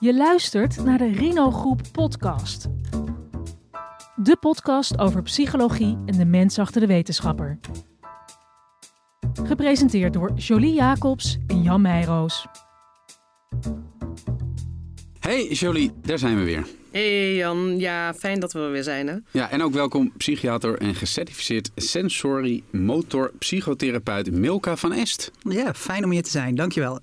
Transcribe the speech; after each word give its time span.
Je 0.00 0.14
luistert 0.14 0.84
naar 0.84 0.98
de 0.98 1.12
Rino 1.12 1.50
Groep 1.50 1.80
podcast. 1.92 2.66
De 4.16 4.36
podcast 4.40 4.98
over 4.98 5.22
psychologie 5.22 5.98
en 6.06 6.16
de 6.18 6.24
mens 6.24 6.58
achter 6.58 6.80
de 6.80 6.86
wetenschapper. 6.86 7.58
Gepresenteerd 9.44 10.12
door 10.12 10.32
Jolie 10.32 10.74
Jacobs 10.74 11.38
en 11.46 11.62
Jan 11.62 11.80
Meijroos. 11.80 12.46
Hey 15.18 15.48
Jolie, 15.48 15.92
daar 16.02 16.18
zijn 16.18 16.36
we 16.36 16.44
weer. 16.44 16.66
Hey 16.90 17.34
Jan, 17.34 17.78
ja, 17.78 18.14
fijn 18.14 18.40
dat 18.40 18.52
we 18.52 18.58
er 18.58 18.70
weer 18.70 18.82
zijn 18.82 19.06
hè. 19.06 19.16
Ja, 19.30 19.50
en 19.50 19.62
ook 19.62 19.72
welkom 19.72 20.12
psychiater 20.16 20.78
en 20.78 20.94
gecertificeerd 20.94 21.70
sensory 21.74 22.62
motor 22.70 23.32
psychotherapeut 23.38 24.30
Milka 24.30 24.76
van 24.76 24.92
Est. 24.92 25.30
Ja, 25.42 25.74
fijn 25.74 26.04
om 26.04 26.10
hier 26.10 26.22
te 26.22 26.30
zijn, 26.30 26.54
dankjewel. 26.54 27.00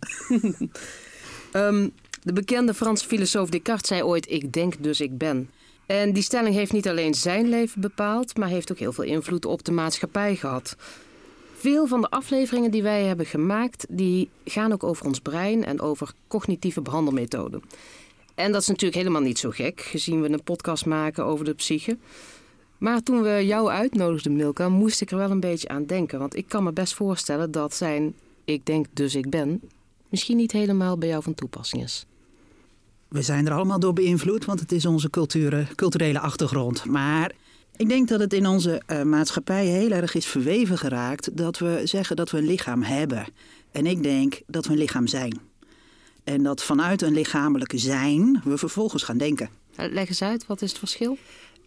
um, 1.54 1.92
de 2.28 2.34
bekende 2.34 2.74
Franse 2.74 3.08
filosoof 3.08 3.50
Descartes 3.50 3.88
zei 3.88 4.04
ooit: 4.04 4.32
Ik 4.32 4.54
denk 4.54 4.84
dus 4.84 5.02
ik 5.02 5.18
ben. 5.18 5.50
En 5.86 6.14
die 6.14 6.24
stelling 6.24 6.56
heeft 6.56 6.74
niet 6.74 6.88
alleen 6.88 7.14
zijn 7.14 7.50
leven 7.50 7.82
bepaald, 7.82 8.38
maar 8.38 8.48
heeft 8.48 8.72
ook 8.72 8.80
heel 8.80 8.94
veel 8.94 9.04
invloed 9.04 9.46
op 9.46 9.64
de 9.64 9.72
maatschappij 9.72 10.36
gehad. 10.36 10.76
Veel 11.58 11.88
van 11.88 12.02
de 12.02 12.10
afleveringen 12.10 12.72
die 12.72 12.84
wij 12.84 13.04
hebben 13.04 13.26
gemaakt, 13.26 13.86
die 13.90 14.30
gaan 14.46 14.72
ook 14.72 14.84
over 14.84 15.06
ons 15.06 15.20
brein 15.20 15.66
en 15.66 15.82
over 15.82 16.14
cognitieve 16.28 16.82
behandelmethoden. 16.82 17.62
En 18.36 18.52
dat 18.52 18.62
is 18.62 18.68
natuurlijk 18.68 18.98
helemaal 18.98 19.22
niet 19.22 19.40
zo 19.40 19.50
gek, 19.50 19.82
gezien 19.82 20.22
we 20.22 20.30
een 20.30 20.44
podcast 20.44 20.86
maken 20.86 21.26
over 21.26 21.46
de 21.46 21.54
psyche. 21.54 21.98
Maar 22.78 23.04
toen 23.04 23.22
we 23.22 23.46
jou 23.46 23.70
uitnodigden, 23.70 24.36
Milka, 24.36 24.70
moest 24.70 25.02
ik 25.02 25.12
er 25.12 25.18
wel 25.18 25.32
een 25.32 25.40
beetje 25.40 25.68
aan 25.68 25.86
denken. 25.86 26.20
Want 26.20 26.36
ik 26.36 26.46
kan 26.48 26.64
me 26.64 26.72
best 26.72 26.94
voorstellen 26.94 27.52
dat 27.52 27.76
zijn 27.76 28.16
ik 28.46 28.66
denk 28.66 28.86
dus 28.94 29.16
ik 29.16 29.30
ben 29.30 29.62
misschien 30.10 30.38
niet 30.38 30.52
helemaal 30.52 30.98
bij 30.98 31.08
jou 31.08 31.24
van 31.24 31.34
toepassing 31.34 31.84
is. 31.84 32.06
We 33.10 33.22
zijn 33.22 33.46
er 33.48 33.54
allemaal 33.54 33.80
door 33.80 33.94
beïnvloed, 33.94 34.46
want 34.46 34.60
het 34.60 34.72
is 34.72 34.86
onze 34.86 35.10
cultuur, 35.10 35.72
culturele 35.76 36.20
achtergrond. 36.20 36.86
Maar 36.86 37.32
ik 37.76 37.90
denk 37.90 38.08
dat 38.08 38.20
het 38.20 38.34
in 38.34 38.48
onze 38.48 38.82
uh, 38.88 39.02
maatschappij 39.02 39.66
heel 39.66 39.92
erg 39.92 40.16
is 40.16 40.26
verweven 40.26 40.78
geraakt 40.78 41.38
dat 41.38 41.58
we 41.58 41.82
zeggen 41.84 42.16
dat 42.16 42.32
we 42.32 42.38
een 42.38 42.46
lichaam 42.46 42.84
hebben. 42.84 43.26
En 43.72 43.86
ik 43.86 44.04
denk 44.04 44.42
dat 44.48 44.66
we 44.66 44.72
een 44.72 44.78
lichaam 44.78 45.08
zijn. 45.08 45.40
En 46.24 46.44
dat 46.44 46.64
vanuit 46.64 47.02
een 47.02 47.14
lichamelijke 47.14 47.78
zijn 47.78 48.42
we 48.44 48.58
vervolgens 48.58 49.04
gaan 49.04 49.18
denken. 49.18 49.50
Leg 49.76 50.08
eens 50.08 50.22
uit, 50.22 50.46
wat 50.46 50.62
is 50.62 50.70
het 50.70 50.80
verschil? 50.80 51.18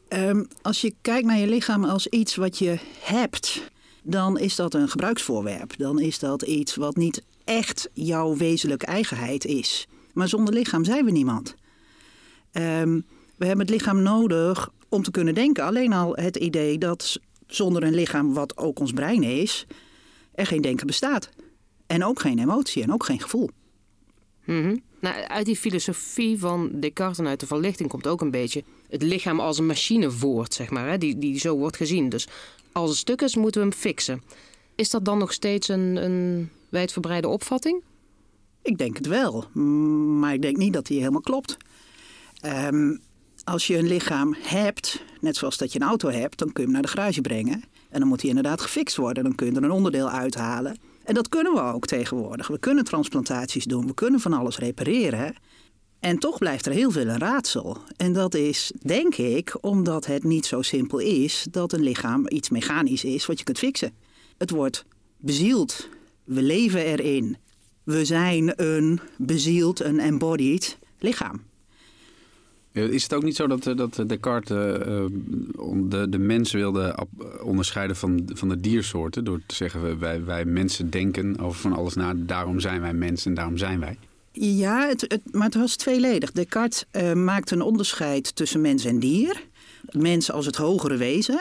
Um, 0.09 0.49
als 0.63 0.81
je 0.81 0.95
kijkt 1.01 1.27
naar 1.27 1.39
je 1.39 1.49
lichaam 1.49 1.85
als 1.85 2.07
iets 2.07 2.37
wat 2.37 2.59
je 2.59 2.79
hebt, 3.01 3.71
dan 4.03 4.39
is 4.39 4.57
dat 4.57 4.75
een 4.75 4.89
gebruiksvoorwerp. 4.89 5.77
Dan 5.77 6.01
is 6.01 6.19
dat 6.19 6.43
iets 6.43 6.75
wat 6.75 6.97
niet 6.97 7.23
echt 7.45 7.89
jouw 7.93 8.37
wezenlijke 8.37 8.87
eigenheid 8.87 9.45
is. 9.45 9.89
Maar 10.13 10.29
zonder 10.29 10.55
lichaam 10.55 10.85
zijn 10.85 11.05
we 11.05 11.11
niemand. 11.11 11.55
Um, 12.53 13.07
we 13.37 13.47
hebben 13.47 13.67
het 13.67 13.75
lichaam 13.75 14.03
nodig 14.03 14.71
om 14.89 15.03
te 15.03 15.11
kunnen 15.11 15.35
denken. 15.35 15.65
Alleen 15.65 15.93
al 15.93 16.15
het 16.15 16.37
idee 16.37 16.79
dat 16.79 17.21
zonder 17.47 17.83
een 17.83 17.95
lichaam, 17.95 18.35
wat 18.35 18.57
ook 18.57 18.79
ons 18.79 18.93
brein 18.93 19.23
is, 19.23 19.67
er 20.35 20.47
geen 20.47 20.61
denken 20.61 20.87
bestaat. 20.87 21.31
En 21.87 22.05
ook 22.05 22.21
geen 22.21 22.39
emotie 22.39 22.83
en 22.83 22.93
ook 22.93 23.05
geen 23.05 23.21
gevoel. 23.21 23.51
-hmm. 24.45 24.83
nou, 25.01 25.15
uit 25.25 25.47
die 25.47 25.57
filosofie 25.57 26.39
van 26.39 26.71
Descartes 26.73 27.19
en 27.19 27.27
uit 27.27 27.41
de 27.41 27.47
verlichting 27.47 27.89
komt 27.89 28.07
ook 28.07 28.21
een 28.21 28.31
beetje 28.31 28.65
het 28.89 29.03
lichaam 29.03 29.41
als 29.41 29.59
een 29.59 29.67
machine 29.67 30.11
voort, 30.11 30.55
zeg 30.55 30.71
maar, 30.71 30.89
hè, 30.89 30.99
die, 30.99 31.19
die 31.19 31.39
zo 31.39 31.57
wordt 31.57 31.77
gezien. 31.77 32.09
Dus 32.09 32.29
als 32.73 32.91
het 32.91 32.99
stuk 32.99 33.23
is, 33.23 33.37
moeten 33.37 33.61
we 33.61 33.69
hem 33.69 33.77
fixen. 33.77 34.23
Is 34.75 34.91
dat 34.91 35.05
dan 35.05 35.19
nog 35.19 35.33
steeds 35.33 35.69
een, 35.69 35.97
een 35.97 36.51
wijdverbreide 36.69 37.29
opvatting? 37.29 37.83
Ik 38.63 38.79
denk 38.79 38.97
het 38.97 39.07
wel, 39.07 39.45
maar 40.19 40.35
ik 40.35 40.43
denk 40.43 40.57
niet 40.57 40.73
dat 40.73 40.87
die 40.87 40.99
helemaal 40.99 41.21
klopt. 41.21 41.57
Um, 42.45 43.01
als 43.45 43.67
je 43.67 43.79
een 43.79 43.87
lichaam 43.87 44.37
hebt, 44.39 45.05
net 45.21 45.37
zoals 45.37 45.57
dat 45.57 45.73
je 45.73 45.81
een 45.81 45.87
auto 45.87 46.09
hebt, 46.09 46.39
dan 46.39 46.53
kun 46.53 46.63
je 46.65 46.71
hem 46.71 46.73
naar 46.73 46.83
de 46.83 46.99
garage 46.99 47.21
brengen. 47.21 47.63
En 47.89 48.01
dan 48.01 48.09
moet 48.09 48.21
hij 48.21 48.29
inderdaad 48.29 48.61
gefixt 48.61 48.97
worden. 48.97 49.25
Dan 49.25 49.35
kun 49.35 49.47
je 49.47 49.57
er 49.57 49.63
een 49.63 49.71
onderdeel 49.71 50.11
uithalen. 50.11 50.79
En 51.05 51.15
dat 51.15 51.29
kunnen 51.29 51.55
we 51.55 51.61
ook 51.61 51.87
tegenwoordig. 51.87 52.49
We 52.49 52.59
kunnen 52.59 52.85
transplantaties 52.85 53.65
doen, 53.65 53.87
we 53.87 53.95
kunnen 53.95 54.21
van 54.21 54.33
alles 54.33 54.59
repareren. 54.59 55.35
En 56.01 56.19
toch 56.19 56.39
blijft 56.39 56.67
er 56.67 56.73
heel 56.73 56.91
veel 56.91 57.07
een 57.07 57.19
raadsel. 57.19 57.79
En 57.97 58.13
dat 58.13 58.35
is, 58.35 58.73
denk 58.83 59.15
ik, 59.15 59.57
omdat 59.61 60.07
het 60.07 60.25
niet 60.25 60.47
zo 60.47 60.63
simpel 60.63 60.99
is 60.99 61.47
dat 61.51 61.73
een 61.73 61.83
lichaam 61.83 62.29
iets 62.29 62.49
mechanisch 62.49 63.05
is 63.05 63.27
wat 63.27 63.39
je 63.39 63.45
kunt 63.45 63.59
fixen. 63.59 63.93
Het 64.39 64.51
wordt 64.51 64.85
bezield. 65.17 65.89
We 66.25 66.43
leven 66.43 66.85
erin. 66.85 67.37
We 67.91 68.05
zijn 68.05 68.53
een 68.57 69.01
bezield, 69.17 69.81
een 69.81 70.01
embodied 70.01 70.79
lichaam. 70.99 71.43
Is 72.73 73.03
het 73.03 73.15
ook 73.15 73.23
niet 73.23 73.37
zo 73.37 73.47
dat, 73.47 73.67
eh, 73.67 73.77
dat 73.77 74.03
Descartes 74.07 74.57
uh, 74.57 75.05
de, 75.75 76.07
de 76.09 76.19
mens 76.19 76.53
wilde 76.53 77.07
onderscheiden 77.43 77.97
van, 77.97 78.31
van 78.35 78.49
de 78.49 78.61
diersoorten? 78.61 79.25
Door 79.25 79.41
te 79.47 79.55
zeggen, 79.55 79.99
wij, 79.99 80.25
wij 80.25 80.45
mensen 80.45 80.91
denken 80.91 81.39
over 81.39 81.61
van 81.61 81.73
alles 81.73 81.95
na, 81.95 82.15
daarom 82.17 82.61
zijn 82.61 82.81
wij 82.81 82.93
mensen 82.93 83.31
en 83.31 83.37
daarom 83.37 83.57
zijn 83.57 83.81
wij. 83.81 83.99
Ja, 84.33 84.89
het, 84.89 85.01
het, 85.01 85.21
maar 85.33 85.47
het 85.47 85.55
was 85.55 85.77
tweeledig. 85.77 86.33
Descartes 86.33 86.85
uh, 86.93 87.13
maakte 87.13 87.55
een 87.55 87.63
onderscheid 87.63 88.37
tussen 88.37 88.61
mens 88.61 88.85
en 88.85 88.99
dier. 88.99 89.43
Mens 89.91 90.31
als 90.31 90.47
het 90.47 90.57
hogere 90.57 90.97
wezen. 90.97 91.41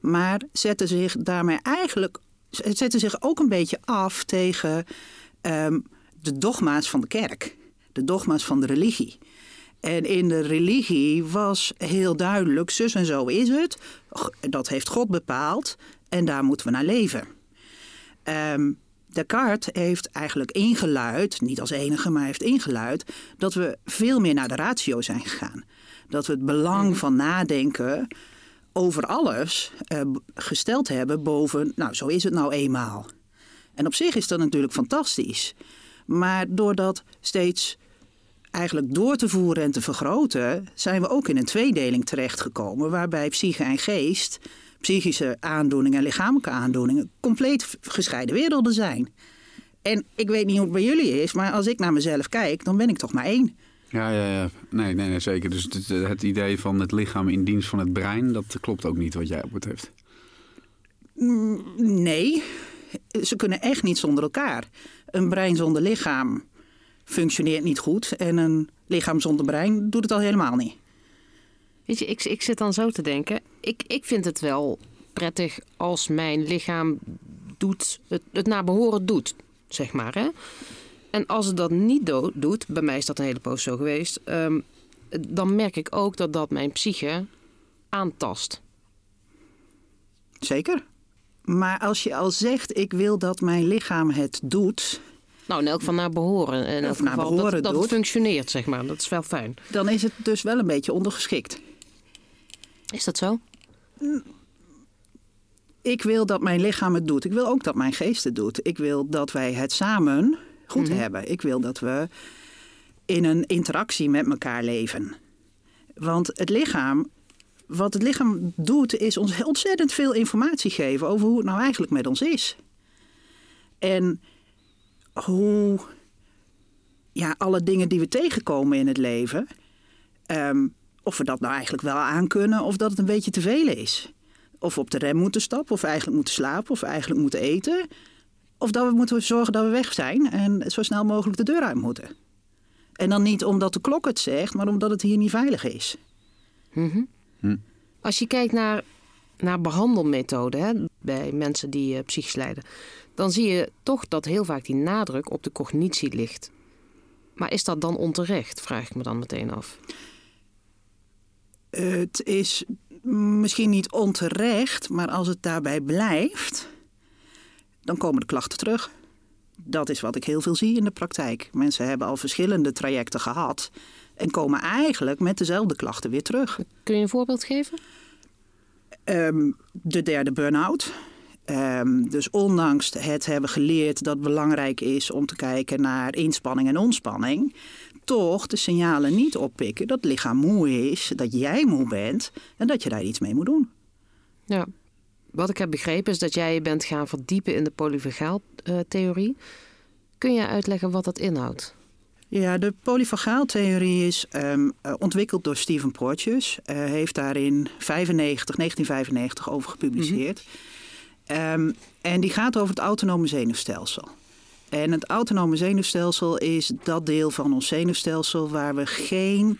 Maar 0.00 0.42
zette 0.52 0.86
zich 0.86 1.16
daarmee 1.16 1.58
eigenlijk 1.62 2.18
zette 2.50 2.98
zich 2.98 3.22
ook 3.22 3.38
een 3.38 3.48
beetje 3.48 3.78
af 3.84 4.24
tegen 4.24 4.84
um, 5.42 5.84
de 6.22 6.38
dogma's 6.38 6.90
van 6.90 7.00
de 7.00 7.06
kerk. 7.06 7.56
De 7.92 8.04
dogma's 8.04 8.44
van 8.44 8.60
de 8.60 8.66
religie. 8.66 9.18
En 9.80 10.04
in 10.04 10.28
de 10.28 10.40
religie 10.40 11.24
was 11.24 11.72
heel 11.76 12.16
duidelijk, 12.16 12.70
zus 12.70 12.94
en 12.94 13.06
zo 13.06 13.26
is 13.26 13.48
het. 13.48 13.78
Dat 14.50 14.68
heeft 14.68 14.88
God 14.88 15.08
bepaald 15.08 15.76
en 16.08 16.24
daar 16.24 16.44
moeten 16.44 16.66
we 16.66 16.72
naar 16.72 16.84
leven. 16.84 17.28
Um, 18.54 18.78
Descartes 19.12 19.68
heeft 19.72 20.10
eigenlijk 20.10 20.50
ingeluid, 20.50 21.40
niet 21.40 21.60
als 21.60 21.70
enige, 21.70 22.10
maar 22.10 22.24
heeft 22.24 22.42
ingeluid, 22.42 23.04
dat 23.38 23.54
we 23.54 23.78
veel 23.84 24.20
meer 24.20 24.34
naar 24.34 24.48
de 24.48 24.56
ratio 24.56 25.00
zijn 25.00 25.20
gegaan. 25.20 25.64
Dat 26.08 26.26
we 26.26 26.32
het 26.32 26.44
belang 26.44 26.88
mhm. 26.88 26.98
van 26.98 27.16
nadenken 27.16 28.08
over 28.72 29.06
alles 29.06 29.72
uh, 29.92 30.00
gesteld 30.34 30.88
hebben 30.88 31.22
boven, 31.22 31.72
nou 31.76 31.94
zo 31.94 32.06
is 32.06 32.24
het 32.24 32.34
nou 32.34 32.52
eenmaal. 32.52 33.06
En 33.74 33.86
op 33.86 33.94
zich 33.94 34.14
is 34.14 34.26
dat 34.28 34.38
natuurlijk 34.38 34.72
fantastisch. 34.72 35.54
Maar 36.10 36.46
doordat 36.48 37.02
steeds 37.20 37.78
eigenlijk 38.50 38.94
door 38.94 39.16
te 39.16 39.28
voeren 39.28 39.62
en 39.62 39.70
te 39.70 39.80
vergroten, 39.80 40.68
zijn 40.74 41.00
we 41.00 41.08
ook 41.08 41.28
in 41.28 41.36
een 41.36 41.44
tweedeling 41.44 42.04
terechtgekomen, 42.04 42.90
waarbij 42.90 43.28
psyche 43.28 43.64
en 43.64 43.78
geest, 43.78 44.38
psychische 44.80 45.36
aandoeningen 45.40 45.98
en 45.98 46.04
lichamelijke 46.04 46.50
aandoeningen, 46.50 47.10
compleet 47.20 47.78
gescheiden 47.80 48.34
werelden 48.34 48.72
zijn. 48.72 49.08
En 49.82 50.04
ik 50.14 50.28
weet 50.28 50.46
niet 50.46 50.56
hoe 50.56 50.64
het 50.64 50.72
bij 50.72 50.84
jullie 50.84 51.22
is, 51.22 51.32
maar 51.32 51.52
als 51.52 51.66
ik 51.66 51.78
naar 51.78 51.92
mezelf 51.92 52.28
kijk, 52.28 52.64
dan 52.64 52.76
ben 52.76 52.88
ik 52.88 52.98
toch 52.98 53.12
maar 53.12 53.24
één. 53.24 53.56
Ja, 53.88 54.10
ja, 54.10 54.32
ja. 54.32 54.50
Nee, 54.68 54.94
nee, 54.94 55.08
nee 55.08 55.20
zeker. 55.20 55.50
Dus 55.50 55.62
het, 55.62 55.88
het 55.88 56.22
idee 56.22 56.60
van 56.60 56.80
het 56.80 56.92
lichaam 56.92 57.28
in 57.28 57.44
dienst 57.44 57.68
van 57.68 57.78
het 57.78 57.92
brein, 57.92 58.32
dat 58.32 58.56
klopt 58.60 58.84
ook 58.84 58.96
niet 58.96 59.14
wat 59.14 59.28
jij 59.28 59.42
op 59.42 59.50
betreft. 59.52 59.90
Mm, 61.14 61.62
nee, 61.76 62.42
ze 63.22 63.36
kunnen 63.36 63.60
echt 63.60 63.82
niet 63.82 63.98
zonder 63.98 64.24
elkaar. 64.24 64.68
Een 65.06 65.28
brein 65.28 65.56
zonder 65.56 65.82
lichaam 65.82 66.44
functioneert 67.04 67.64
niet 67.64 67.78
goed. 67.78 68.16
En 68.16 68.36
een 68.36 68.68
lichaam 68.86 69.20
zonder 69.20 69.46
brein 69.46 69.90
doet 69.90 70.02
het 70.02 70.12
al 70.12 70.18
helemaal 70.18 70.56
niet. 70.56 70.74
Weet 71.84 71.98
je, 71.98 72.06
ik, 72.06 72.24
ik 72.24 72.42
zit 72.42 72.58
dan 72.58 72.72
zo 72.72 72.90
te 72.90 73.02
denken. 73.02 73.40
Ik, 73.60 73.82
ik 73.86 74.04
vind 74.04 74.24
het 74.24 74.40
wel 74.40 74.78
prettig 75.12 75.58
als 75.76 76.08
mijn 76.08 76.46
lichaam 76.46 76.98
doet, 77.58 78.00
het, 78.08 78.22
het 78.32 78.46
naar 78.46 78.64
behoren 78.64 79.06
doet, 79.06 79.34
zeg 79.68 79.92
maar. 79.92 80.14
Hè? 80.14 80.28
En 81.10 81.26
als 81.26 81.46
het 81.46 81.56
dat 81.56 81.70
niet 81.70 82.12
doet, 82.34 82.66
bij 82.66 82.82
mij 82.82 82.96
is 82.96 83.06
dat 83.06 83.18
een 83.18 83.24
hele 83.24 83.40
poos 83.40 83.62
zo 83.62 83.76
geweest, 83.76 84.20
um, 84.24 84.64
dan 85.28 85.54
merk 85.54 85.76
ik 85.76 85.96
ook 85.96 86.16
dat 86.16 86.32
dat 86.32 86.50
mijn 86.50 86.72
psyche 86.72 87.24
aantast. 87.88 88.60
Zeker. 90.40 90.84
Maar 91.56 91.78
als 91.78 92.02
je 92.02 92.16
al 92.16 92.30
zegt, 92.30 92.76
ik 92.78 92.92
wil 92.92 93.18
dat 93.18 93.40
mijn 93.40 93.66
lichaam 93.66 94.10
het 94.10 94.40
doet, 94.42 95.00
nou, 95.46 95.60
in 95.60 95.68
elk 95.68 95.82
van 95.82 95.94
naar 95.94 96.10
behoren. 96.10 96.66
In 96.66 96.84
elk 96.84 97.00
naar 97.00 97.12
geval 97.12 97.34
behoren 97.34 97.62
dat, 97.62 97.74
dat 97.74 97.86
functioneert, 97.86 98.50
zeg 98.50 98.66
maar. 98.66 98.86
Dat 98.86 99.00
is 99.00 99.08
wel 99.08 99.22
fijn. 99.22 99.56
Dan 99.70 99.88
is 99.88 100.02
het 100.02 100.12
dus 100.16 100.42
wel 100.42 100.58
een 100.58 100.66
beetje 100.66 100.92
ondergeschikt. 100.92 101.60
Is 102.90 103.04
dat 103.04 103.18
zo? 103.18 103.40
Ik 105.82 106.02
wil 106.02 106.26
dat 106.26 106.40
mijn 106.40 106.60
lichaam 106.60 106.94
het 106.94 107.06
doet. 107.06 107.24
Ik 107.24 107.32
wil 107.32 107.46
ook 107.46 107.62
dat 107.62 107.74
mijn 107.74 107.92
geest 107.92 108.24
het 108.24 108.34
doet. 108.34 108.66
Ik 108.66 108.78
wil 108.78 109.08
dat 109.08 109.32
wij 109.32 109.52
het 109.52 109.72
samen 109.72 110.38
goed 110.66 110.88
mhm. 110.88 110.98
hebben. 110.98 111.30
Ik 111.30 111.42
wil 111.42 111.60
dat 111.60 111.78
we 111.78 112.08
in 113.06 113.24
een 113.24 113.46
interactie 113.46 114.10
met 114.10 114.26
elkaar 114.26 114.62
leven. 114.62 115.14
Want 115.94 116.26
het 116.26 116.48
lichaam, 116.48 117.10
wat 117.70 117.94
het 117.94 118.02
lichaam 118.02 118.52
doet, 118.56 118.96
is 118.96 119.16
ons 119.16 119.42
ontzettend 119.42 119.92
veel 119.92 120.12
informatie 120.12 120.70
geven 120.70 121.08
over 121.08 121.26
hoe 121.26 121.36
het 121.36 121.46
nou 121.46 121.60
eigenlijk 121.60 121.92
met 121.92 122.06
ons 122.06 122.20
is. 122.20 122.56
En 123.78 124.20
hoe 125.12 125.80
ja, 127.12 127.34
alle 127.38 127.62
dingen 127.62 127.88
die 127.88 128.00
we 128.00 128.08
tegenkomen 128.08 128.78
in 128.78 128.86
het 128.86 128.96
leven, 128.96 129.46
ehm, 130.26 130.66
of 131.02 131.18
we 131.18 131.24
dat 131.24 131.40
nou 131.40 131.52
eigenlijk 131.52 131.82
wel 131.82 131.96
aankunnen 131.96 132.62
of 132.62 132.76
dat 132.76 132.90
het 132.90 132.98
een 132.98 133.04
beetje 133.04 133.30
te 133.30 133.40
veel 133.40 133.68
is. 133.68 134.12
Of 134.58 134.74
we 134.74 134.80
op 134.80 134.90
de 134.90 134.98
rem 134.98 135.16
moeten 135.16 135.40
stappen, 135.40 135.74
of 135.74 135.82
eigenlijk 135.82 136.16
moeten 136.16 136.34
slapen, 136.34 136.70
of 136.70 136.82
eigenlijk 136.82 137.20
moeten 137.20 137.40
eten. 137.40 137.86
Of 138.58 138.70
dat 138.70 138.88
we 138.88 138.94
moeten 138.94 139.22
zorgen 139.22 139.52
dat 139.52 139.64
we 139.64 139.70
weg 139.70 139.92
zijn 139.92 140.30
en 140.30 140.70
zo 140.70 140.82
snel 140.82 141.04
mogelijk 141.04 141.36
de 141.36 141.42
deur 141.42 141.62
uit 141.62 141.76
moeten. 141.76 142.16
En 142.92 143.08
dan 143.08 143.22
niet 143.22 143.44
omdat 143.44 143.72
de 143.72 143.80
klok 143.80 144.04
het 144.04 144.18
zegt, 144.18 144.54
maar 144.54 144.68
omdat 144.68 144.90
het 144.90 145.02
hier 145.02 145.16
niet 145.16 145.30
veilig 145.30 145.64
is. 145.64 145.96
Mhm. 146.72 147.02
Hm. 147.40 147.56
Als 148.00 148.18
je 148.18 148.26
kijkt 148.26 148.52
naar, 148.52 148.84
naar 149.36 149.60
behandelmethoden 149.60 150.88
bij 150.98 151.32
mensen 151.32 151.70
die 151.70 151.94
uh, 151.94 152.04
psychisch 152.04 152.34
lijden, 152.34 152.64
dan 153.14 153.32
zie 153.32 153.46
je 153.46 153.72
toch 153.82 154.08
dat 154.08 154.24
heel 154.24 154.44
vaak 154.44 154.64
die 154.64 154.74
nadruk 154.74 155.30
op 155.30 155.42
de 155.42 155.52
cognitie 155.52 156.14
ligt. 156.14 156.50
Maar 157.34 157.52
is 157.52 157.64
dat 157.64 157.80
dan 157.80 157.96
onterecht, 157.96 158.60
vraag 158.60 158.90
ik 158.90 158.94
me 158.94 159.02
dan 159.02 159.18
meteen 159.18 159.50
af. 159.50 159.78
Het 161.70 162.22
is 162.24 162.64
misschien 163.02 163.70
niet 163.70 163.90
onterecht, 163.90 164.88
maar 164.88 165.08
als 165.08 165.26
het 165.26 165.42
daarbij 165.42 165.80
blijft, 165.80 166.68
dan 167.82 167.96
komen 167.96 168.20
de 168.20 168.26
klachten 168.26 168.58
terug. 168.58 168.90
Dat 169.56 169.88
is 169.88 170.00
wat 170.00 170.16
ik 170.16 170.24
heel 170.24 170.40
veel 170.40 170.54
zie 170.54 170.76
in 170.76 170.84
de 170.84 170.90
praktijk. 170.90 171.50
Mensen 171.52 171.86
hebben 171.86 172.06
al 172.06 172.16
verschillende 172.16 172.72
trajecten 172.72 173.20
gehad 173.20 173.70
en 174.20 174.30
komen 174.30 174.60
eigenlijk 174.60 175.20
met 175.20 175.38
dezelfde 175.38 175.76
klachten 175.76 176.10
weer 176.10 176.22
terug. 176.22 176.60
Kun 176.82 176.96
je 176.96 177.02
een 177.02 177.08
voorbeeld 177.08 177.44
geven? 177.44 177.78
Um, 179.04 179.56
de 179.72 180.02
derde 180.02 180.32
burn-out. 180.32 180.92
Um, 181.46 182.10
dus 182.10 182.30
ondanks 182.30 182.92
het 182.98 183.26
hebben 183.26 183.50
geleerd 183.50 184.02
dat 184.02 184.14
het 184.14 184.22
belangrijk 184.22 184.80
is 184.80 185.10
om 185.10 185.26
te 185.26 185.36
kijken 185.36 185.80
naar 185.80 186.16
inspanning 186.16 186.68
en 186.68 186.76
ontspanning, 186.76 187.54
toch 188.04 188.46
de 188.46 188.56
signalen 188.56 189.14
niet 189.14 189.36
oppikken 189.36 189.86
dat 189.86 189.96
het 189.96 190.06
lichaam 190.06 190.36
moe 190.36 190.90
is, 190.90 191.12
dat 191.16 191.32
jij 191.32 191.64
moe 191.64 191.88
bent 191.88 192.32
en 192.56 192.66
dat 192.66 192.82
je 192.82 192.88
daar 192.88 193.02
iets 193.02 193.18
mee 193.18 193.34
moet 193.34 193.46
doen. 193.46 193.70
Ja, 194.44 194.66
wat 195.30 195.50
ik 195.50 195.58
heb 195.58 195.70
begrepen 195.70 196.12
is 196.12 196.18
dat 196.18 196.34
jij 196.34 196.54
je 196.54 196.62
bent 196.62 196.84
gaan 196.84 197.08
verdiepen 197.08 197.54
in 197.54 197.64
de 197.64 197.70
polyvagaal-theorie. 197.70 199.36
Kun 200.18 200.34
je 200.34 200.46
uitleggen 200.46 200.90
wat 200.90 201.04
dat 201.04 201.18
inhoudt? 201.18 201.74
Ja, 202.30 202.58
de 202.58 202.74
polyvagaaltheorie 202.82 204.06
is 204.06 204.26
um, 204.36 204.72
ontwikkeld 204.98 205.44
door 205.44 205.56
Stephen 205.56 205.90
Porteous. 205.90 206.58
Uh, 206.66 206.76
heeft 206.76 207.14
daar 207.14 207.36
in 207.36 207.68
95, 207.78 208.56
1995 208.56 209.50
over 209.50 209.70
gepubliceerd. 209.70 210.44
Mm 211.28 211.36
-hmm. 211.36 211.60
um, 211.60 211.74
en 212.00 212.20
die 212.20 212.30
gaat 212.30 212.56
over 212.56 212.68
het 212.68 212.78
autonome 212.78 213.26
zenuwstelsel. 213.26 214.08
En 214.68 214.92
het 214.92 215.08
autonome 215.08 215.56
zenuwstelsel 215.56 216.38
is 216.38 216.72
dat 216.82 217.06
deel 217.06 217.30
van 217.30 217.52
ons 217.52 217.66
zenuwstelsel 217.66 218.48
waar 218.48 218.74
we 218.74 218.86
geen 218.86 219.58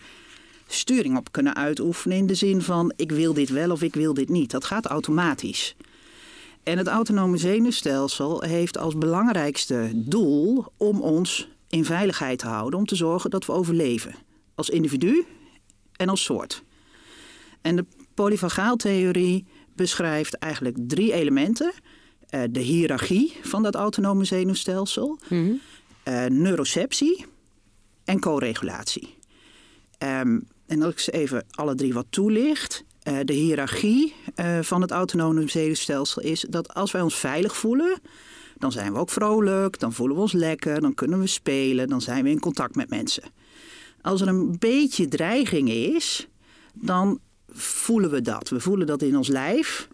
sturing 0.67 1.17
op 1.17 1.31
kunnen 1.31 1.55
uitoefenen 1.55 2.17
in 2.17 2.27
de 2.27 2.35
zin 2.35 2.61
van 2.61 2.93
ik 2.95 3.11
wil 3.11 3.33
dit 3.33 3.49
wel 3.49 3.71
of 3.71 3.81
ik 3.81 3.95
wil 3.95 4.13
dit 4.13 4.29
niet. 4.29 4.51
Dat 4.51 4.65
gaat 4.65 4.85
automatisch. 4.85 5.75
En 6.63 6.77
het 6.77 6.87
autonome 6.87 7.37
zenuwstelsel 7.37 8.41
heeft 8.41 8.77
als 8.77 8.97
belangrijkste 8.97 9.91
doel 9.93 10.65
om 10.77 11.01
ons 11.01 11.49
in 11.71 11.85
veiligheid 11.85 12.39
te 12.39 12.47
houden, 12.47 12.79
om 12.79 12.85
te 12.85 12.95
zorgen 12.95 13.29
dat 13.29 13.45
we 13.45 13.51
overleven. 13.51 14.15
Als 14.55 14.69
individu 14.69 15.25
en 15.95 16.09
als 16.09 16.23
soort. 16.23 16.63
En 17.61 17.75
de 17.75 17.85
polyvagaaltheorie 18.13 19.45
beschrijft 19.75 20.33
eigenlijk 20.33 20.77
drie 20.79 21.13
elementen. 21.13 21.73
Uh, 22.29 22.41
de 22.49 22.59
hiërarchie 22.59 23.37
van 23.41 23.63
dat 23.63 23.75
autonome 23.75 24.25
zenuwstelsel, 24.25 25.19
mm 25.29 25.45
-hmm. 25.45 25.59
uh, 26.07 26.25
neuroceptie 26.25 27.25
en 28.05 28.19
co-regulatie. 28.19 29.17
Um, 29.99 30.47
en 30.67 30.81
als 30.81 30.91
ik 30.91 30.99
ze 30.99 31.11
even 31.11 31.45
alle 31.51 31.75
drie 31.75 31.93
wat 31.93 32.05
toelicht. 32.09 32.83
Uh, 33.03 33.17
de 33.23 33.33
hiërarchie 33.33 34.13
van 34.61 34.81
het 34.81 34.91
autonome 34.91 35.49
zenuwstelsel 35.49 36.21
is 36.21 36.45
dat 36.49 36.73
als 36.73 36.91
wij 36.91 37.01
ons 37.01 37.15
veilig 37.15 37.55
voelen, 37.55 37.99
dan 38.61 38.71
zijn 38.71 38.93
we 38.93 38.99
ook 38.99 39.09
vrolijk, 39.09 39.79
dan 39.79 39.93
voelen 39.93 40.15
we 40.15 40.21
ons 40.21 40.31
lekker, 40.31 40.81
dan 40.81 40.93
kunnen 40.93 41.19
we 41.19 41.27
spelen, 41.27 41.87
dan 41.87 42.01
zijn 42.01 42.23
we 42.23 42.29
in 42.29 42.39
contact 42.39 42.75
met 42.75 42.89
mensen. 42.89 43.23
Als 44.01 44.21
er 44.21 44.27
een 44.27 44.55
beetje 44.59 45.07
dreiging 45.07 45.69
is, 45.69 46.27
dan 46.73 47.19
voelen 47.49 48.09
we 48.09 48.21
dat. 48.21 48.49
We 48.49 48.59
voelen 48.59 48.87
dat 48.87 49.01
in 49.01 49.17
ons 49.17 49.27
lijf. 49.27 49.87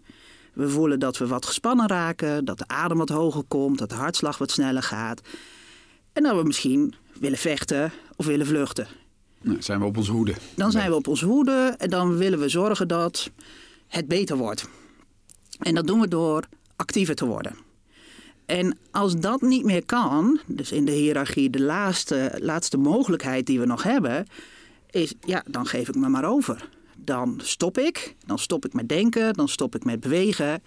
We 0.52 0.68
voelen 0.68 0.98
dat 0.98 1.18
we 1.18 1.26
wat 1.26 1.46
gespannen 1.46 1.88
raken, 1.88 2.44
dat 2.44 2.58
de 2.58 2.66
adem 2.66 2.98
wat 2.98 3.08
hoger 3.08 3.42
komt, 3.48 3.78
dat 3.78 3.88
de 3.88 3.94
hartslag 3.94 4.38
wat 4.38 4.50
sneller 4.50 4.82
gaat. 4.82 5.20
En 6.12 6.22
dat 6.22 6.36
we 6.36 6.42
misschien 6.42 6.94
willen 7.20 7.38
vechten 7.38 7.92
of 8.16 8.26
willen 8.26 8.46
vluchten. 8.46 8.86
Nou, 9.42 9.62
zijn 9.62 9.80
we 9.80 9.84
op 9.84 9.96
onze 9.96 10.12
hoede. 10.12 10.34
Dan 10.54 10.70
zijn 10.70 10.90
we 10.90 10.96
op 10.96 11.08
onze 11.08 11.26
hoede 11.26 11.74
en 11.78 11.90
dan 11.90 12.16
willen 12.16 12.38
we 12.38 12.48
zorgen 12.48 12.88
dat 12.88 13.30
het 13.86 14.08
beter 14.08 14.36
wordt. 14.36 14.68
En 15.58 15.74
dat 15.74 15.86
doen 15.86 16.00
we 16.00 16.08
door 16.08 16.44
actiever 16.76 17.14
te 17.14 17.26
worden. 17.26 17.66
En 18.48 18.78
als 18.90 19.16
dat 19.16 19.40
niet 19.40 19.64
meer 19.64 19.84
kan, 19.84 20.40
dus 20.46 20.72
in 20.72 20.84
de 20.84 20.92
hiërarchie 20.92 21.50
de 21.50 21.62
laatste, 21.62 22.38
laatste 22.40 22.76
mogelijkheid 22.76 23.46
die 23.46 23.60
we 23.60 23.66
nog 23.66 23.82
hebben, 23.82 24.26
is 24.90 25.14
ja, 25.20 25.44
dan 25.46 25.66
geef 25.66 25.88
ik 25.88 25.94
me 25.94 26.08
maar 26.08 26.24
over. 26.24 26.68
Dan 26.96 27.40
stop 27.42 27.78
ik, 27.78 28.14
dan 28.26 28.38
stop 28.38 28.64
ik 28.64 28.72
met 28.72 28.88
denken, 28.88 29.34
dan 29.34 29.48
stop 29.48 29.74
ik 29.74 29.84
met 29.84 30.00
bewegen 30.00 30.62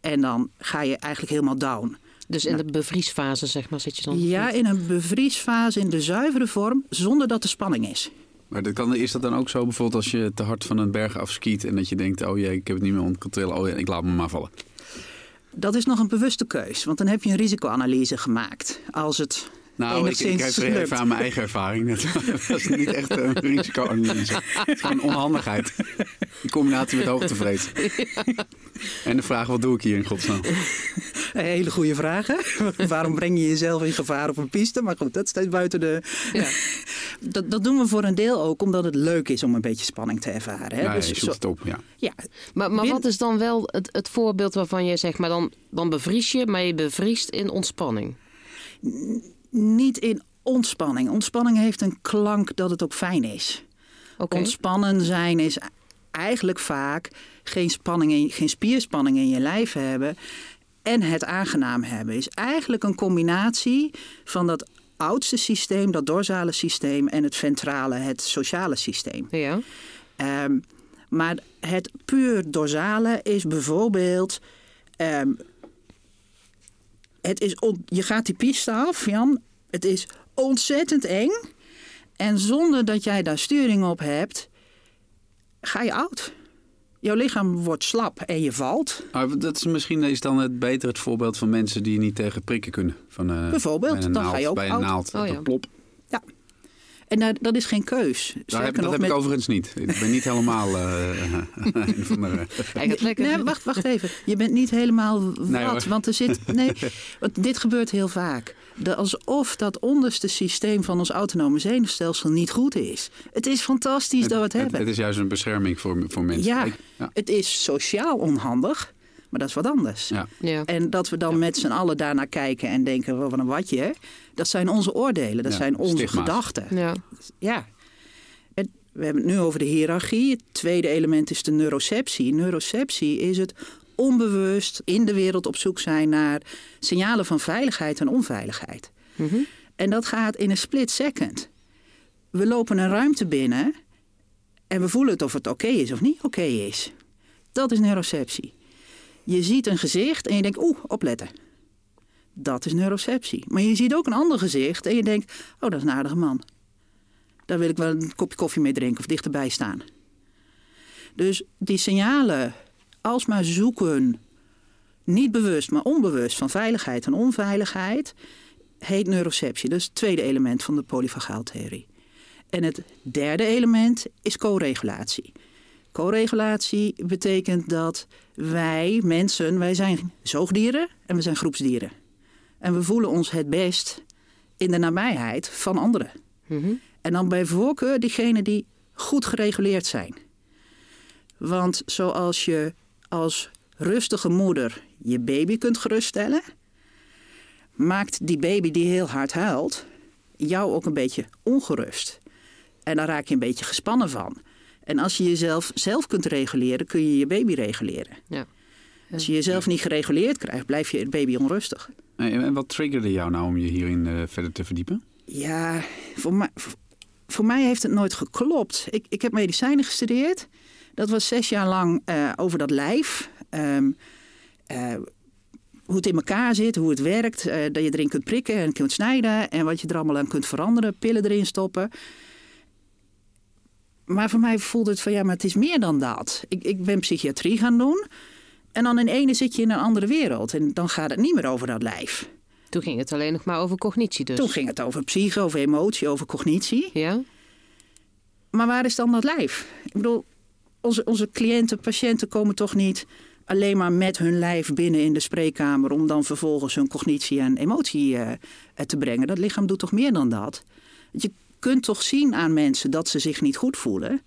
en 0.00 0.20
dan 0.20 0.50
ga 0.58 0.82
je 0.82 0.96
eigenlijk 0.96 1.32
helemaal 1.32 1.58
down. 1.58 1.96
Dus 2.28 2.44
in 2.44 2.56
de 2.56 2.64
bevriesfase, 2.64 3.46
zeg 3.46 3.70
maar, 3.70 3.80
zit 3.80 3.96
je 3.96 4.02
dan? 4.02 4.20
Ja, 4.20 4.50
in 4.50 4.66
een 4.66 4.86
bevriesfase 4.86 5.80
in 5.80 5.90
de 5.90 6.00
zuivere 6.00 6.46
vorm, 6.46 6.84
zonder 6.88 7.28
dat 7.28 7.42
er 7.42 7.48
spanning 7.48 7.88
is. 7.88 8.10
Maar 8.48 8.62
dat 8.62 8.72
kan, 8.72 8.94
is 8.94 9.12
dat 9.12 9.22
dan 9.22 9.34
ook 9.34 9.48
zo 9.48 9.64
bijvoorbeeld 9.64 10.04
als 10.04 10.10
je 10.10 10.32
te 10.34 10.42
hard 10.42 10.64
van 10.64 10.78
een 10.78 10.90
berg 10.90 11.18
afskiet 11.18 11.64
en 11.64 11.76
dat 11.76 11.88
je 11.88 11.96
denkt, 11.96 12.26
oh 12.26 12.38
jee, 12.38 12.54
ik 12.54 12.66
heb 12.66 12.76
het 12.76 12.84
niet 12.84 12.94
meer 12.94 13.02
onder 13.02 13.18
controle, 13.18 13.54
oh 13.54 13.68
ja, 13.68 13.74
ik 13.74 13.88
laat 13.88 14.04
me 14.04 14.10
maar 14.10 14.28
vallen? 14.28 14.50
Dat 15.52 15.74
is 15.74 15.84
nog 15.84 15.98
een 15.98 16.08
bewuste 16.08 16.44
keus, 16.44 16.84
want 16.84 16.98
dan 16.98 17.06
heb 17.06 17.22
je 17.22 17.30
een 17.30 17.36
risicoanalyse 17.36 18.16
gemaakt. 18.16 18.80
Als 18.90 19.18
het 19.18 19.50
nou, 19.74 20.08
ik, 20.08 20.18
ik 20.18 20.40
even 20.40 20.96
aan 20.96 21.08
mijn 21.08 21.20
eigen 21.20 21.42
ervaring. 21.42 21.88
Dat 21.88 22.58
is 22.58 22.68
niet 22.68 22.92
echt 22.92 23.10
een 23.10 23.32
risicoanalyse. 23.32 24.40
Het 24.42 24.68
is 24.68 24.80
gewoon 24.80 25.00
onhandigheid. 25.00 25.72
In 26.42 26.50
combinatie 26.50 26.98
met 26.98 27.06
hoogtevrees. 27.06 27.72
En 29.04 29.16
de 29.16 29.22
vraag, 29.22 29.46
wat 29.46 29.62
doe 29.62 29.74
ik 29.74 29.82
hier 29.82 29.96
in 29.96 30.04
godsnaam? 30.04 30.40
Een 31.32 31.44
hele 31.44 31.70
goede 31.70 31.94
vraag. 31.94 32.26
Waarom 32.88 33.14
breng 33.14 33.38
je 33.38 33.48
jezelf 33.48 33.82
in 33.82 33.92
gevaar 33.92 34.28
op 34.28 34.36
een 34.36 34.48
piste? 34.48 34.82
Maar 34.82 34.96
goed, 34.96 35.14
dat 35.14 35.28
staat 35.28 35.50
buiten 35.50 35.80
de... 35.80 36.02
Ja. 36.32 36.48
Dat, 37.20 37.50
dat 37.50 37.64
doen 37.64 37.78
we 37.78 37.86
voor 37.86 38.04
een 38.04 38.14
deel 38.14 38.42
ook 38.42 38.62
omdat 38.62 38.84
het 38.84 38.94
leuk 38.94 39.28
is 39.28 39.42
om 39.42 39.54
een 39.54 39.60
beetje 39.60 39.84
spanning 39.84 40.20
te 40.20 40.30
ervaren. 40.30 40.76
Hè? 40.76 40.82
Ja, 40.82 40.94
dus 40.94 41.08
je 41.08 41.14
zoekt 41.14 41.34
het 41.34 41.44
op, 41.44 41.60
ja. 41.64 41.78
ja. 41.96 42.14
Maar, 42.54 42.70
maar 42.70 42.86
wat 42.86 43.04
is 43.04 43.18
dan 43.18 43.38
wel 43.38 43.62
het, 43.66 43.88
het 43.92 44.08
voorbeeld 44.08 44.54
waarvan 44.54 44.84
je 44.84 44.96
zegt... 44.96 45.18
maar 45.18 45.28
dan, 45.28 45.52
dan 45.70 45.88
bevries 45.88 46.32
je, 46.32 46.46
maar 46.46 46.62
je 46.62 46.74
bevriest 46.74 47.28
in 47.28 47.50
ontspanning? 47.50 48.14
Niet 49.50 49.98
in 49.98 50.22
ontspanning. 50.42 51.10
Ontspanning 51.10 51.58
heeft 51.58 51.80
een 51.80 51.98
klank 52.02 52.56
dat 52.56 52.70
het 52.70 52.82
ook 52.82 52.94
fijn 52.94 53.24
is. 53.24 53.64
Okay. 54.18 54.40
Ontspannen 54.40 55.00
zijn 55.00 55.38
is 55.38 55.58
eigenlijk 56.10 56.58
vaak 56.58 57.10
geen, 57.42 57.70
spanning 57.70 58.12
in, 58.12 58.30
geen 58.30 58.48
spierspanning 58.48 59.16
in 59.16 59.28
je 59.28 59.40
lijf 59.40 59.72
hebben 59.72 60.16
en 60.82 61.02
het 61.02 61.24
aangenaam 61.24 61.82
hebben. 61.82 62.14
Is 62.14 62.28
eigenlijk 62.28 62.82
een 62.82 62.94
combinatie 62.94 63.90
van 64.24 64.46
dat 64.46 64.70
oudste 64.96 65.36
systeem, 65.36 65.90
dat 65.90 66.06
dorsale 66.06 66.52
systeem 66.52 67.08
en 67.08 67.22
het 67.22 67.36
ventrale, 67.36 67.94
het 67.94 68.20
sociale 68.20 68.76
systeem. 68.76 69.28
Ja. 69.30 69.58
Um, 70.44 70.62
maar 71.08 71.38
het 71.60 71.90
puur 72.04 72.50
dorsale 72.50 73.20
is 73.22 73.44
bijvoorbeeld 73.44 74.40
um, 74.96 75.38
het 77.22 77.40
is 77.40 77.56
je 77.84 78.02
gaat 78.02 78.26
die 78.26 78.34
piste 78.34 78.72
af, 78.72 79.06
Jan. 79.06 79.40
Het 79.70 79.84
is 79.84 80.08
ontzettend 80.34 81.04
eng. 81.04 81.30
En 82.16 82.38
zonder 82.38 82.84
dat 82.84 83.04
jij 83.04 83.22
daar 83.22 83.38
sturing 83.38 83.84
op 83.84 83.98
hebt, 83.98 84.48
ga 85.60 85.82
je 85.82 85.94
oud. 85.94 86.32
Jouw 87.00 87.14
lichaam 87.14 87.56
wordt 87.56 87.84
slap 87.84 88.20
en 88.20 88.40
je 88.40 88.52
valt. 88.52 89.02
Maar 89.12 89.38
dat 89.38 89.56
is 89.56 89.64
misschien 89.64 90.02
is 90.02 90.20
dan 90.20 90.38
het 90.38 90.58
beter 90.58 90.88
het 90.88 90.98
voorbeeld 90.98 91.38
van 91.38 91.48
mensen 91.48 91.82
die 91.82 91.98
niet 91.98 92.14
tegen 92.14 92.42
prikken 92.42 92.72
kunnen. 92.72 92.96
Van, 93.08 93.30
uh, 93.30 93.50
Bijvoorbeeld, 93.50 94.02
dan 94.02 94.10
naald, 94.10 94.30
ga 94.30 94.38
je 94.38 94.48
ook 94.48 94.54
bij 94.54 94.66
een 94.66 94.72
oud. 94.72 94.82
naald. 94.82 95.14
Oh, 95.14 95.26
ja. 95.26 95.40
Plop. 95.40 95.66
En 97.10 97.18
dat, 97.18 97.36
dat 97.40 97.56
is 97.56 97.64
geen 97.66 97.84
keus. 97.84 98.34
Daar 98.46 98.64
heb, 98.64 98.74
dat 98.74 98.82
nog 98.82 98.92
heb 98.92 99.00
met- 99.00 99.10
ik 99.10 99.16
overigens 99.16 99.46
niet. 99.46 99.72
Ik 99.76 99.98
ben 100.00 100.10
niet 100.10 100.24
helemaal 100.24 100.68
uh, 100.78 101.10
lekker. 103.02 103.24
Nee, 103.26 103.36
wacht, 103.42 103.64
wacht 103.64 103.84
even. 103.84 104.08
Je 104.24 104.36
bent 104.36 104.52
niet 104.52 104.70
helemaal 104.70 105.34
wat. 105.34 105.48
Nee, 105.48 105.66
want 105.88 106.06
er 106.06 106.14
zit. 106.14 106.38
Nee, 106.54 106.72
want 107.20 107.42
dit 107.42 107.58
gebeurt 107.58 107.90
heel 107.90 108.08
vaak. 108.08 108.54
De, 108.74 108.94
alsof 108.96 109.56
dat 109.56 109.78
onderste 109.78 110.28
systeem 110.28 110.84
van 110.84 110.98
ons 110.98 111.10
autonome 111.10 111.58
zenuwstelsel 111.58 112.30
niet 112.30 112.50
goed 112.50 112.74
is. 112.76 113.10
Het 113.32 113.46
is 113.46 113.60
fantastisch 113.60 114.28
dat 114.28 114.38
we 114.38 114.44
het 114.44 114.52
hebben. 114.52 114.78
Het, 114.80 114.88
is 114.88 114.96
juist 114.96 115.18
een 115.18 115.28
bescherming 115.28 115.80
voor, 115.80 116.04
voor 116.08 116.24
mensen. 116.24 116.44
Ja, 116.44 116.64
Ik- 116.64 116.74
ja. 116.96 117.10
het 117.12 117.28
is 117.28 117.62
sociaal 117.62 118.16
onhandig. 118.16 118.92
Maar 119.28 119.40
dat 119.40 119.48
is 119.48 119.54
wat 119.54 119.66
anders. 119.66 120.08
Ja. 120.08 120.26
Ja. 120.40 120.62
En 120.64 120.90
dat 120.90 121.08
we 121.08 121.16
dan 121.16 121.38
met 121.38 121.56
z'n 121.56 121.66
allen 121.66 121.96
daarnaar 121.96 122.26
kijken 122.26 122.68
en 122.68 122.84
denken, 122.84 123.18
"Wel, 123.18 123.30
wat 123.30 123.38
een 123.38 123.46
watje. 123.46 123.94
Dat 124.40 124.48
zijn 124.48 124.68
onze 124.68 124.94
oordelen, 124.94 125.42
dat 125.42 125.52
Ja, 125.52 125.58
zijn 125.58 125.76
onze 125.76 125.96
stigma's. 125.96 126.24
gedachten. 126.24 126.66
Ja. 126.76 126.94
Ja. 127.38 127.66
En 128.54 128.72
we 128.92 129.04
hebben 129.04 129.22
het 129.22 129.32
nu 129.32 129.38
over 129.38 129.58
de 129.58 129.64
hiërarchie. 129.64 130.30
Het 130.30 130.42
tweede 130.52 130.88
element 130.88 131.30
is 131.30 131.42
de 131.42 131.50
neuroceptie. 131.50 132.34
Neuroceptie 132.34 133.18
is 133.20 133.38
het 133.38 133.54
onbewust 133.94 134.82
in 134.84 135.04
de 135.04 135.14
wereld 135.14 135.46
op 135.46 135.56
zoek 135.56 135.78
zijn 135.80 136.08
naar 136.08 136.40
signalen 136.78 137.26
van 137.26 137.40
veiligheid 137.40 138.00
en 138.00 138.08
onveiligheid. 138.08 138.90
Mhm. 139.14 139.36
En 139.76 139.90
dat 139.90 140.06
gaat 140.06 140.36
in 140.36 140.50
een 140.50 140.56
split 140.56 140.90
second. 140.90 141.48
We 142.30 142.46
lopen 142.46 142.78
een 142.78 142.88
ruimte 142.90 143.26
binnen 143.26 143.74
en 144.66 144.80
we 144.80 144.88
voelen 144.88 145.12
het 145.12 145.22
of 145.22 145.32
het 145.32 145.46
oké 145.46 145.66
is 145.66 145.92
of 145.92 146.00
niet 146.00 146.22
oké 146.22 146.42
is. 146.42 146.92
Dat 147.52 147.72
is 147.72 147.78
neuroceptie. 147.78 148.52
Je 149.24 149.42
ziet 149.42 149.66
een 149.66 149.78
gezicht 149.78 150.26
en 150.26 150.36
je 150.36 150.42
denkt, 150.42 150.58
oeh, 150.62 150.78
opletten. 150.86 151.28
Dat 152.42 152.66
is 152.66 152.72
neuroceptie. 152.72 153.44
Maar 153.48 153.62
je 153.62 153.74
ziet 153.74 153.94
ook 153.94 154.06
een 154.06 154.12
ander 154.12 154.38
gezicht 154.38 154.86
en 154.86 154.96
je 154.96 155.02
denkt, 155.02 155.32
oh, 155.54 155.70
dat 155.70 155.74
is 155.74 155.82
een 155.82 155.90
aardige 155.90 156.16
man. 156.16 156.42
Daar 157.46 157.58
wil 157.58 157.68
ik 157.68 157.76
wel 157.76 157.90
een 157.90 158.14
kopje 158.16 158.36
koffie 158.36 158.62
mee 158.62 158.72
drinken 158.72 158.98
of 158.98 159.06
dichterbij 159.06 159.48
staan. 159.48 159.82
Dus 161.14 161.42
die 161.58 161.76
signalen, 161.76 162.54
alsmaar 163.00 163.44
zoeken, 163.44 164.20
niet 165.04 165.32
bewust, 165.32 165.70
maar 165.70 165.82
onbewust 165.82 166.36
van 166.36 166.50
veiligheid 166.50 167.06
en 167.06 167.12
onveiligheid, 167.12 168.14
heet 168.78 169.06
neuroceptie. 169.06 169.68
Dat 169.68 169.78
is 169.78 169.84
het 169.84 169.94
tweede 169.94 170.22
element 170.22 170.62
van 170.62 170.76
de 170.76 170.82
polyfagaaltheorie. 170.82 171.86
En 172.50 172.62
het 172.62 172.82
derde 173.02 173.44
element 173.44 174.06
is 174.22 174.36
co-regulatie. 174.36 175.32
Co-regulatie 175.92 176.94
betekent 177.06 177.68
dat 177.68 178.06
wij, 178.34 179.00
mensen, 179.04 179.58
wij 179.58 179.74
zijn 179.74 180.12
zoogdieren 180.22 180.88
en 181.06 181.16
we 181.16 181.22
zijn 181.22 181.36
groepsdieren. 181.36 181.90
En 182.60 182.74
we 182.74 182.82
voelen 182.82 183.10
ons 183.10 183.30
het 183.30 183.50
best 183.50 184.04
in 184.56 184.70
de 184.70 184.78
nabijheid 184.78 185.48
van 185.48 185.78
anderen. 185.78 186.10
Mhm. 186.46 186.72
En 187.00 187.12
dan 187.12 187.28
bij 187.28 187.44
voorkeur 187.44 188.00
diegenen 188.00 188.44
die 188.44 188.66
goed 188.92 189.24
gereguleerd 189.24 189.86
zijn. 189.86 190.14
Want 191.36 191.82
zoals 191.86 192.44
je 192.44 192.74
als 193.08 193.50
rustige 193.76 194.28
moeder 194.28 194.82
je 194.98 195.18
baby 195.18 195.58
kunt 195.58 195.78
geruststellen, 195.78 196.42
maakt 197.74 198.26
die 198.26 198.38
baby 198.38 198.70
die 198.70 198.86
heel 198.86 199.06
hard 199.06 199.32
huilt 199.32 199.86
jou 200.36 200.72
ook 200.72 200.86
een 200.86 200.94
beetje 200.94 201.24
ongerust. 201.42 202.20
En 202.82 202.96
daar 202.96 203.06
raak 203.06 203.26
je 203.26 203.34
een 203.34 203.40
beetje 203.40 203.64
gespannen 203.64 204.10
van. 204.10 204.36
En 204.84 204.98
als 204.98 205.16
je 205.16 205.24
jezelf 205.24 205.70
zelf 205.74 206.06
kunt 206.06 206.26
reguleren, 206.26 206.86
kun 206.86 207.00
je 207.00 207.18
je 207.18 207.26
baby 207.26 207.54
reguleren. 207.54 208.16
Ja. 208.26 208.46
Als 209.12 209.26
je 209.26 209.32
jezelf 209.32 209.66
niet 209.66 209.80
gereguleerd 209.80 210.38
krijgt, 210.38 210.66
blijf 210.66 210.90
je 210.90 211.08
baby 211.08 211.36
onrustig. 211.36 211.90
En 212.16 212.52
wat 212.52 212.68
triggerde 212.68 213.12
jou 213.12 213.30
nou 213.30 213.46
om 213.46 213.56
je 213.56 213.68
hierin 213.68 214.06
eh, 214.06 214.22
verder 214.26 214.52
te 214.52 214.64
verdiepen? 214.64 215.02
Ja, 215.24 215.82
voor 216.16 216.34
mij, 216.34 216.48
voor 217.26 217.44
mij 217.44 217.64
heeft 217.64 217.82
het 217.82 217.92
nooit 217.92 218.14
geklopt. 218.14 218.86
Ik, 218.90 219.06
ik 219.08 219.22
heb 219.22 219.32
medicijnen 219.32 219.84
gestudeerd. 219.84 220.48
Dat 220.94 221.10
was 221.10 221.26
zes 221.26 221.48
jaar 221.48 221.66
lang 221.66 222.02
eh, 222.04 222.32
over 222.36 222.58
dat 222.58 222.70
lijf. 222.70 223.30
Ehm, 223.48 223.90
eh, 224.66 224.94
hoe 225.84 225.96
het 225.96 226.06
in 226.06 226.14
elkaar 226.14 226.54
zit, 226.54 226.76
hoe 226.76 226.90
het 226.90 227.00
werkt. 227.00 227.44
dat 227.44 227.82
je 227.82 227.90
erin 227.90 228.08
kunt 228.08 228.24
prikken 228.24 228.54
en 228.54 228.72
kunt 228.72 228.92
snijden. 228.92 229.50
En 229.50 229.64
wat 229.64 229.80
je 229.80 229.88
er 229.88 229.96
allemaal 229.96 230.18
aan 230.18 230.28
kunt 230.28 230.46
veranderen. 230.46 230.98
Pillen 230.98 231.24
erin 231.24 231.46
stoppen. 231.46 231.90
Maar 234.04 234.30
voor 234.30 234.40
mij 234.40 234.58
voelde 234.58 234.90
het 234.90 235.00
van 235.00 235.12
ja, 235.12 235.22
maar 235.22 235.34
het 235.34 235.44
is 235.44 235.54
meer 235.54 235.80
dan 235.80 235.98
dat. 235.98 236.44
Ik, 236.48 236.64
ik 236.64 236.84
ben 236.84 237.00
psychiatrie 237.00 237.58
gaan 237.58 237.78
doen. 237.78 238.06
En 238.72 238.82
dan 238.82 238.98
in 238.98 239.08
ene 239.08 239.34
zit 239.34 239.56
je 239.56 239.62
in 239.62 239.70
een 239.70 239.78
andere 239.78 240.06
wereld. 240.06 240.54
En 240.54 240.72
dan 240.72 240.88
gaat 240.88 241.10
het 241.10 241.18
niet 241.18 241.34
meer 241.34 241.46
over 241.46 241.66
dat 241.66 241.82
lijf. 241.82 242.28
Toen 242.68 242.82
ging 242.82 242.98
het 242.98 243.12
alleen 243.12 243.32
nog 243.32 243.44
maar 243.44 243.60
over 243.60 243.76
cognitie 243.76 244.24
dus. 244.24 244.36
Toen 244.36 244.48
ging 244.48 244.68
het 244.68 244.80
over 244.80 245.04
psyche, 245.04 245.40
over 245.40 245.58
emotie, 245.58 246.08
over 246.08 246.26
cognitie. 246.26 246.90
Ja? 246.92 247.22
Maar 248.50 248.66
waar 248.66 248.84
is 248.84 248.94
dan 248.94 249.12
dat 249.12 249.24
lijf? 249.24 249.72
Ik 249.84 249.92
bedoel, 249.92 250.24
onze, 250.80 251.04
onze 251.04 251.28
cliënten, 251.32 251.80
patiënten 251.80 252.28
komen 252.28 252.54
toch 252.54 252.74
niet 252.74 253.06
alleen 253.44 253.76
maar 253.76 253.92
met 253.92 254.18
hun 254.18 254.38
lijf 254.38 254.74
binnen 254.74 255.00
in 255.00 255.12
de 255.12 255.20
spreekkamer 255.20 255.90
om 255.90 256.06
dan 256.06 256.24
vervolgens 256.24 256.74
hun 256.74 256.88
cognitie 256.88 257.40
en 257.40 257.56
emotie 257.56 258.16
eh, 258.16 258.32
te 258.86 258.96
brengen. 258.96 259.26
Dat 259.26 259.38
lichaam 259.38 259.66
doet 259.66 259.78
toch 259.78 259.92
meer 259.92 260.12
dan 260.12 260.28
dat? 260.28 260.62
Je 261.10 261.30
kunt 261.58 261.82
toch 261.82 262.02
zien 262.02 262.34
aan 262.34 262.52
mensen 262.52 262.90
dat 262.90 263.08
ze 263.08 263.18
zich 263.18 263.40
niet 263.40 263.56
goed 263.56 263.76
voelen. 263.76 264.22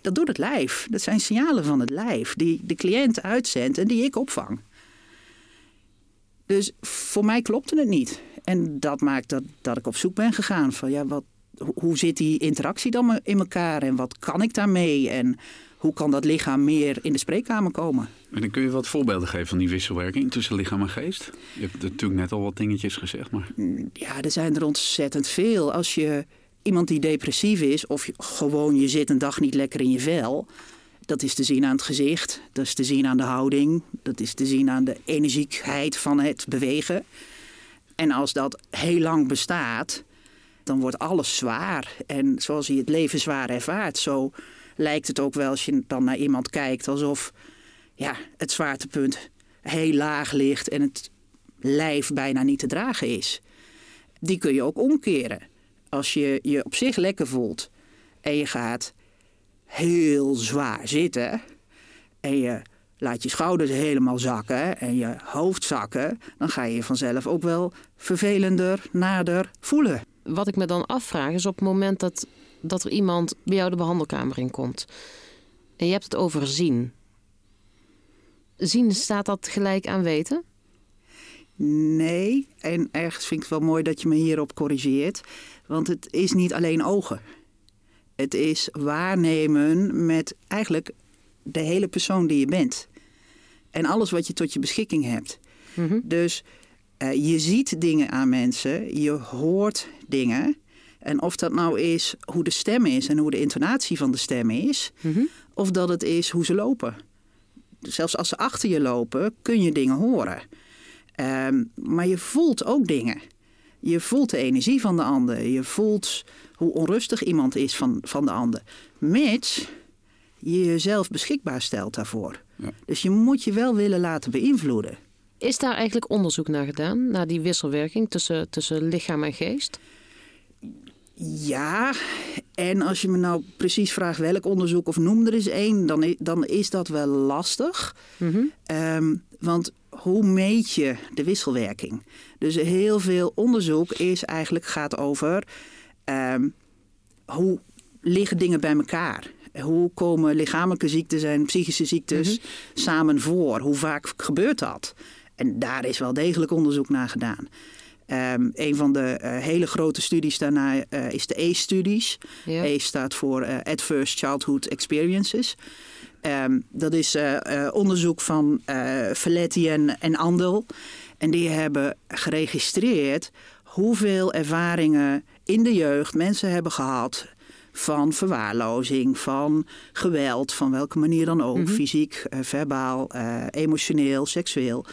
Dat 0.00 0.14
doet 0.14 0.28
het 0.28 0.38
lijf. 0.38 0.86
Dat 0.90 1.00
zijn 1.00 1.20
signalen 1.20 1.64
van 1.64 1.80
het 1.80 1.90
lijf 1.90 2.34
die 2.34 2.60
de 2.64 2.74
cliënt 2.74 3.22
uitzendt 3.22 3.78
en 3.78 3.86
die 3.86 4.04
ik 4.04 4.16
opvang. 4.16 4.60
Dus 6.46 6.72
voor 6.80 7.24
mij 7.24 7.42
klopte 7.42 7.76
het 7.78 7.88
niet. 7.88 8.20
En 8.44 8.80
dat 8.80 9.00
maakt 9.00 9.28
dat, 9.28 9.42
dat 9.60 9.76
ik 9.76 9.86
op 9.86 9.96
zoek 9.96 10.14
ben 10.14 10.32
gegaan 10.32 10.72
van 10.72 10.90
ja, 10.90 11.06
wat, 11.06 11.24
hoe- 11.74 11.98
zit 11.98 12.16
die 12.16 12.38
interactie 12.38 12.90
dan 12.90 13.20
in 13.22 13.38
elkaar 13.38 13.82
en 13.82 13.96
wat 13.96 14.18
kan 14.18 14.42
ik 14.42 14.54
daarmee 14.54 15.08
en 15.10 15.36
hoe 15.76 15.92
kan 15.92 16.10
dat 16.10 16.24
lichaam 16.24 16.64
meer 16.64 16.98
in 17.02 17.12
de 17.12 17.18
spreekkamer 17.18 17.70
komen? 17.70 18.08
En 18.32 18.40
dan 18.40 18.50
kun 18.50 18.62
je 18.62 18.70
wat 18.70 18.86
voorbeelden 18.88 19.28
geven 19.28 19.46
van 19.46 19.58
die 19.58 19.68
wisselwerking 19.68 20.30
tussen 20.30 20.56
lichaam 20.56 20.80
en 20.80 20.88
geest. 20.88 21.30
Je 21.54 21.60
hebt 21.60 21.82
natuurlijk 21.82 22.20
net 22.20 22.32
al 22.32 22.40
wat 22.40 22.56
dingetjes 22.56 22.96
gezegd, 22.96 23.30
maar 23.30 23.52
Ja, 23.92 24.20
er 24.22 24.30
zijn 24.30 24.56
er 24.56 24.64
ontzettend 24.64 25.28
veel. 25.28 25.72
Als 25.72 25.94
je 25.94 26.26
iemand 26.62 26.88
die 26.88 27.00
depressief 27.00 27.60
is 27.60 27.86
of 27.86 28.08
gewoon 28.16 28.76
je 28.76 28.88
zit 28.88 29.10
een 29.10 29.18
dag 29.18 29.40
niet 29.40 29.54
lekker 29.54 29.80
in 29.80 29.90
je 29.90 30.00
vel, 30.00 30.46
dat 31.06 31.22
is 31.22 31.34
te 31.34 31.42
zien 31.42 31.64
aan 31.64 31.72
het 31.72 31.82
gezicht, 31.82 32.40
dat 32.52 32.64
is 32.64 32.74
te 32.74 32.84
zien 32.84 33.06
aan 33.06 33.16
de 33.16 33.22
houding, 33.22 33.82
dat 34.02 34.20
is 34.20 34.34
te 34.34 34.46
zien 34.46 34.70
aan 34.70 34.84
de 34.84 34.96
energiekheid 35.04 35.96
van 35.96 36.20
het 36.20 36.44
bewegen. 36.48 37.04
En 37.94 38.10
als 38.10 38.32
dat 38.32 38.60
heel 38.70 39.00
lang 39.00 39.28
bestaat, 39.28 40.02
dan 40.62 40.80
wordt 40.80 40.98
alles 40.98 41.36
zwaar. 41.36 41.96
En 42.06 42.34
zoals 42.38 42.66
je 42.66 42.76
het 42.76 42.88
leven 42.88 43.18
zwaar 43.18 43.50
ervaart, 43.50 43.98
zo 43.98 44.32
lijkt 44.76 45.06
het 45.06 45.20
ook 45.20 45.34
wel 45.34 45.50
als 45.50 45.64
je 45.64 45.82
dan 45.86 46.04
naar 46.04 46.16
iemand 46.16 46.50
kijkt 46.50 46.88
alsof 46.88 47.32
ja, 47.94 48.16
het 48.36 48.52
zwaartepunt 48.52 49.30
heel 49.60 49.92
laag 49.92 50.32
ligt 50.32 50.68
en 50.68 50.80
het 50.80 51.10
lijf 51.60 52.10
bijna 52.12 52.42
niet 52.42 52.58
te 52.58 52.66
dragen 52.66 53.08
is. 53.08 53.40
Die 54.20 54.38
kun 54.38 54.54
je 54.54 54.62
ook 54.62 54.78
omkeren. 54.78 55.49
Als 55.90 56.14
je 56.14 56.38
je 56.42 56.64
op 56.64 56.74
zich 56.74 56.96
lekker 56.96 57.26
voelt 57.26 57.70
en 58.20 58.36
je 58.36 58.46
gaat 58.46 58.92
heel 59.64 60.34
zwaar 60.34 60.88
zitten 60.88 61.42
en 62.20 62.38
je 62.38 62.62
laat 62.98 63.22
je 63.22 63.28
schouders 63.28 63.70
helemaal 63.70 64.18
zakken 64.18 64.78
en 64.78 64.96
je 64.96 65.16
hoofd 65.24 65.64
zakken, 65.64 66.20
dan 66.38 66.48
ga 66.48 66.64
je 66.64 66.74
je 66.74 66.82
vanzelf 66.82 67.26
ook 67.26 67.42
wel 67.42 67.72
vervelender, 67.96 68.82
nader 68.92 69.50
voelen. 69.60 70.02
Wat 70.22 70.48
ik 70.48 70.56
me 70.56 70.66
dan 70.66 70.86
afvraag 70.86 71.32
is 71.32 71.46
op 71.46 71.54
het 71.54 71.64
moment 71.64 72.00
dat, 72.00 72.26
dat 72.60 72.84
er 72.84 72.90
iemand 72.90 73.34
bij 73.42 73.56
jou 73.56 73.70
de 73.70 73.76
behandelkamer 73.76 74.38
in 74.38 74.50
komt. 74.50 74.86
En 75.76 75.86
je 75.86 75.92
hebt 75.92 76.04
het 76.04 76.16
over 76.16 76.46
zien. 76.46 76.92
Zien 78.56 78.92
staat 78.92 79.26
dat 79.26 79.48
gelijk 79.48 79.86
aan 79.86 80.02
weten? 80.02 80.44
Nee, 81.66 82.46
en 82.58 82.88
ergens 82.90 83.26
vind 83.26 83.42
ik 83.42 83.48
het 83.48 83.58
wel 83.58 83.68
mooi 83.68 83.82
dat 83.82 84.02
je 84.02 84.08
me 84.08 84.14
hierop 84.14 84.54
corrigeert. 84.54 85.20
Want 85.66 85.86
het 85.86 86.06
is 86.10 86.32
niet 86.32 86.52
alleen 86.54 86.84
ogen. 86.84 87.20
Het 88.16 88.34
is 88.34 88.68
waarnemen 88.72 90.06
met 90.06 90.34
eigenlijk 90.48 90.90
de 91.42 91.60
hele 91.60 91.88
persoon 91.88 92.26
die 92.26 92.38
je 92.38 92.46
bent. 92.46 92.88
En 93.70 93.84
alles 93.84 94.10
wat 94.10 94.26
je 94.26 94.32
tot 94.32 94.52
je 94.52 94.58
beschikking 94.58 95.04
hebt. 95.04 95.38
Mhm. 95.74 96.00
Dus 96.02 96.44
eh, 96.96 97.12
je 97.30 97.38
ziet 97.38 97.80
dingen 97.80 98.10
aan 98.10 98.28
mensen, 98.28 99.00
je 99.00 99.10
hoort 99.10 99.88
dingen. 100.08 100.56
En 100.98 101.22
of 101.22 101.36
dat 101.36 101.52
nou 101.52 101.80
is 101.80 102.14
hoe 102.32 102.44
de 102.44 102.50
stem 102.50 102.86
is 102.86 103.08
en 103.08 103.18
hoe 103.18 103.30
de 103.30 103.40
intonatie 103.40 103.96
van 103.96 104.10
de 104.10 104.18
stem 104.18 104.50
is, 104.50 104.92
Mhm. 105.00 105.20
of 105.54 105.70
dat 105.70 105.88
het 105.88 106.02
is 106.02 106.30
hoe 106.30 106.44
ze 106.44 106.54
lopen. 106.54 106.96
Zelfs 107.80 108.16
als 108.16 108.28
ze 108.28 108.36
achter 108.36 108.68
je 108.68 108.80
lopen, 108.80 109.34
kun 109.42 109.62
je 109.62 109.72
dingen 109.72 109.96
horen. 109.96 110.42
Ehm, 111.14 111.64
maar 111.74 112.06
je 112.06 112.18
voelt 112.18 112.64
ook 112.64 112.86
dingen. 112.86 113.20
Je 113.80 114.00
voelt 114.00 114.30
de 114.30 114.36
energie 114.36 114.80
van 114.80 114.96
de 114.96 115.02
ander. 115.02 115.42
Je 115.42 115.64
voelt 115.64 116.24
hoe 116.54 116.72
onrustig 116.72 117.22
iemand 117.22 117.56
is 117.56 117.76
van, 117.76 117.98
van 118.02 118.24
de 118.24 118.30
ander. 118.30 118.62
Mits 118.98 119.68
je 120.38 120.64
jezelf 120.64 121.08
beschikbaar 121.08 121.62
stelt 121.62 121.94
daarvoor. 121.94 122.42
Ja. 122.56 122.70
Dus 122.84 123.02
je 123.02 123.10
moet 123.10 123.44
je 123.44 123.52
wel 123.52 123.74
willen 123.74 124.00
laten 124.00 124.30
beïnvloeden. 124.30 124.98
Is 125.38 125.58
daar 125.58 125.74
eigenlijk 125.74 126.10
onderzoek 126.10 126.48
naar 126.48 126.64
gedaan? 126.64 127.10
Naar 127.10 127.26
die 127.26 127.40
wisselwerking 127.40 128.10
tussen, 128.10 128.50
tussen 128.50 128.88
lichaam 128.88 129.24
en 129.24 129.32
geest? 129.32 129.78
Ja, 131.22 131.92
en 132.54 132.82
als 132.82 133.02
je 133.02 133.08
me 133.08 133.16
nou 133.16 133.42
precies 133.56 133.92
vraagt 133.92 134.18
welk 134.18 134.44
onderzoek 134.44 134.88
of 134.88 134.96
noem 134.96 135.26
er 135.26 135.34
eens 135.34 135.46
één, 135.46 135.86
dan, 135.86 136.14
dan 136.18 136.46
is 136.46 136.70
dat 136.70 136.88
wel 136.88 137.06
lastig. 137.06 137.96
Mhm. 138.16 138.42
Ehm, 138.64 139.14
want 139.38 139.72
hoe 140.02 140.26
meet 140.26 140.72
je 140.72 140.96
de 141.14 141.24
wisselwerking? 141.24 142.02
Dus 142.38 142.54
heel 142.54 143.00
veel 143.00 143.32
onderzoek 143.34 143.92
is 143.92 144.24
eigenlijk 144.24 144.64
gaat 144.64 144.96
over 144.96 145.46
ehm, 146.04 146.48
hoe 147.24 147.58
liggen 148.00 148.38
dingen 148.38 148.60
bij 148.60 148.74
elkaar. 148.74 149.30
Hoe 149.60 149.90
komen 149.94 150.34
lichamelijke 150.34 150.88
ziektes 150.88 151.22
en 151.22 151.44
psychische 151.44 151.84
ziektes 151.84 152.40
samen 152.74 153.20
voor? 153.20 153.60
Hoe 153.60 153.74
vaak 153.74 154.12
gebeurt 154.16 154.58
dat? 154.58 154.94
En 155.34 155.58
daar 155.58 155.84
is 155.84 155.98
wel 155.98 156.12
degelijk 156.12 156.50
onderzoek 156.50 156.88
naar 156.88 157.08
gedaan. 157.08 157.48
Um, 158.06 158.50
een 158.54 158.76
van 158.76 158.92
de 158.92 159.20
uh, 159.22 159.38
hele 159.38 159.66
grote 159.66 160.00
studies 160.00 160.38
daarna 160.38 160.84
uh, 160.90 161.12
is 161.12 161.26
de 161.26 161.36
ACE-studies. 161.36 162.18
Ja. 162.44 162.62
ACE 162.62 162.86
staat 162.86 163.14
voor 163.14 163.42
uh, 163.42 163.58
Adverse 163.62 164.16
Childhood 164.16 164.66
Experiences. 164.66 165.56
Um, 166.22 166.64
dat 166.68 166.94
is 166.94 167.16
onderzoek 167.72 168.20
van 168.20 168.60
Felletti 169.14 169.68
en, 169.68 170.00
en 170.00 170.16
Andel. 170.16 170.66
En 171.18 171.30
die 171.30 171.48
hebben 171.48 171.96
geregistreerd 172.08 173.30
hoeveel 173.62 174.32
ervaringen 174.32 175.24
in 175.44 175.62
de 175.62 175.74
jeugd 175.74 176.14
mensen 176.14 176.50
hebben 176.50 176.72
gehad 176.72 177.26
van 177.72 178.12
verwaarlozing, 178.12 179.18
van 179.18 179.66
geweld, 179.92 180.52
van 180.52 180.70
welke 180.70 180.98
manier 180.98 181.24
dan 181.24 181.42
ook, 181.42 181.56
mm 181.56 181.64
-hmm. 181.64 181.74
fysiek, 181.74 182.26
verbaal, 182.40 183.10
emotioneel, 183.50 184.26
seksueel 184.26 184.86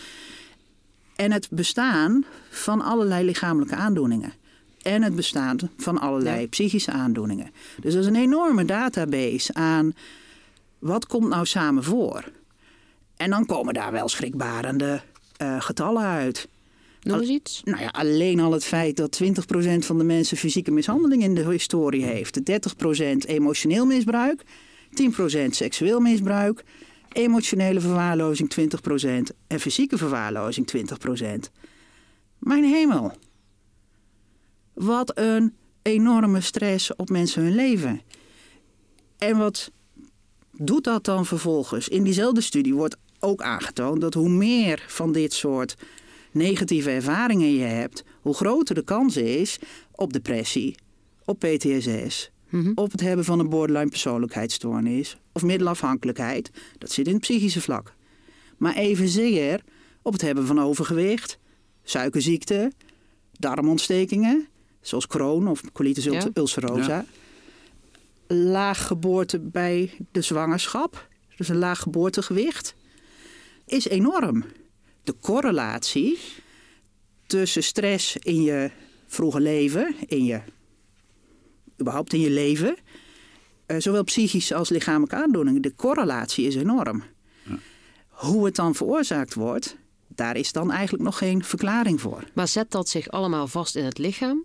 en 1.17 1.31
het 1.31 1.48
bestaan 1.51 2.25
van 2.50 2.81
allerlei 2.81 3.25
lichamelijke 3.25 3.75
aandoeningen. 3.75 4.34
En 4.81 5.03
het 5.03 5.15
bestaan 5.15 5.57
van 5.77 6.00
allerlei 6.00 6.41
ja. 6.41 6.48
psychische 6.48 6.91
aandoeningen. 6.91 7.51
Dus 7.81 7.93
dat 7.93 8.01
is 8.01 8.10
een 8.10 8.15
enorme 8.15 8.65
database 8.65 9.53
aan 9.53 9.93
wat 10.79 11.07
komt 11.07 11.27
nou 11.27 11.46
samen 11.46 11.84
voor. 11.84 12.31
En 13.15 13.29
dan 13.29 13.46
komen 13.46 13.74
daar 13.74 13.91
wel 13.91 14.07
schrikbarende 14.07 15.01
uh, 15.41 15.62
getallen 15.62 16.03
uit. 16.03 16.48
Nog 17.01 17.19
eens 17.19 17.29
iets? 17.29 17.62
Nou 17.63 17.81
ja, 17.81 17.88
alleen 17.88 18.39
al 18.39 18.51
het 18.51 18.63
feit 18.63 18.98
dat 18.98 19.19
20% 19.24 19.27
van 19.77 19.98
de 19.98 20.03
mensen 20.03 20.38
fysieke 20.38 20.72
mishandeling 20.72 21.24
in 21.24 21.36
de 21.36 21.50
historie 21.50 22.03
heeft. 22.03 22.39
30% 22.39 22.43
emotioneel 23.25 23.86
misbruik. 23.86 24.43
10% 25.01 25.48
seksueel 25.50 26.00
misbruik 26.00 26.63
emotionele 27.17 27.79
verwaarlozing 27.79 28.53
20% 29.31 29.36
en 29.48 29.60
fysieke 29.60 29.98
verwaarlozing 29.98 30.72
20%. 31.48 31.51
Mijn 32.38 32.63
hemel. 32.63 33.12
Wat 34.74 35.17
een 35.17 35.55
enorme 35.81 36.41
stress 36.41 36.96
op 36.96 37.10
mensen 37.10 37.41
hun 37.43 37.55
leven. 37.55 38.01
En 39.17 39.38
wat 39.38 39.72
doet 40.60 40.84
dat 40.84 41.04
dan 41.04 41.26
vervolgens? 41.26 41.88
In 41.88 42.04
diezelfde 42.04 42.42
studie 42.42 42.74
wordt 42.74 42.98
ook 43.20 43.42
aangetoond 43.42 44.02
dat 44.02 44.14
hoe 44.14 44.30
meer 44.30 44.86
van 44.88 45.12
dit 45.12 45.34
soort 45.34 45.76
negatieve 46.32 46.90
ervaringen 46.90 47.54
je 47.54 47.64
hebt, 47.64 48.04
hoe 48.22 48.34
groter 48.34 48.76
de 48.76 48.84
kans 48.84 49.18
is 49.18 49.60
op 49.92 50.14
depressie, 50.14 50.76
op 51.26 51.40
PTSS, 51.40 52.32
Mm-hmm. 52.50 52.72
Op 52.76 52.92
het 52.92 53.02
hebben 53.02 53.26
van 53.26 53.40
een 53.40 53.50
borderline 53.50 53.90
persoonlijkheidsstoornis 53.90 55.18
of 55.32 55.44
middelafhankelijkheid. 55.44 56.52
Dat 56.78 56.92
zit 56.92 57.08
in 57.08 57.14
het 57.14 57.22
psychische 57.22 57.62
vlak. 57.62 57.94
Maar 58.58 58.76
evenzeer 58.76 59.64
op 60.02 60.14
het 60.14 60.22
hebben 60.22 60.46
van 60.46 60.62
overgewicht, 60.62 61.40
suikerziekte, 61.84 62.72
darmontstekingen, 63.32 64.48
zoals 64.82 65.08
Crohn 65.08 65.48
of 65.48 65.62
colitis 65.74 66.04
ja. 66.04 66.28
ulcerosa. 66.34 66.96
Ja. 66.96 67.06
Laag 68.27 68.88
geboorte 68.88 69.39
bij 69.39 69.91
de 70.12 70.22
zwangerschap, 70.22 71.07
dus 71.36 71.50
een 71.50 71.57
laag 71.57 71.79
geboortegewicht, 71.79 72.75
is 73.65 73.88
enorm. 73.88 74.46
De 75.03 75.15
correlatie 75.22 76.19
tussen 77.27 77.63
stress 77.63 78.17
in 78.17 78.41
je 78.41 78.72
vroege 79.07 79.39
leven, 79.39 79.96
in 80.05 80.25
je 80.25 80.41
überhaupt 81.81 82.13
in 82.13 82.19
je 82.19 82.29
leven. 82.29 82.77
Uh, 83.67 83.77
zowel 83.79 84.03
psychische 84.03 84.55
als 84.55 84.69
lichamelijke 84.69 85.15
aandoeningen. 85.15 85.62
De 85.62 85.75
correlatie 85.75 86.48
is 86.48 86.55
enorm. 86.55 87.03
Ja. 87.43 87.60
Hoe 88.07 88.46
het 88.46 88.55
dan 88.55 88.75
veroorzaakt 88.75 89.34
wordt, 89.34 89.77
daar 90.07 90.36
is 90.36 90.51
dan 90.51 90.72
eigenlijk 90.72 91.03
nog 91.03 91.17
geen 91.17 91.43
verklaring 91.43 92.01
voor. 92.01 92.24
Maar 92.34 92.48
zet 92.48 92.72
dat 92.72 92.89
zich 92.89 93.10
allemaal 93.10 93.48
vast 93.48 93.75
in 93.75 93.86
het 93.86 93.98
lichaam? 93.98 94.43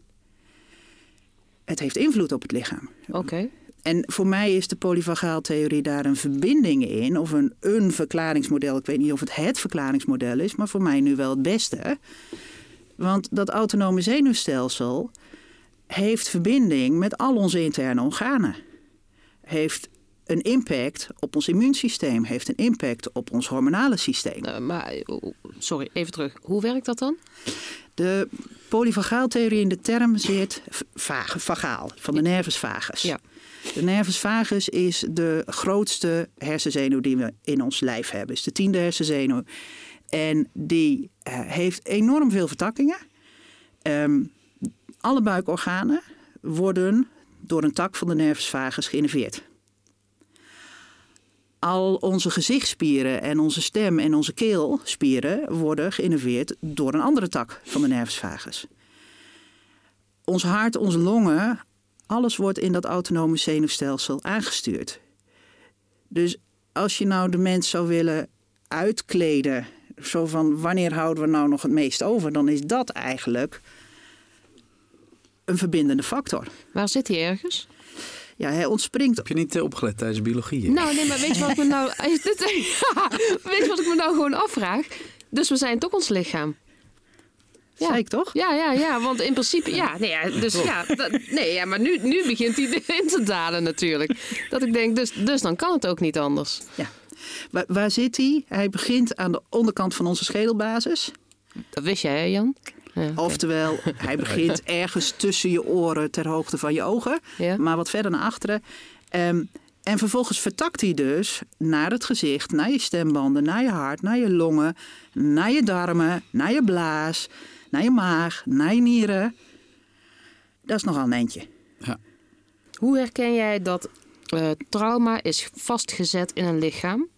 Het 1.64 1.78
heeft 1.78 1.96
invloed 1.96 2.32
op 2.32 2.42
het 2.42 2.52
lichaam. 2.52 2.90
Oké. 3.08 3.48
En 3.82 4.02
voor 4.06 4.26
mij 4.26 4.54
is 4.54 4.68
de 4.68 4.76
polyvagaaltheorie 4.76 5.82
daar 5.82 6.06
een 6.06 6.16
verbinding 6.16 6.88
in, 6.88 7.18
of 7.18 7.32
een, 7.32 7.54
een 7.60 7.92
verklaringsmodel. 7.92 8.76
Ik 8.76 8.86
weet 8.86 8.98
niet 8.98 9.12
of 9.12 9.20
het 9.20 9.34
het 9.34 9.58
verklaringsmodel 9.58 10.38
is, 10.38 10.54
maar 10.54 10.68
voor 10.68 10.82
mij 10.82 11.00
nu 11.00 11.16
wel 11.16 11.30
het 11.30 11.42
beste. 11.42 11.98
Want 12.96 13.28
dat 13.30 13.48
autonome 13.48 14.00
zenuwstelsel 14.00 15.10
heeft 15.86 16.28
verbinding 16.28 16.98
met 16.98 17.16
al 17.16 17.36
onze 17.36 17.64
interne 17.64 18.02
organen. 18.02 18.54
Heeft 19.40 19.88
een 20.24 20.40
impact 20.40 21.08
op 21.18 21.36
ons 21.36 21.48
immuunsysteem, 21.48 22.24
heeft 22.24 22.48
een 22.48 22.56
impact 22.56 23.12
op 23.12 23.32
ons 23.32 23.48
hormonale 23.48 23.96
systeem. 23.96 24.46
Uh, 24.46 24.58
maar, 24.58 24.94
sorry, 25.58 25.88
even 25.92 26.12
terug. 26.12 26.34
Hoe 26.42 26.60
werkt 26.60 26.86
dat 26.86 26.98
dan? 26.98 27.16
De 27.94 28.28
polyvagaaltheorie 28.68 29.60
in 29.60 29.68
de 29.68 29.80
term 29.80 30.16
zit 30.16 30.62
vage, 30.94 31.38
vagaal, 31.38 31.90
van 31.96 32.14
de 32.14 32.22
nervus 32.22 32.58
vagus. 32.58 33.02
Ja. 33.02 33.18
De 33.74 33.82
nervus 33.82 34.18
vagus 34.18 34.68
is 34.68 35.04
de 35.10 35.42
grootste 35.46 36.28
hersenzenuw 36.38 37.00
die 37.00 37.16
we 37.16 37.34
in 37.42 37.62
ons 37.62 37.80
lijf 37.80 38.10
hebben. 38.10 38.34
is 38.34 38.42
de 38.42 38.52
tiende 38.52 38.78
hersenzenuw. 38.78 39.42
En 40.08 40.48
die 40.52 41.10
uh, 41.28 41.40
heeft 41.40 41.86
enorm 41.86 42.30
veel 42.30 42.48
vertakkingen. 42.48 42.98
Um, 43.82 44.32
alle 45.00 45.22
buikorganen 45.22 46.02
worden 46.40 47.08
door 47.40 47.62
een 47.62 47.72
tak 47.72 47.96
van 47.96 48.08
de 48.08 48.14
nervus 48.14 48.48
vagus 48.48 48.88
geïnnerveerd. 48.88 49.42
Al 51.58 51.94
onze 51.94 52.30
gezichtspieren 52.30 53.22
en 53.22 53.38
onze 53.38 53.62
stem 53.62 53.98
en 53.98 54.14
onze 54.14 54.32
keelspieren 54.32 55.52
worden 55.54 55.92
geïnnerveerd 55.92 56.56
door 56.60 56.94
een 56.94 57.00
andere 57.00 57.28
tak 57.28 57.60
van 57.64 57.82
de 57.82 57.88
nervus 57.88 58.18
vagus. 58.18 58.66
Ons 60.24 60.42
hart, 60.42 60.76
onze 60.76 60.98
longen, 60.98 61.60
alles 62.12 62.36
wordt 62.36 62.58
in 62.58 62.72
dat 62.72 62.84
autonome 62.84 63.36
zenuwstelsel 63.36 64.22
aangestuurd. 64.22 65.00
Dus 66.08 66.36
als 66.72 66.98
je 66.98 67.06
nou 67.06 67.30
de 67.30 67.38
mens 67.38 67.70
zou 67.70 67.88
willen 67.88 68.28
uitkleden, 68.68 69.66
zo 70.02 70.26
van 70.26 70.60
wanneer 70.60 70.94
houden 70.94 71.24
we 71.24 71.30
nou 71.30 71.48
nog 71.48 71.62
het 71.62 71.70
meest 71.70 72.02
over, 72.02 72.32
dan 72.32 72.48
is 72.48 72.60
dat 72.60 72.90
eigenlijk 72.90 73.60
een 75.44 75.58
verbindende 75.58 76.02
factor. 76.02 76.46
Waar 76.72 76.88
zit 76.88 77.08
hij 77.08 77.24
ergens? 77.24 77.68
Ja, 78.36 78.50
hij 78.50 78.64
ontspringt. 78.64 79.16
Heb 79.16 79.26
je 79.26 79.34
niet 79.34 79.54
uh, 79.54 79.62
opgelet 79.62 79.98
tijdens 79.98 80.22
biologie? 80.22 80.70
Nou, 80.70 80.94
nee, 80.94 81.06
maar 81.06 81.18
weet 81.18 81.34
je 81.34 81.40
wat 81.40 81.50
ik 81.50 81.56
me 81.56 81.64
nou. 81.64 81.90
weet 81.96 83.58
je 83.58 83.66
wat 83.68 83.80
ik 83.80 83.86
me 83.86 83.94
nou 83.94 84.10
gewoon 84.10 84.34
afvraag? 84.34 84.86
Dus 85.30 85.48
we 85.48 85.56
zijn 85.56 85.78
toch 85.78 85.92
ons 85.92 86.08
lichaam. 86.08 86.56
Ja. 87.76 87.86
Zei 87.86 87.98
ik 87.98 88.08
toch? 88.08 88.30
Ja, 88.32 88.54
ja, 88.54 88.72
ja, 88.72 89.00
want 89.00 89.20
in 89.20 89.32
principe, 89.32 89.74
ja, 89.74 89.98
nee, 89.98 90.10
ja 90.10 90.30
dus 90.30 90.62
ja, 90.62 90.84
dat, 90.84 91.10
nee, 91.30 91.52
ja, 91.52 91.64
maar 91.64 91.80
nu, 91.80 91.98
nu 92.02 92.26
begint 92.26 92.56
hij 92.56 92.64
in 93.00 93.08
te 93.08 93.22
dalen 93.24 93.62
natuurlijk. 93.62 94.44
Dat 94.50 94.62
ik 94.62 94.72
denk, 94.72 94.96
dus, 94.96 95.12
dus 95.12 95.40
dan 95.40 95.56
kan 95.56 95.72
het 95.72 95.86
ook 95.86 96.00
niet 96.00 96.18
anders. 96.18 96.60
Ja. 96.74 96.86
Waar, 97.50 97.64
waar 97.66 97.90
zit 97.90 98.16
hij? 98.16 98.44
Hij 98.48 98.68
begint 98.68 99.16
aan 99.16 99.32
de 99.32 99.42
onderkant 99.48 99.94
van 99.94 100.06
onze 100.06 100.24
schedelbasis. 100.24 101.10
Dat 101.70 101.84
wist 101.84 102.02
jij, 102.02 102.18
hè, 102.18 102.24
Jan? 102.24 102.54
Ja, 102.94 103.12
Oftewel, 103.16 103.78
hij 103.96 104.16
begint 104.16 104.62
ergens 104.82 105.14
tussen 105.16 105.50
je 105.50 105.64
oren 105.64 106.10
ter 106.10 106.28
hoogte 106.28 106.58
van 106.58 106.74
je 106.74 106.82
ogen, 106.82 107.20
ja. 107.38 107.56
maar 107.56 107.76
wat 107.76 107.90
verder 107.90 108.10
naar 108.10 108.20
achteren. 108.20 108.62
Um, 109.16 109.50
en 109.82 109.98
vervolgens 109.98 110.40
vertakt 110.40 110.80
hij 110.80 110.94
dus 110.94 111.40
naar 111.56 111.90
het 111.90 112.04
gezicht, 112.04 112.52
naar 112.52 112.70
je 112.70 112.78
stembanden, 112.78 113.42
naar 113.42 113.62
je 113.62 113.70
hart, 113.70 114.02
naar 114.02 114.18
je 114.18 114.30
longen, 114.30 114.76
naar 115.12 115.50
je 115.50 115.62
darmen, 115.62 116.22
naar 116.30 116.52
je 116.52 116.64
blaas, 116.64 117.28
naar 117.72 117.82
je 117.82 117.90
maag, 117.90 118.42
naar 118.44 118.74
je 118.74 118.80
nieren. 118.80 119.36
Dat 120.64 120.76
is 120.76 120.82
nogal 120.82 121.04
een 121.04 121.12
eentje. 121.12 121.46
Ja. 121.78 121.98
Hoe 122.78 122.98
herken 122.98 123.34
jij 123.34 123.62
dat 123.62 123.88
uh, 124.34 124.50
trauma 124.68 125.22
is 125.22 125.48
vastgezet 125.54 126.32
in 126.32 126.44
een 126.44 126.58
lichaam? 126.58 127.08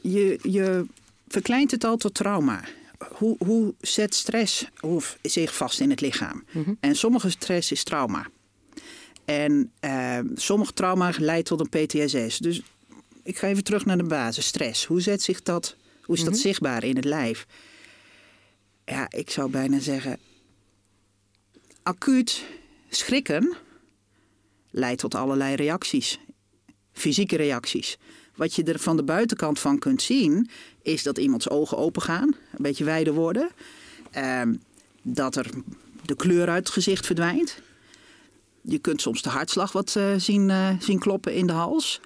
Je, 0.00 0.38
je 0.42 0.86
verkleint 1.28 1.70
het 1.70 1.84
al 1.84 1.96
tot 1.96 2.14
trauma 2.14 2.64
hoe, 2.98 3.36
hoe 3.38 3.74
zet 3.80 4.14
stress 4.14 4.66
zich 5.22 5.56
vast 5.56 5.80
in 5.80 5.90
het 5.90 6.00
lichaam? 6.00 6.44
Mhm. 6.50 6.72
En 6.80 6.96
sommige 6.96 7.30
stress 7.30 7.72
is 7.72 7.84
trauma. 7.84 8.26
En 9.24 9.72
uh, 9.80 10.18
sommige 10.34 10.72
trauma 10.72 11.12
leidt 11.18 11.46
tot 11.46 11.60
een 11.60 11.68
PTSS. 11.68 12.38
Dus 12.38 12.62
ik 13.22 13.38
ga 13.38 13.46
even 13.46 13.64
terug 13.64 13.84
naar 13.84 13.96
de 13.96 14.04
basis. 14.04 14.46
Stress. 14.46 14.84
Hoe 14.84 15.00
zet 15.00 15.22
zich 15.22 15.42
dat? 15.42 15.76
Hoe 16.02 16.16
is 16.16 16.24
dat 16.24 16.32
mhm. 16.32 16.40
zichtbaar 16.40 16.84
in 16.84 16.96
het 16.96 17.04
lijf? 17.04 17.46
Ja, 18.86 19.10
ik 19.10 19.30
zou 19.30 19.50
bijna 19.50 19.78
zeggen. 19.78 20.18
Acuut 21.82 22.44
schrikken 22.88 23.56
leidt 24.70 25.00
tot 25.00 25.14
allerlei 25.14 25.54
reacties. 25.54 26.18
Fysieke 26.92 27.36
reacties. 27.36 27.98
Wat 28.34 28.54
je 28.54 28.62
er 28.62 28.78
van 28.78 28.96
de 28.96 29.04
buitenkant 29.04 29.58
van 29.58 29.78
kunt 29.78 30.02
zien, 30.02 30.50
is 30.82 31.02
dat 31.02 31.18
iemands 31.18 31.48
ogen 31.48 31.76
open 31.78 32.02
gaan, 32.02 32.28
een 32.28 32.62
beetje 32.62 32.84
wijder 32.84 33.12
worden. 33.12 33.50
Uh, 34.16 34.42
dat 35.02 35.36
er 35.36 35.50
de 36.04 36.16
kleur 36.16 36.48
uit 36.48 36.64
het 36.64 36.72
gezicht 36.72 37.06
verdwijnt. 37.06 37.60
je 38.62 38.78
kunt 38.78 39.00
soms 39.00 39.22
de 39.22 39.28
hartslag 39.28 39.72
wat 39.72 39.96
eh, 39.96 40.14
zien, 40.16 40.50
eh, 40.50 40.70
zien 40.80 40.98
kloppen 40.98 41.34
in 41.34 41.46
de 41.46 41.52
hals. 41.52 42.00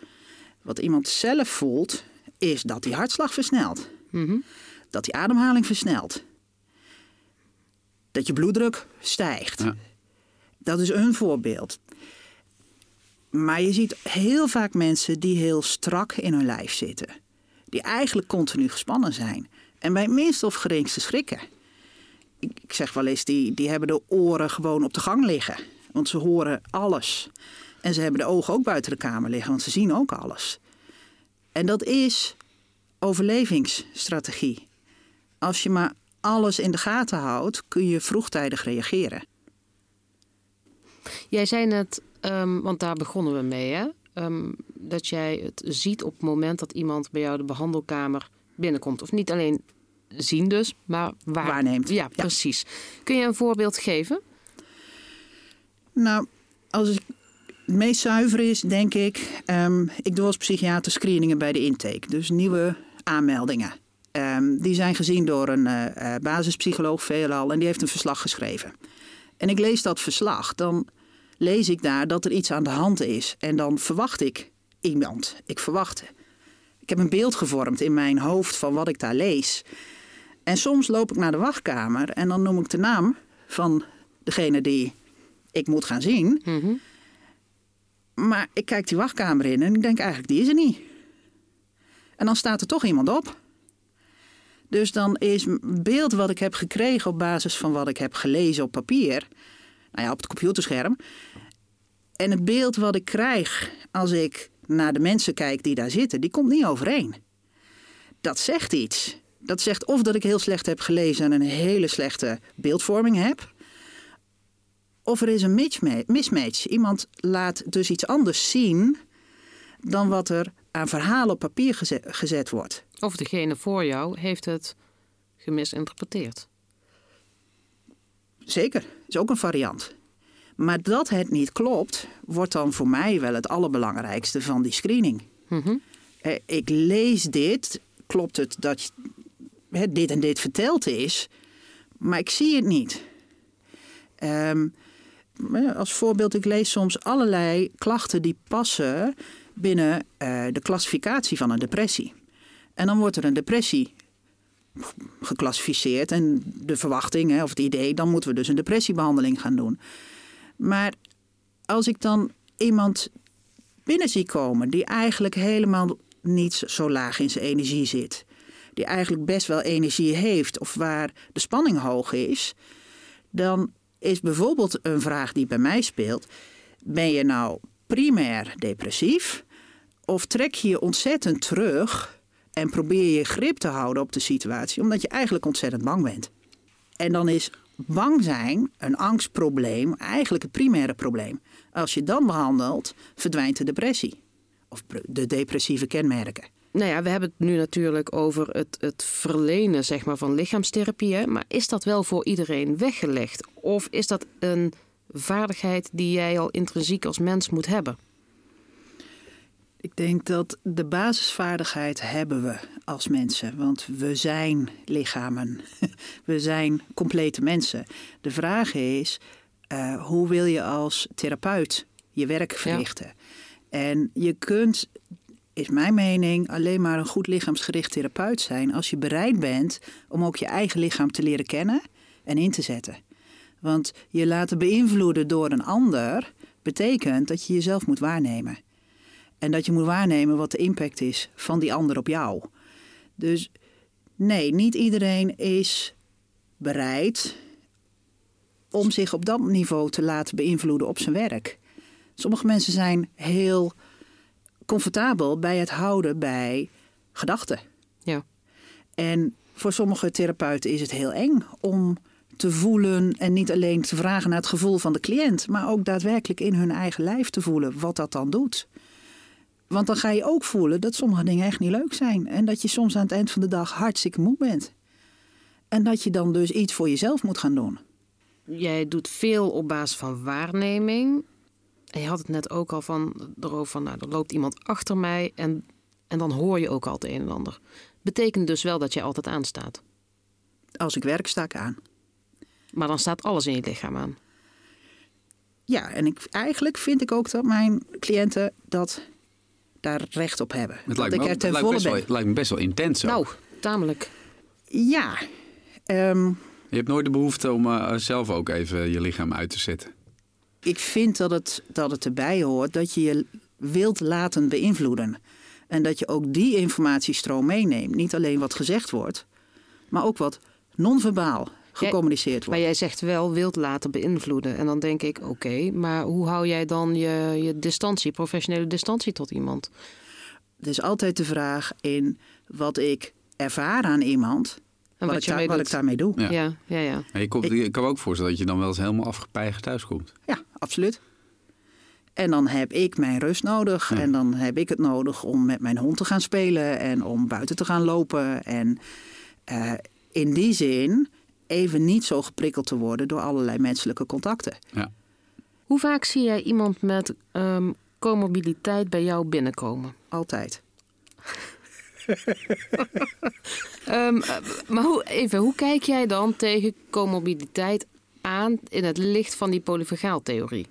Wat 0.62 0.79
iemand 0.79 1.09
zelf 1.09 1.49
voelt, 1.49 2.05
is 2.38 2.62
dat 2.62 2.83
die 2.83 2.95
hartslag 2.95 3.35
versnelt. 3.35 3.88
Mhm. 4.11 4.37
Dat 4.90 5.05
die 5.05 5.14
ademhaling 5.14 5.66
versnelt. 5.66 6.23
Dat 8.12 8.27
je 8.27 8.33
bloeddruk 8.33 8.87
stijgt. 9.01 9.62
Ja. 9.62 9.75
Dat 10.59 10.81
is 10.81 10.90
een 10.90 11.14
voorbeeld. 11.14 11.79
Maar 13.31 13.62
je 13.62 13.73
ziet 13.73 13.96
heel 14.03 14.49
vaak 14.49 14.75
mensen 14.75 15.20
die 15.20 15.38
heel 15.38 15.62
strak 15.62 16.12
in 16.12 16.33
hun 16.33 16.44
lijf 16.44 16.73
zitten. 16.73 17.09
Die 17.64 17.83
eigenlijk 17.83 18.29
continu 18.29 18.68
gespannen 18.68 19.12
zijn. 19.12 19.49
En 19.79 19.92
bij 19.92 20.03
het 20.03 20.11
minste 20.11 20.46
of 20.46 20.55
geringste 20.55 21.01
schrikken. 21.01 21.40
Ik, 22.38 22.61
ik 22.62 22.73
zeg 22.73 22.92
wel 22.92 23.07
eens, 23.07 23.25
die, 23.25 23.55
die 23.55 23.68
hebben 23.68 23.88
de 23.88 24.03
oren 24.09 24.51
gewoon 24.51 24.85
op 24.85 24.94
de 24.94 25.01
gang 25.01 25.25
liggen. 25.25 25.57
Want 25.92 26.09
ze 26.09 26.16
horen 26.16 26.61
alles. 26.70 27.29
En 27.81 27.94
ze 27.94 28.01
hebben 28.01 28.20
de 28.20 28.27
ogen 28.27 28.55
ook 28.55 28.62
buiten 28.62 28.90
de 28.90 28.96
kamer 28.96 29.31
liggen, 29.31 29.51
want 29.51 29.62
ze 29.62 29.70
zien 29.70 29.94
ook 29.94 30.12
alles. 30.12 30.59
En 31.53 31.66
dat 31.66 31.85
is 31.85 32.37
overlevingsstrategie. 32.99 34.68
Als 35.38 35.62
je 35.62 35.70
maar 35.70 35.92
alles 36.20 36.59
in 36.59 36.70
de 36.70 36.78
gaten 36.78 37.18
houdt, 37.18 37.62
kun 37.68 37.87
je 37.88 38.00
vroegtijdig 38.00 38.64
reageren. 38.64 39.24
Jij 41.28 41.46
zei 41.46 41.66
net, 41.66 42.02
ehm, 42.20 42.61
want 42.61 42.80
daar 42.80 42.94
begonnen 42.94 43.35
we 43.37 43.42
mee, 43.42 43.72
hè? 43.72 43.87
Ehm, 44.12 44.52
dat 44.74 45.06
jij 45.09 45.40
het 45.44 45.62
ziet 45.64 46.02
op 46.02 46.12
het 46.12 46.22
moment 46.22 46.59
dat 46.59 46.72
iemand 46.72 47.11
bij 47.11 47.20
jou 47.20 47.37
de 47.37 47.44
behandelkamer 47.44 48.28
binnenkomt. 48.54 49.02
Of 49.02 49.12
niet 49.12 49.30
alleen 49.30 49.62
zien 50.09 50.48
dus, 50.48 50.74
maar 50.85 51.12
waar... 51.24 51.46
Waarneemt. 51.46 51.88
Ja, 51.88 51.94
Ja. 51.94 52.09
precies. 52.09 52.64
Kun 53.04 53.16
je 53.16 53.26
een 53.26 53.35
voorbeeld 53.35 53.78
geven? 53.78 54.20
Nou, 55.92 56.26
als 56.70 56.88
ik 56.88 57.00
het 57.66 57.76
meest 57.76 58.00
zuiver 58.00 58.40
is, 58.40 58.61
denk 58.61 58.94
ik, 58.94 59.40
ehm, 59.44 59.87
ik 60.02 60.16
doe 60.16 60.26
als 60.26 60.37
psychiater 60.37 60.92
screeningen 60.92 61.38
bij 61.38 61.52
de 61.52 61.64
intake. 61.64 62.09
Dus 62.09 62.30
nieuwe 62.30 62.76
aanmeldingen. 63.02 63.72
Ehm, 64.11 64.57
die 64.57 64.75
zijn 64.75 64.94
gezien 64.94 65.25
door 65.25 65.49
een 65.49 65.66
eh, 65.66 66.14
eh, 66.14 66.23
basispsycholoog 66.23 67.03
veelal 67.03 67.53
en 67.53 67.59
die 67.59 67.66
heeft 67.66 67.83
een 67.83 67.88
verslag 67.88 68.20
geschreven. 68.20 68.75
En 69.37 69.49
ik 69.49 69.59
lees 69.59 69.83
dat 69.83 70.01
verslag, 70.01 70.55
dan 70.55 70.87
lees 71.38 71.68
ik 71.68 71.83
daar 71.83 72.07
dat 72.07 72.25
er 72.25 72.33
iets 72.33 72.51
aan 72.51 72.62
de 72.62 72.70
hand 72.70 73.03
is. 73.03 73.37
En 73.38 73.57
dan 73.57 73.79
verwacht 73.79 74.20
ik 74.20 74.51
iemand. 74.81 75.37
Ik 75.46 75.59
verwacht. 75.59 76.05
Ik 76.81 76.88
heb 76.88 76.99
een 76.99 77.09
beeld 77.09 77.35
gevormd 77.35 77.81
in 77.81 77.94
mijn 77.94 78.18
hoofd 78.18 78.57
van 78.57 78.75
wat 78.75 78.88
ik 78.88 78.99
daar 78.99 79.14
lees. 79.14 79.64
En 80.44 80.57
soms 80.57 80.88
loop 80.88 81.11
ik 81.11 81.16
naar 81.16 81.31
de 81.31 81.37
wachtkamer 81.37 82.11
en 82.11 82.29
dan 82.29 82.42
noem 82.42 82.59
ik 82.59 82.68
de 82.68 82.79
naam 82.79 83.16
van 83.46 83.85
degene 84.23 84.61
die 84.61 84.92
ik 85.53 85.66
moet 85.66 85.85
gaan 85.85 86.03
zien. 86.03 86.42
Mhm. 86.44 86.73
Maar 88.14 88.49
ik 88.53 88.64
kijk 88.64 88.88
die 88.88 88.96
wachtkamer 88.96 89.44
in 89.44 89.62
en 89.62 89.75
ik 89.75 89.83
denk 89.83 89.99
eigenlijk, 89.99 90.29
die 90.29 90.40
is 90.40 90.49
er 90.49 90.55
niet. 90.55 90.79
En 92.16 92.27
dan 92.27 92.37
staat 92.37 92.61
er 92.61 92.66
toch 92.66 92.85
iemand 92.85 93.09
op. 93.09 93.37
Dus 94.70 94.92
dan 94.92 95.16
is 95.16 95.46
beeld 95.62 96.12
wat 96.12 96.30
ik 96.30 96.38
heb 96.38 96.54
gekregen 96.54 97.11
op 97.11 97.18
basis 97.18 97.56
van 97.56 97.72
wat 97.72 97.88
ik 97.88 97.96
heb 97.96 98.14
gelezen 98.14 98.64
op 98.64 98.70
papier, 98.70 99.28
nou 99.92 100.06
ja, 100.06 100.12
op 100.12 100.16
het 100.16 100.26
computerscherm. 100.26 100.96
En 102.16 102.30
het 102.30 102.44
beeld 102.44 102.76
wat 102.76 102.94
ik 102.94 103.04
krijg 103.04 103.70
als 103.90 104.11
ik 104.11 104.50
naar 104.66 104.92
de 104.92 104.98
mensen 104.98 105.35
kijk 105.35 105.62
die 105.62 105.74
daar 105.74 105.90
zitten, 105.90 106.20
die 106.20 106.30
komt 106.30 106.48
niet 106.48 106.64
overeen. 106.64 107.14
Dat 108.20 108.38
zegt 108.38 108.72
iets. 108.72 109.18
Dat 109.38 109.61
zegt 109.61 109.87
of 109.87 110.02
dat 110.02 110.14
ik 110.14 110.22
heel 110.22 110.38
slecht 110.38 110.66
heb 110.66 110.80
gelezen 110.80 111.24
en 111.24 111.33
een 111.33 111.48
hele 111.48 111.87
slechte 111.87 112.38
beeldvorming 112.54 113.16
heb. 113.16 113.52
Of 115.02 115.20
er 115.20 115.28
is 115.28 115.42
een 115.42 115.54
misma- 115.54 116.02
mismatch. 116.06 116.66
Iemand 116.66 117.09
laat 117.11 117.72
dus 117.72 117.90
iets 117.90 118.06
anders 118.06 118.50
zien 118.50 118.96
dan 119.80 120.09
wat 120.09 120.28
er 120.28 120.52
aan 120.70 120.88
verhalen 120.88 121.35
op 121.35 121.38
papier 121.38 121.74
geze- 121.74 122.02
gezet 122.06 122.50
wordt. 122.50 122.85
Of 123.01 123.17
degene 123.17 123.57
voor 123.57 123.85
jou 123.85 124.21
heeft 124.21 124.45
het 124.45 124.77
gemisinterpreteerd. 125.37 126.49
Zeker, 128.39 128.85
is 129.09 129.17
ook 129.17 129.31
een 129.31 129.37
variant. 129.37 129.95
Maar 130.57 130.83
dat 130.83 131.09
het 131.09 131.31
niet 131.31 131.53
klopt, 131.53 132.07
wordt 132.25 132.53
dan 132.53 132.73
voor 132.73 132.89
mij 132.89 133.21
wel 133.21 133.35
het 133.35 133.49
allerbelangrijkste 133.49 134.43
van 134.43 134.63
die 134.63 134.73
screening. 134.73 135.23
Mhm. 135.49 135.77
Eh, 136.21 136.39
Ik 136.47 136.69
lees 136.69 137.23
dit, 137.23 137.81
klopt 138.07 138.37
het 138.37 138.57
dat 138.59 138.93
dit 139.91 140.11
en 140.11 140.21
dit 140.21 140.41
verteld 140.41 140.87
is, 140.87 141.29
maar 141.99 142.19
ik 142.19 142.31
zie 142.31 142.57
het 142.57 142.65
niet. 142.65 143.05
Ehm, 144.15 144.69
maar 145.37 145.75
als 145.75 145.93
voorbeeld, 145.93 146.35
ik 146.35 146.45
lees 146.45 146.71
soms 146.71 147.01
allerlei 147.01 147.71
klachten 147.79 148.23
die 148.23 148.37
passen 148.49 149.15
binnen 149.55 150.07
eh, 150.17 150.47
de 150.53 150.61
klassificatie 150.61 151.37
van 151.37 151.51
een 151.51 151.59
depressie. 151.59 152.13
En 152.81 152.87
dan 152.87 152.99
wordt 152.99 153.16
er 153.16 153.25
een 153.25 153.35
depressie 153.35 153.95
geclassificeerd 155.21 156.12
en 156.12 156.43
de 156.45 156.77
verwachting 156.77 157.31
hè, 157.31 157.43
of 157.43 157.49
het 157.49 157.59
idee, 157.59 157.95
dan 157.95 158.11
moeten 158.11 158.31
we 158.31 158.37
dus 158.37 158.49
een 158.49 158.55
depressiebehandeling 158.55 159.40
gaan 159.40 159.57
doen. 159.57 159.81
Maar 160.57 160.95
als 161.64 161.88
ik 161.88 162.01
dan 162.01 162.31
iemand 162.57 163.09
binnen 163.85 164.09
zie 164.09 164.27
komen 164.27 164.71
die 164.71 164.85
eigenlijk 164.85 165.35
helemaal 165.35 165.99
niet 166.23 166.55
zo 166.55 166.90
laag 166.90 167.19
in 167.19 167.31
zijn 167.31 167.45
energie 167.45 167.85
zit, 167.85 168.25
die 168.75 168.85
eigenlijk 168.85 169.25
best 169.25 169.47
wel 169.47 169.61
energie 169.61 170.14
heeft 170.14 170.59
of 170.59 170.75
waar 170.75 171.11
de 171.33 171.40
spanning 171.40 171.79
hoog 171.79 172.12
is, 172.12 172.55
dan 173.31 173.73
is 173.99 174.21
bijvoorbeeld 174.21 174.79
een 174.83 175.01
vraag 175.01 175.33
die 175.33 175.47
bij 175.47 175.59
mij 175.59 175.81
speelt: 175.81 176.27
ben 176.85 177.11
je 177.11 177.25
nou 177.25 177.59
primair 177.87 178.55
depressief 178.57 179.45
of 180.05 180.27
trek 180.27 180.55
je 180.55 180.69
je 180.69 180.81
ontzettend 180.81 181.40
terug 181.40 182.19
en 182.53 182.71
probeer 182.71 183.17
je 183.19 183.25
grip 183.25 183.59
te 183.59 183.69
houden 183.69 184.03
op 184.03 184.13
de 184.13 184.21
situatie 184.21 184.83
omdat 184.83 185.03
je 185.03 185.09
eigenlijk 185.09 185.47
ontzettend 185.47 185.85
bang 185.85 186.03
bent? 186.03 186.31
En 186.97 187.13
dan 187.13 187.29
is 187.29 187.51
bang 187.77 188.23
zijn, 188.23 188.71
een 188.79 188.97
angstprobleem, 188.97 189.95
eigenlijk 189.95 190.43
het 190.43 190.53
primaire 190.53 190.95
probleem. 190.95 191.41
Als 191.73 191.95
je 191.95 192.03
dan 192.03 192.27
behandelt, 192.27 192.95
verdwijnt 193.15 193.57
de 193.57 193.65
depressie. 193.65 194.23
Of 194.69 194.85
de 195.05 195.27
depressieve 195.27 195.87
kenmerken. 195.87 196.45
Nou 196.73 196.91
ja, 196.91 197.03
we 197.03 197.09
hebben 197.09 197.29
het 197.29 197.49
nu 197.49 197.57
natuurlijk 197.57 198.17
over 198.17 198.49
het, 198.49 198.77
het 198.81 199.05
verlenen 199.05 199.85
zeg 199.85 200.05
maar, 200.05 200.17
van 200.17 200.35
lichaamstherapie. 200.35 201.27
Maar 201.27 201.45
is 201.49 201.69
dat 201.69 201.85
wel 201.85 202.05
voor 202.05 202.25
iedereen 202.25 202.79
weggelegd? 202.79 203.47
Of 203.55 203.87
is 203.91 204.07
dat 204.07 204.27
een 204.39 204.73
vaardigheid 205.09 205.89
die 205.93 206.13
jij 206.13 206.39
al 206.39 206.51
intrinsiek 206.51 207.05
als 207.05 207.19
mens 207.19 207.51
moet 207.51 207.67
hebben? 207.67 207.99
Ik 209.83 209.97
denk 209.97 210.25
dat 210.27 210.59
de 210.62 210.85
basisvaardigheid 210.85 212.01
hebben 212.01 212.43
we 212.43 212.57
als 212.85 213.09
mensen. 213.09 213.57
Want 213.57 213.87
we 213.87 214.14
zijn 214.14 214.69
lichamen. 214.85 215.61
We 216.25 216.40
zijn 216.40 216.83
complete 216.95 217.40
mensen. 217.40 217.85
De 218.21 218.31
vraag 218.31 218.75
is, 218.75 219.21
eh, 219.66 220.07
hoe 220.07 220.29
wil 220.29 220.45
je 220.45 220.62
als 220.62 221.09
therapeut 221.14 221.87
je 222.11 222.27
werk 222.27 222.53
verrichten? 222.53 223.12
En 223.71 224.11
je 224.14 224.33
kunt, 224.33 224.88
is 225.53 225.69
mijn 225.69 225.95
mening, 225.95 226.49
alleen 226.49 226.81
maar 226.81 226.99
een 226.99 227.07
goed 227.07 227.27
lichaamsgericht 227.27 227.93
therapeut 227.93 228.40
zijn... 228.40 228.75
als 228.75 228.90
je 228.90 228.97
bereid 228.97 229.40
bent 229.40 229.79
om 230.09 230.25
ook 230.25 230.37
je 230.37 230.47
eigen 230.47 230.81
lichaam 230.81 231.11
te 231.11 231.23
leren 231.23 231.47
kennen 231.47 231.83
en 232.25 232.38
in 232.38 232.51
te 232.51 232.62
zetten. 232.62 232.97
Want 233.61 233.93
je 234.09 234.27
laten 234.27 234.59
beïnvloeden 234.59 235.29
door 235.29 235.51
een 235.51 235.64
ander... 235.64 236.33
betekent 236.62 237.29
dat 237.29 237.47
je 237.47 237.53
jezelf 237.53 237.87
moet 237.87 237.99
waarnemen. 237.99 238.59
En 239.40 239.50
dat 239.50 239.66
je 239.66 239.72
moet 239.72 239.85
waarnemen 239.85 240.37
wat 240.37 240.50
de 240.50 240.59
impact 240.59 241.00
is 241.00 241.31
van 241.35 241.59
die 241.59 241.74
ander 241.74 241.98
op 241.98 242.07
jou. 242.07 242.42
Dus 243.14 243.50
nee, 244.14 244.55
niet 244.55 244.74
iedereen 244.74 245.37
is 245.37 245.94
bereid 246.57 247.37
om 248.70 248.90
zich 248.90 249.12
op 249.12 249.24
dat 249.24 249.40
niveau 249.40 249.90
te 249.90 250.03
laten 250.03 250.37
beïnvloeden 250.37 250.88
op 250.88 250.98
zijn 250.98 251.14
werk. 251.14 251.59
Sommige 252.14 252.46
mensen 252.46 252.72
zijn 252.72 253.09
heel 253.14 253.72
comfortabel 254.66 255.38
bij 255.38 255.57
het 255.57 255.70
houden 255.70 256.18
bij 256.18 256.68
gedachten. 257.12 257.61
Ja. 258.03 258.24
En 258.94 259.37
voor 259.53 259.72
sommige 259.72 260.11
therapeuten 260.11 260.70
is 260.70 260.81
het 260.81 260.90
heel 260.90 261.12
eng 261.12 261.42
om 261.61 261.96
te 262.37 262.50
voelen 262.50 263.12
en 263.18 263.33
niet 263.33 263.53
alleen 263.53 263.83
te 263.83 263.96
vragen 263.96 264.29
naar 264.29 264.38
het 264.38 264.46
gevoel 264.46 264.79
van 264.79 264.92
de 264.92 265.00
cliënt, 265.00 265.48
maar 265.48 265.68
ook 265.68 265.85
daadwerkelijk 265.85 266.40
in 266.40 266.55
hun 266.55 266.70
eigen 266.70 267.05
lijf 267.05 267.31
te 267.31 267.40
voelen 267.40 267.79
wat 267.79 267.96
dat 267.96 268.12
dan 268.12 268.31
doet. 268.31 268.68
Want 269.72 269.87
dan 269.87 269.96
ga 269.96 270.11
je 270.11 270.24
ook 270.24 270.44
voelen 270.44 270.80
dat 270.80 270.94
sommige 270.94 271.24
dingen 271.24 271.46
echt 271.46 271.61
niet 271.61 271.70
leuk 271.70 271.92
zijn. 271.92 272.26
En 272.26 272.44
dat 272.44 272.62
je 272.62 272.68
soms 272.68 272.96
aan 272.96 273.02
het 273.02 273.12
eind 273.12 273.30
van 273.30 273.42
de 273.42 273.48
dag 273.48 273.72
hartstikke 273.72 274.20
moe 274.20 274.37
bent. 274.38 274.72
En 275.68 275.83
dat 275.83 276.02
je 276.02 276.11
dan 276.11 276.33
dus 276.33 276.50
iets 276.50 276.72
voor 276.72 276.88
jezelf 276.88 277.22
moet 277.22 277.38
gaan 277.38 277.54
doen. 277.54 277.78
Jij 278.44 278.88
doet 278.88 279.09
veel 279.09 279.50
op 279.50 279.68
basis 279.68 279.96
van 279.96 280.22
waarneming. 280.22 281.24
En 281.90 282.00
je 282.00 282.09
had 282.09 282.18
het 282.18 282.28
net 282.28 282.50
ook 282.50 282.72
al 282.72 282.83
van, 282.83 283.33
erover 283.40 283.66
van, 283.66 283.83
nou, 283.83 283.96
er 284.00 284.09
loopt 284.09 284.33
iemand 284.33 284.64
achter 284.64 284.96
mij 284.96 285.33
en, 285.35 285.66
en 286.09 286.18
dan 286.18 286.33
hoor 286.33 286.61
je 286.61 286.68
ook 286.68 286.87
al 286.87 286.94
het 286.94 287.04
een 287.04 287.20
en 287.20 287.30
ander. 287.30 287.61
Betekent 288.02 288.46
dus 288.46 288.62
wel 288.62 288.78
dat 288.78 288.92
je 288.92 289.02
altijd 289.02 289.26
aanstaat. 289.26 289.83
Als 290.76 290.96
ik 290.96 291.02
werk, 291.02 291.26
sta 291.26 291.42
ik 291.42 291.56
aan. 291.56 291.76
Maar 292.72 292.88
dan 292.88 292.98
staat 292.98 293.22
alles 293.22 293.46
in 293.46 293.54
je 293.54 293.62
lichaam 293.62 293.96
aan. 293.96 294.18
Ja, 295.64 295.90
en 295.90 296.06
ik, 296.06 296.26
eigenlijk 296.30 296.78
vind 296.78 297.02
ik 297.02 297.12
ook 297.12 297.30
dat 297.30 297.44
mijn 297.44 297.83
cliënten 297.98 298.52
dat 298.64 299.02
daar 299.81 300.01
recht 300.11 300.40
op 300.40 300.53
hebben. 300.53 300.77
Het 300.77 300.87
dat 300.87 300.97
lijkt, 300.97 301.14
ik 301.14 301.21
me, 301.21 301.27
er 301.27 301.33
ook- 301.33 301.38
ten 301.40 301.53
lijkt, 301.53 301.83
wel, 301.83 302.01
lijkt 302.07 302.29
me 302.29 302.33
best 302.35 302.51
wel 302.51 302.59
intens. 302.59 303.05
ook. 303.05 303.11
Nou, 303.11 303.27
tamelijk. 303.61 304.11
Ja, 304.64 305.19
ehm, 305.87 306.27
Je 306.69 306.77
hebt 306.77 306.88
nooit 306.88 307.05
de 307.05 307.11
behoefte 307.11 307.53
om 307.53 307.66
eh, 307.66 307.95
zelf 307.97 308.31
ook 308.31 308.49
even 308.49 308.90
je 308.90 309.01
lichaam 309.01 309.33
uit 309.35 309.51
te 309.51 309.59
zetten. 309.59 309.90
ik 310.62 310.79
vind 310.79 311.16
dat 311.16 311.31
het, 311.31 311.62
dat 311.69 311.90
het 311.90 312.05
erbij 312.05 312.43
hoort 312.43 312.73
dat 312.73 312.95
je 312.95 313.03
je 313.03 313.27
wilt 313.57 314.01
laten 314.01 314.49
beïnvloeden. 314.49 315.19
En 315.69 315.83
dat 315.83 315.99
je 315.99 316.09
ook 316.09 316.33
die 316.33 316.57
informatiestroom 316.57 317.47
meeneemt. 317.47 317.95
Niet 317.95 318.14
alleen 318.14 318.38
wat 318.38 318.55
gezegd 318.55 318.90
wordt, 318.90 319.27
maar 319.88 320.05
ook 320.05 320.19
wat 320.19 320.38
non-verbaal 320.75 321.49
gecommuniceerd 321.72 322.38
Maar 322.40 322.48
wordt. 322.48 322.62
jij 322.62 322.74
zegt 322.74 323.00
wel 323.00 323.33
wilt 323.33 323.56
laten 323.56 323.90
beïnvloeden. 323.90 324.56
En 324.56 324.66
dan 324.66 324.78
denk 324.78 325.02
ik, 325.02 325.18
oké, 325.22 325.70
maar 325.70 326.02
hoe 326.02 326.28
hou 326.28 326.46
jij 326.46 326.64
dan 326.64 326.94
je, 326.94 327.38
je 327.42 327.59
distantie, 327.59 328.12
professionele 328.12 328.66
distantie 328.66 329.12
tot 329.12 329.30
iemand? 329.30 329.70
Het 330.59 330.66
is 330.66 330.83
altijd 330.83 331.16
de 331.16 331.24
vraag 331.24 331.70
in 331.80 332.18
wat 332.46 332.78
ik 332.78 333.12
ervaar 333.37 333.83
aan 333.83 334.00
iemand, 334.00 334.59
En 334.98 335.06
wat, 335.06 335.09
wat, 335.09 335.22
ik, 335.22 335.28
daar- 335.28 335.37
mee 335.37 335.46
wat 335.48 335.61
ik 335.61 335.70
daarmee 335.70 335.96
doe. 335.96 336.12
Ja. 336.16 336.30
Ja, 336.30 336.52
ja, 336.66 336.78
ja. 336.78 337.02
Je 337.20 337.28
komt, 337.28 337.44
Ik- 337.44 337.52
ik 337.52 337.72
kan 337.72 337.83
me 337.83 337.88
ook 337.88 337.98
voorstellen 337.98 338.30
dat 338.33 338.40
je 338.40 338.46
dan 338.46 338.59
wel 338.59 338.68
eens 338.68 338.78
helemaal 338.78 339.06
afgepeigerd 339.06 339.62
thuis 339.62 339.85
komt. 339.87 340.12
Ja, 340.26 340.38
absoluut. 340.59 341.00
En 342.12 342.30
dan 342.30 342.46
heb 342.48 342.72
ik 342.72 342.96
mijn 342.98 343.18
rust 343.18 343.42
nodig. 343.42 343.88
Ja. 343.90 344.00
En 344.00 344.12
dan 344.12 344.35
heb 344.35 344.59
ik 344.59 344.68
het 344.68 344.78
nodig 344.78 345.24
om 345.24 345.44
met 345.46 345.61
mijn 345.61 345.78
hond 345.78 345.96
te 345.96 346.04
gaan 346.04 346.20
spelen 346.20 346.78
en 346.78 347.04
om 347.04 347.28
buiten 347.28 347.56
te 347.56 347.64
gaan 347.64 347.83
lopen. 347.83 348.42
En 348.42 348.78
eh, 349.44 349.72
in 350.12 350.35
die 350.35 350.52
zin 350.52 351.09
even 351.51 351.85
niet 351.85 352.05
zo 352.05 352.23
geprikkeld 352.23 352.67
te 352.67 352.77
worden 352.77 353.09
door 353.09 353.21
allerlei 353.21 353.59
menselijke 353.59 354.07
contacten. 354.07 354.59
Ja. 354.73 354.91
Hoe 355.67 355.79
vaak 355.79 356.05
zie 356.05 356.23
jij 356.23 356.43
iemand 356.43 356.83
met 356.83 357.15
ehm, 357.33 357.73
comorbiditeit 357.99 358.91
bij 358.91 359.05
jou 359.05 359.25
binnenkomen? 359.25 359.95
Altijd. 360.09 360.63
Ehm, 363.85 364.17
eh, 364.17 364.37
maar 364.69 364.85
hoe, 364.85 365.05
even, 365.05 365.39
hoe 365.39 365.55
kijk 365.55 365.83
jij 365.83 366.07
dan 366.07 366.37
tegen 366.37 366.75
comorbiditeit 366.91 367.87
aan 368.21 368.59
in 368.69 368.85
het 368.85 368.99
licht 368.99 369.35
van 369.35 369.51
die 369.51 369.61
polyvagaaltheorie? 369.61 370.67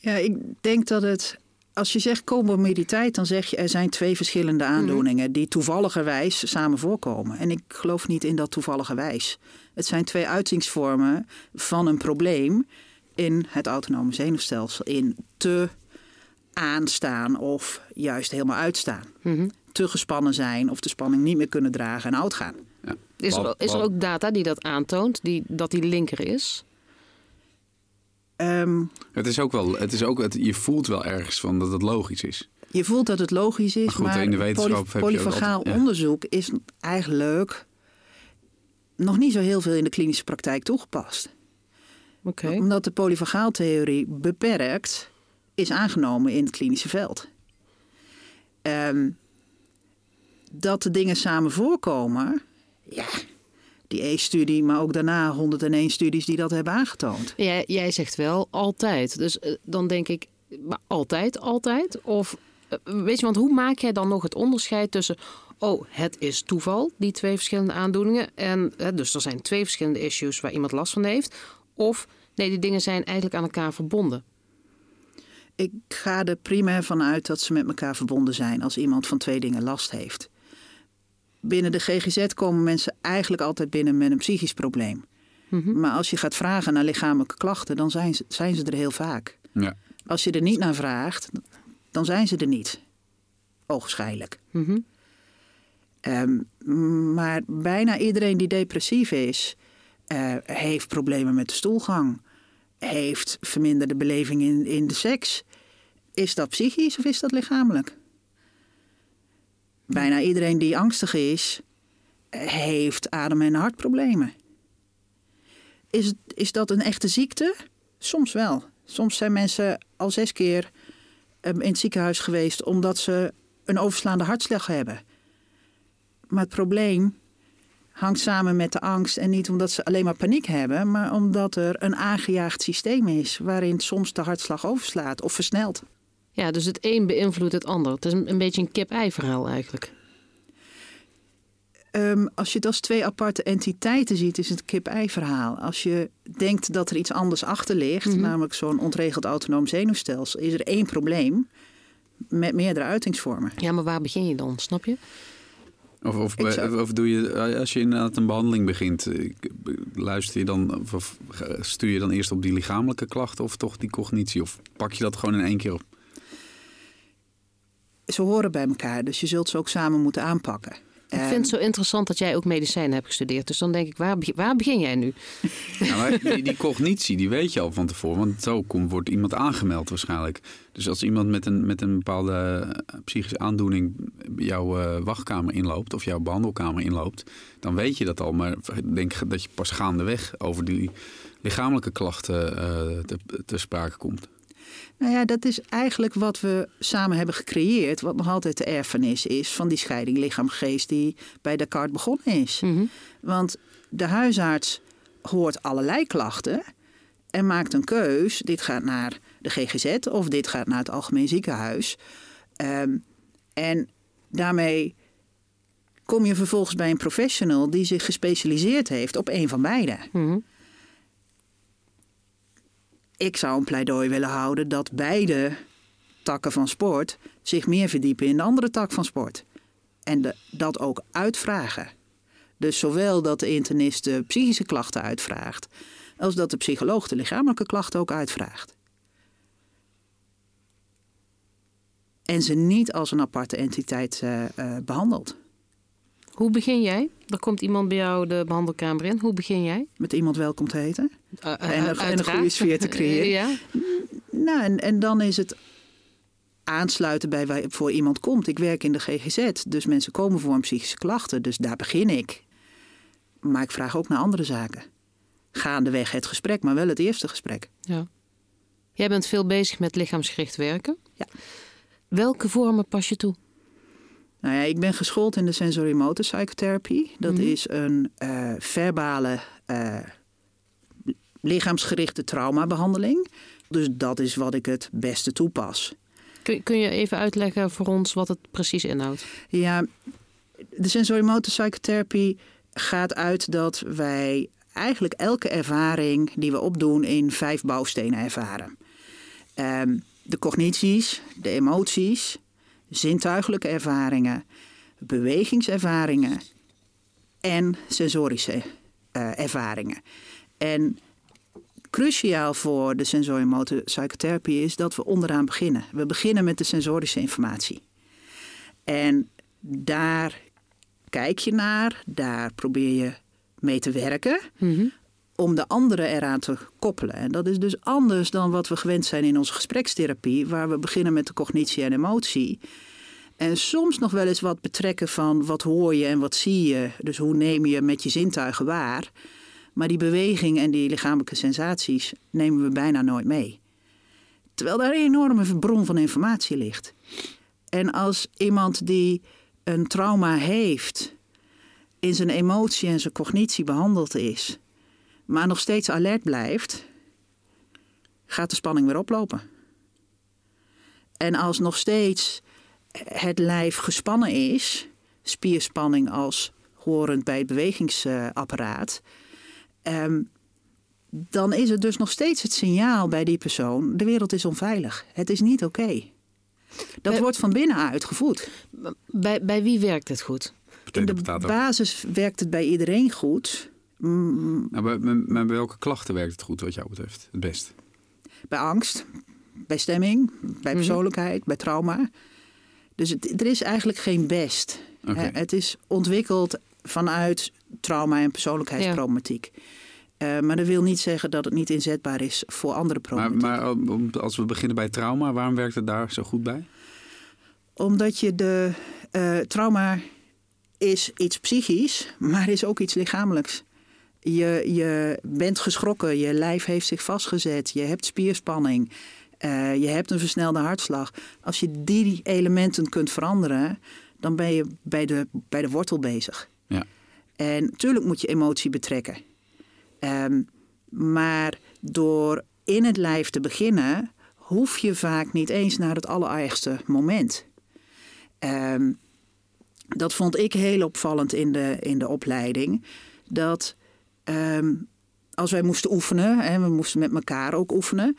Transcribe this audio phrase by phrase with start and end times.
[0.00, 1.38] Ja, ik denk dat het.
[1.74, 6.78] Als je zegt comorbiditeit, dan zeg je er zijn twee verschillende aandoeningen die toevalligerwijs samen
[6.78, 7.38] voorkomen.
[7.38, 9.38] En ik geloof niet in dat toevalligerwijs.
[9.74, 12.66] Het zijn twee uitingsvormen van een probleem
[13.14, 14.84] in het autonome zenuwstelsel.
[14.84, 15.68] In te
[16.52, 19.04] aanstaan of juist helemaal uitstaan.
[19.22, 19.48] Mhm.
[19.72, 22.54] Te gespannen zijn of de spanning niet meer kunnen dragen en oud gaan.
[22.84, 22.94] Ja.
[23.16, 26.64] Is, er, is er ook data die dat aantoont, die, dat die linker is?
[28.42, 31.72] Ehm, Het is ook wel, het is ook, het, je voelt wel ergens van dat
[31.72, 32.50] het logisch is.
[32.70, 35.74] Je voelt dat het logisch is, Maar maar, goed, in de wetenschap altijd- ja.
[35.74, 36.50] onderzoek is
[36.80, 37.66] eigenlijk
[38.96, 41.34] nog niet zo heel veel in de klinische praktijk toegepast.
[42.22, 42.48] Oké.
[42.48, 45.10] Omdat de polyvagaaltheorie beperkt
[45.54, 47.28] is aangenomen in het klinische veld.
[48.62, 49.10] Ehm,
[50.52, 52.42] dat de dingen samen voorkomen,
[52.88, 53.04] ja,
[53.92, 57.34] die E-studie, maar ook daarna 101 studies die dat hebben aangetoond.
[57.36, 59.18] Jij, jij zegt wel altijd.
[59.18, 60.26] Dus eh, dan denk ik,
[60.60, 62.00] maar altijd, altijd?
[62.00, 62.36] Of
[62.68, 65.16] eh, weet je, want hoe maak jij dan nog het onderscheid tussen,
[65.58, 70.40] oh, het is toeval, die twee verschillende aandoeningen, en dus er zijn twee verschillende issues
[70.40, 71.36] waar iemand last van heeft,
[71.74, 74.24] of nee, die dingen zijn eigenlijk aan elkaar verbonden.
[75.54, 79.18] Ik ga er primair van uit dat ze met elkaar verbonden zijn als iemand van
[79.18, 80.30] twee dingen last heeft.
[81.44, 85.04] Binnen de GGZ komen mensen eigenlijk altijd binnen met een psychisch probleem.
[85.48, 85.80] Mhm.
[85.80, 88.90] Maar als je gaat vragen naar lichamelijke klachten, dan zijn ze, zijn ze er heel
[88.90, 89.38] vaak.
[89.52, 89.76] Ja.
[90.06, 91.30] Als je er niet naar vraagt,
[91.90, 92.80] dan zijn ze er niet.
[93.66, 94.38] Oogschijnlijk.
[94.50, 94.78] Mhm.
[96.00, 96.38] Ehm,
[97.14, 99.56] maar bijna iedereen die depressief is,
[100.06, 102.20] eh, heeft problemen met de stoelgang.
[102.78, 105.42] Heeft verminderde beleving in, in de seks.
[106.14, 107.96] Is dat psychisch of is dat lichamelijk?
[109.92, 111.60] Bijna iedereen die angstig is,
[112.30, 114.32] heeft adem- en hartproblemen.
[115.90, 117.54] Is, is dat een echte ziekte?
[117.98, 118.64] Soms wel.
[118.84, 120.70] Soms zijn mensen al zes keer
[121.40, 123.32] eh, in het ziekenhuis geweest omdat ze
[123.64, 125.00] een overslaande hartslag hebben.
[126.28, 127.16] Maar het probleem
[127.90, 129.16] hangt samen met de angst.
[129.16, 133.38] En niet omdat ze alleen maar paniek hebben, maar omdat er een aangejaagd systeem is.
[133.38, 135.82] waarin soms de hartslag overslaat of versnelt.
[136.32, 137.92] Ja, dus het een beïnvloedt het ander.
[137.92, 139.92] Het is een, een beetje een kip-ei verhaal eigenlijk.
[141.90, 145.56] Ehm, als je het als twee aparte entiteiten ziet, is het een kip-ei-verhaal.
[145.58, 148.20] Als je denkt dat er iets anders achter ligt, Mhm.
[148.20, 151.48] namelijk zo'n ontregeld autonoom zenuwstelsel, is er één probleem
[152.28, 153.52] met meerdere uitingsvormen.
[153.56, 154.96] Ja, maar waar begin je dan, snap je?
[156.02, 159.30] Of, of, zou- of doe je, als je inderdaad een behandeling begint, eh,
[159.94, 161.18] luister je dan, of, of
[161.60, 164.42] stuur je dan eerst op die lichamelijke klachten of toch die cognitie?
[164.42, 165.82] Of pak je dat gewoon in één keer op?
[168.12, 170.72] Ze horen bij elkaar, dus je zult ze ook samen moeten aanpakken.
[171.12, 173.46] Ik Ehm, vind het zo interessant dat jij ook medicijnen hebt gestudeerd.
[173.46, 175.14] Dus dan denk ik, waar, waar begin jij nu?
[175.96, 178.18] Maar die, die cognitie, die weet je al van tevoren.
[178.18, 180.40] Want zo komt, wordt iemand aangemeld waarschijnlijk.
[180.72, 185.94] Dus als iemand met een, met een bepaalde eh, psychische aandoening jouw eh, wachtkamer inloopt...
[185.94, 187.24] of jouw behandelkamer inloopt,
[187.60, 188.32] dan weet je dat al.
[188.32, 190.90] Maar ik denk dat je pas gaandeweg over die
[191.40, 194.28] lichamelijke klachten eh te, te sprake komt.
[194.98, 198.00] Nou ja, dat is eigenlijk wat we samen hebben gecreëerd.
[198.00, 202.60] Wat nog altijd de erfenis is van die scheiding lichaam-geest die bij Descartes begonnen is.
[202.60, 202.84] Mhm.
[203.20, 203.56] Want
[203.88, 204.80] de huisarts
[205.22, 206.62] hoort allerlei klachten
[207.30, 208.38] en maakt een keus.
[208.38, 211.96] Dit gaat naar de GGZ of dit gaat naar het algemeen ziekenhuis.
[212.56, 212.96] Ehm,
[213.52, 213.88] en
[214.28, 214.94] daarmee
[216.04, 219.98] kom je vervolgens bij een professional die zich gespecialiseerd heeft op een van beide.
[220.12, 220.38] Mhm.
[223.22, 225.56] Ik zou een pleidooi willen houden dat beide
[226.22, 229.44] takken van sport zich meer verdiepen in de andere tak van sport.
[230.02, 231.88] En de, dat ook uitvragen.
[232.56, 235.66] Dus zowel dat de internist de psychische klachten uitvraagt,
[236.16, 238.76] als dat de psycholoog de lichamelijke klachten ook uitvraagt.
[242.24, 245.36] En ze niet als een aparte entiteit uh, uh, behandelt.
[246.32, 247.10] Hoe begin jij?
[247.26, 249.18] Er komt iemand bij jou de behandelkamer in.
[249.18, 249.86] Hoe begin jij?
[249.96, 251.12] Met iemand welkom te heten.
[251.44, 253.28] Uh, en, een, en, een goede sfeer te creëren.
[253.28, 253.56] ja.
[254.30, 255.56] Nou, en, en dan is het
[256.64, 258.46] aansluiten bij waar voor iemand komt.
[258.46, 261.42] Ik werk in de GGZ, dus mensen komen voor een psychische klachten.
[261.42, 262.44] Dus daar begin ik.
[263.40, 264.82] Maar ik vraag ook naar andere zaken.
[265.52, 267.68] Gaandeweg het gesprek, maar wel het eerste gesprek.
[267.80, 268.06] Ja.
[268.92, 270.96] Jij bent veel bezig met lichaamsgericht werken.
[271.14, 271.26] Ja.
[272.08, 273.34] Welke vormen pas je toe?
[274.40, 277.16] Nou ja, ik ben geschoold in de sensorimotor psychotherapie.
[277.18, 277.42] Dat Mhm.
[277.42, 279.98] is een uh, verbale, uh,
[281.42, 283.28] lichaamsgerichte traumabehandeling.
[283.68, 285.94] Dus dat is wat ik het beste toepas.
[286.42, 289.24] Kun, kun je even uitleggen voor ons wat het precies inhoudt?
[289.48, 289.84] Ja,
[290.70, 292.38] de sensorimotor psychotherapie
[292.72, 298.76] gaat uit dat wij eigenlijk elke ervaring die we opdoen in vijf bouwstenen ervaren.
[299.54, 302.38] Um, de cognities, de emoties,
[302.88, 304.44] zintuigelijke ervaringen,
[304.98, 306.40] bewegingservaringen
[307.40, 308.62] en sensorische
[309.12, 310.02] uh, ervaringen.
[310.58, 310.98] En
[311.92, 315.84] cruciaal voor de sensorimotor psychotherapie is dat we onderaan beginnen.
[315.92, 317.82] We beginnen met de sensorische informatie.
[318.84, 320.40] En daar
[321.08, 323.12] kijk je naar, daar probeer je
[323.58, 324.40] mee te werken.
[324.58, 324.92] Mm -hmm.
[325.36, 327.14] Om de anderen eraan te koppelen.
[327.14, 330.78] En dat is dus anders dan wat we gewend zijn in onze gesprekstherapie, waar we
[330.78, 332.58] beginnen met de cognitie en emotie.
[333.36, 336.90] En soms nog wel eens wat betrekken van wat hoor je en wat zie je.
[337.00, 339.12] Dus hoe neem je met je zintuigen waar.
[339.72, 343.60] Maar die beweging en die lichamelijke sensaties nemen we bijna nooit mee.
[344.54, 346.94] Terwijl daar een enorme bron van informatie ligt.
[347.68, 349.22] En als iemand die
[349.64, 351.14] een trauma heeft,
[351.98, 354.58] in zijn emotie en zijn cognitie behandeld is,
[355.24, 356.84] maar nog steeds alert blijft,
[358.26, 359.40] gaat de spanning weer oplopen.
[361.16, 362.42] En als nog steeds
[363.04, 364.88] het lijf gespannen is,
[365.22, 369.02] spierspanning als horend bij het bewegingsapparaat,
[369.82, 370.28] um,
[371.10, 375.04] dan is het dus nog steeds het signaal bij die persoon: de wereld is onveilig.
[375.12, 375.80] Het is niet oké.
[375.80, 376.12] Okay.
[377.02, 378.48] Dat bij, wordt van binnenuit gevoed.
[379.06, 380.54] Bij, bij wie werkt het goed?
[380.90, 383.70] In de basis werkt het bij iedereen goed.
[383.96, 384.68] Mm.
[384.70, 387.74] Nou, bij, bij, bij welke klachten werkt het goed wat jou betreft het best?
[388.48, 389.06] Bij angst,
[389.52, 390.30] bij stemming,
[390.62, 391.46] bij persoonlijkheid, mm -hmm.
[391.46, 392.10] bij trauma.
[392.94, 394.80] Dus het, er is eigenlijk geen best.
[395.08, 395.30] Okay.
[395.32, 399.50] Het is ontwikkeld vanuit trauma en persoonlijkheidsproblematiek.
[399.54, 399.62] Ja.
[400.22, 403.40] Uh, maar dat wil niet zeggen dat het niet inzetbaar is voor andere problematiek.
[403.40, 406.64] Maar, maar als we beginnen bij trauma, waarom werkt het daar zo goed bij?
[407.74, 408.70] Omdat je de
[409.12, 409.98] uh, trauma
[410.78, 413.64] is iets psychisch, maar is ook iets lichamelijks.
[414.20, 418.90] Je, je bent geschrokken, je lijf heeft zich vastgezet, je hebt spierspanning,
[419.44, 421.10] uh, je hebt een versnelde hartslag.
[421.40, 423.78] Als je die elementen kunt veranderen,
[424.16, 426.48] dan ben je bij de, bij de wortel bezig.
[426.66, 426.84] Ja.
[427.42, 429.16] En natuurlijk moet je emotie betrekken.
[430.00, 430.48] Um,
[430.88, 436.80] maar door in het lijf te beginnen, hoef je vaak niet eens naar het allerergste
[436.86, 437.46] moment.
[438.38, 438.98] Um,
[439.88, 442.84] dat vond ik heel opvallend in de, in de opleiding.
[443.28, 443.76] Dat
[444.24, 444.88] um,
[445.34, 448.16] als wij moesten oefenen, en we moesten met elkaar ook oefenen.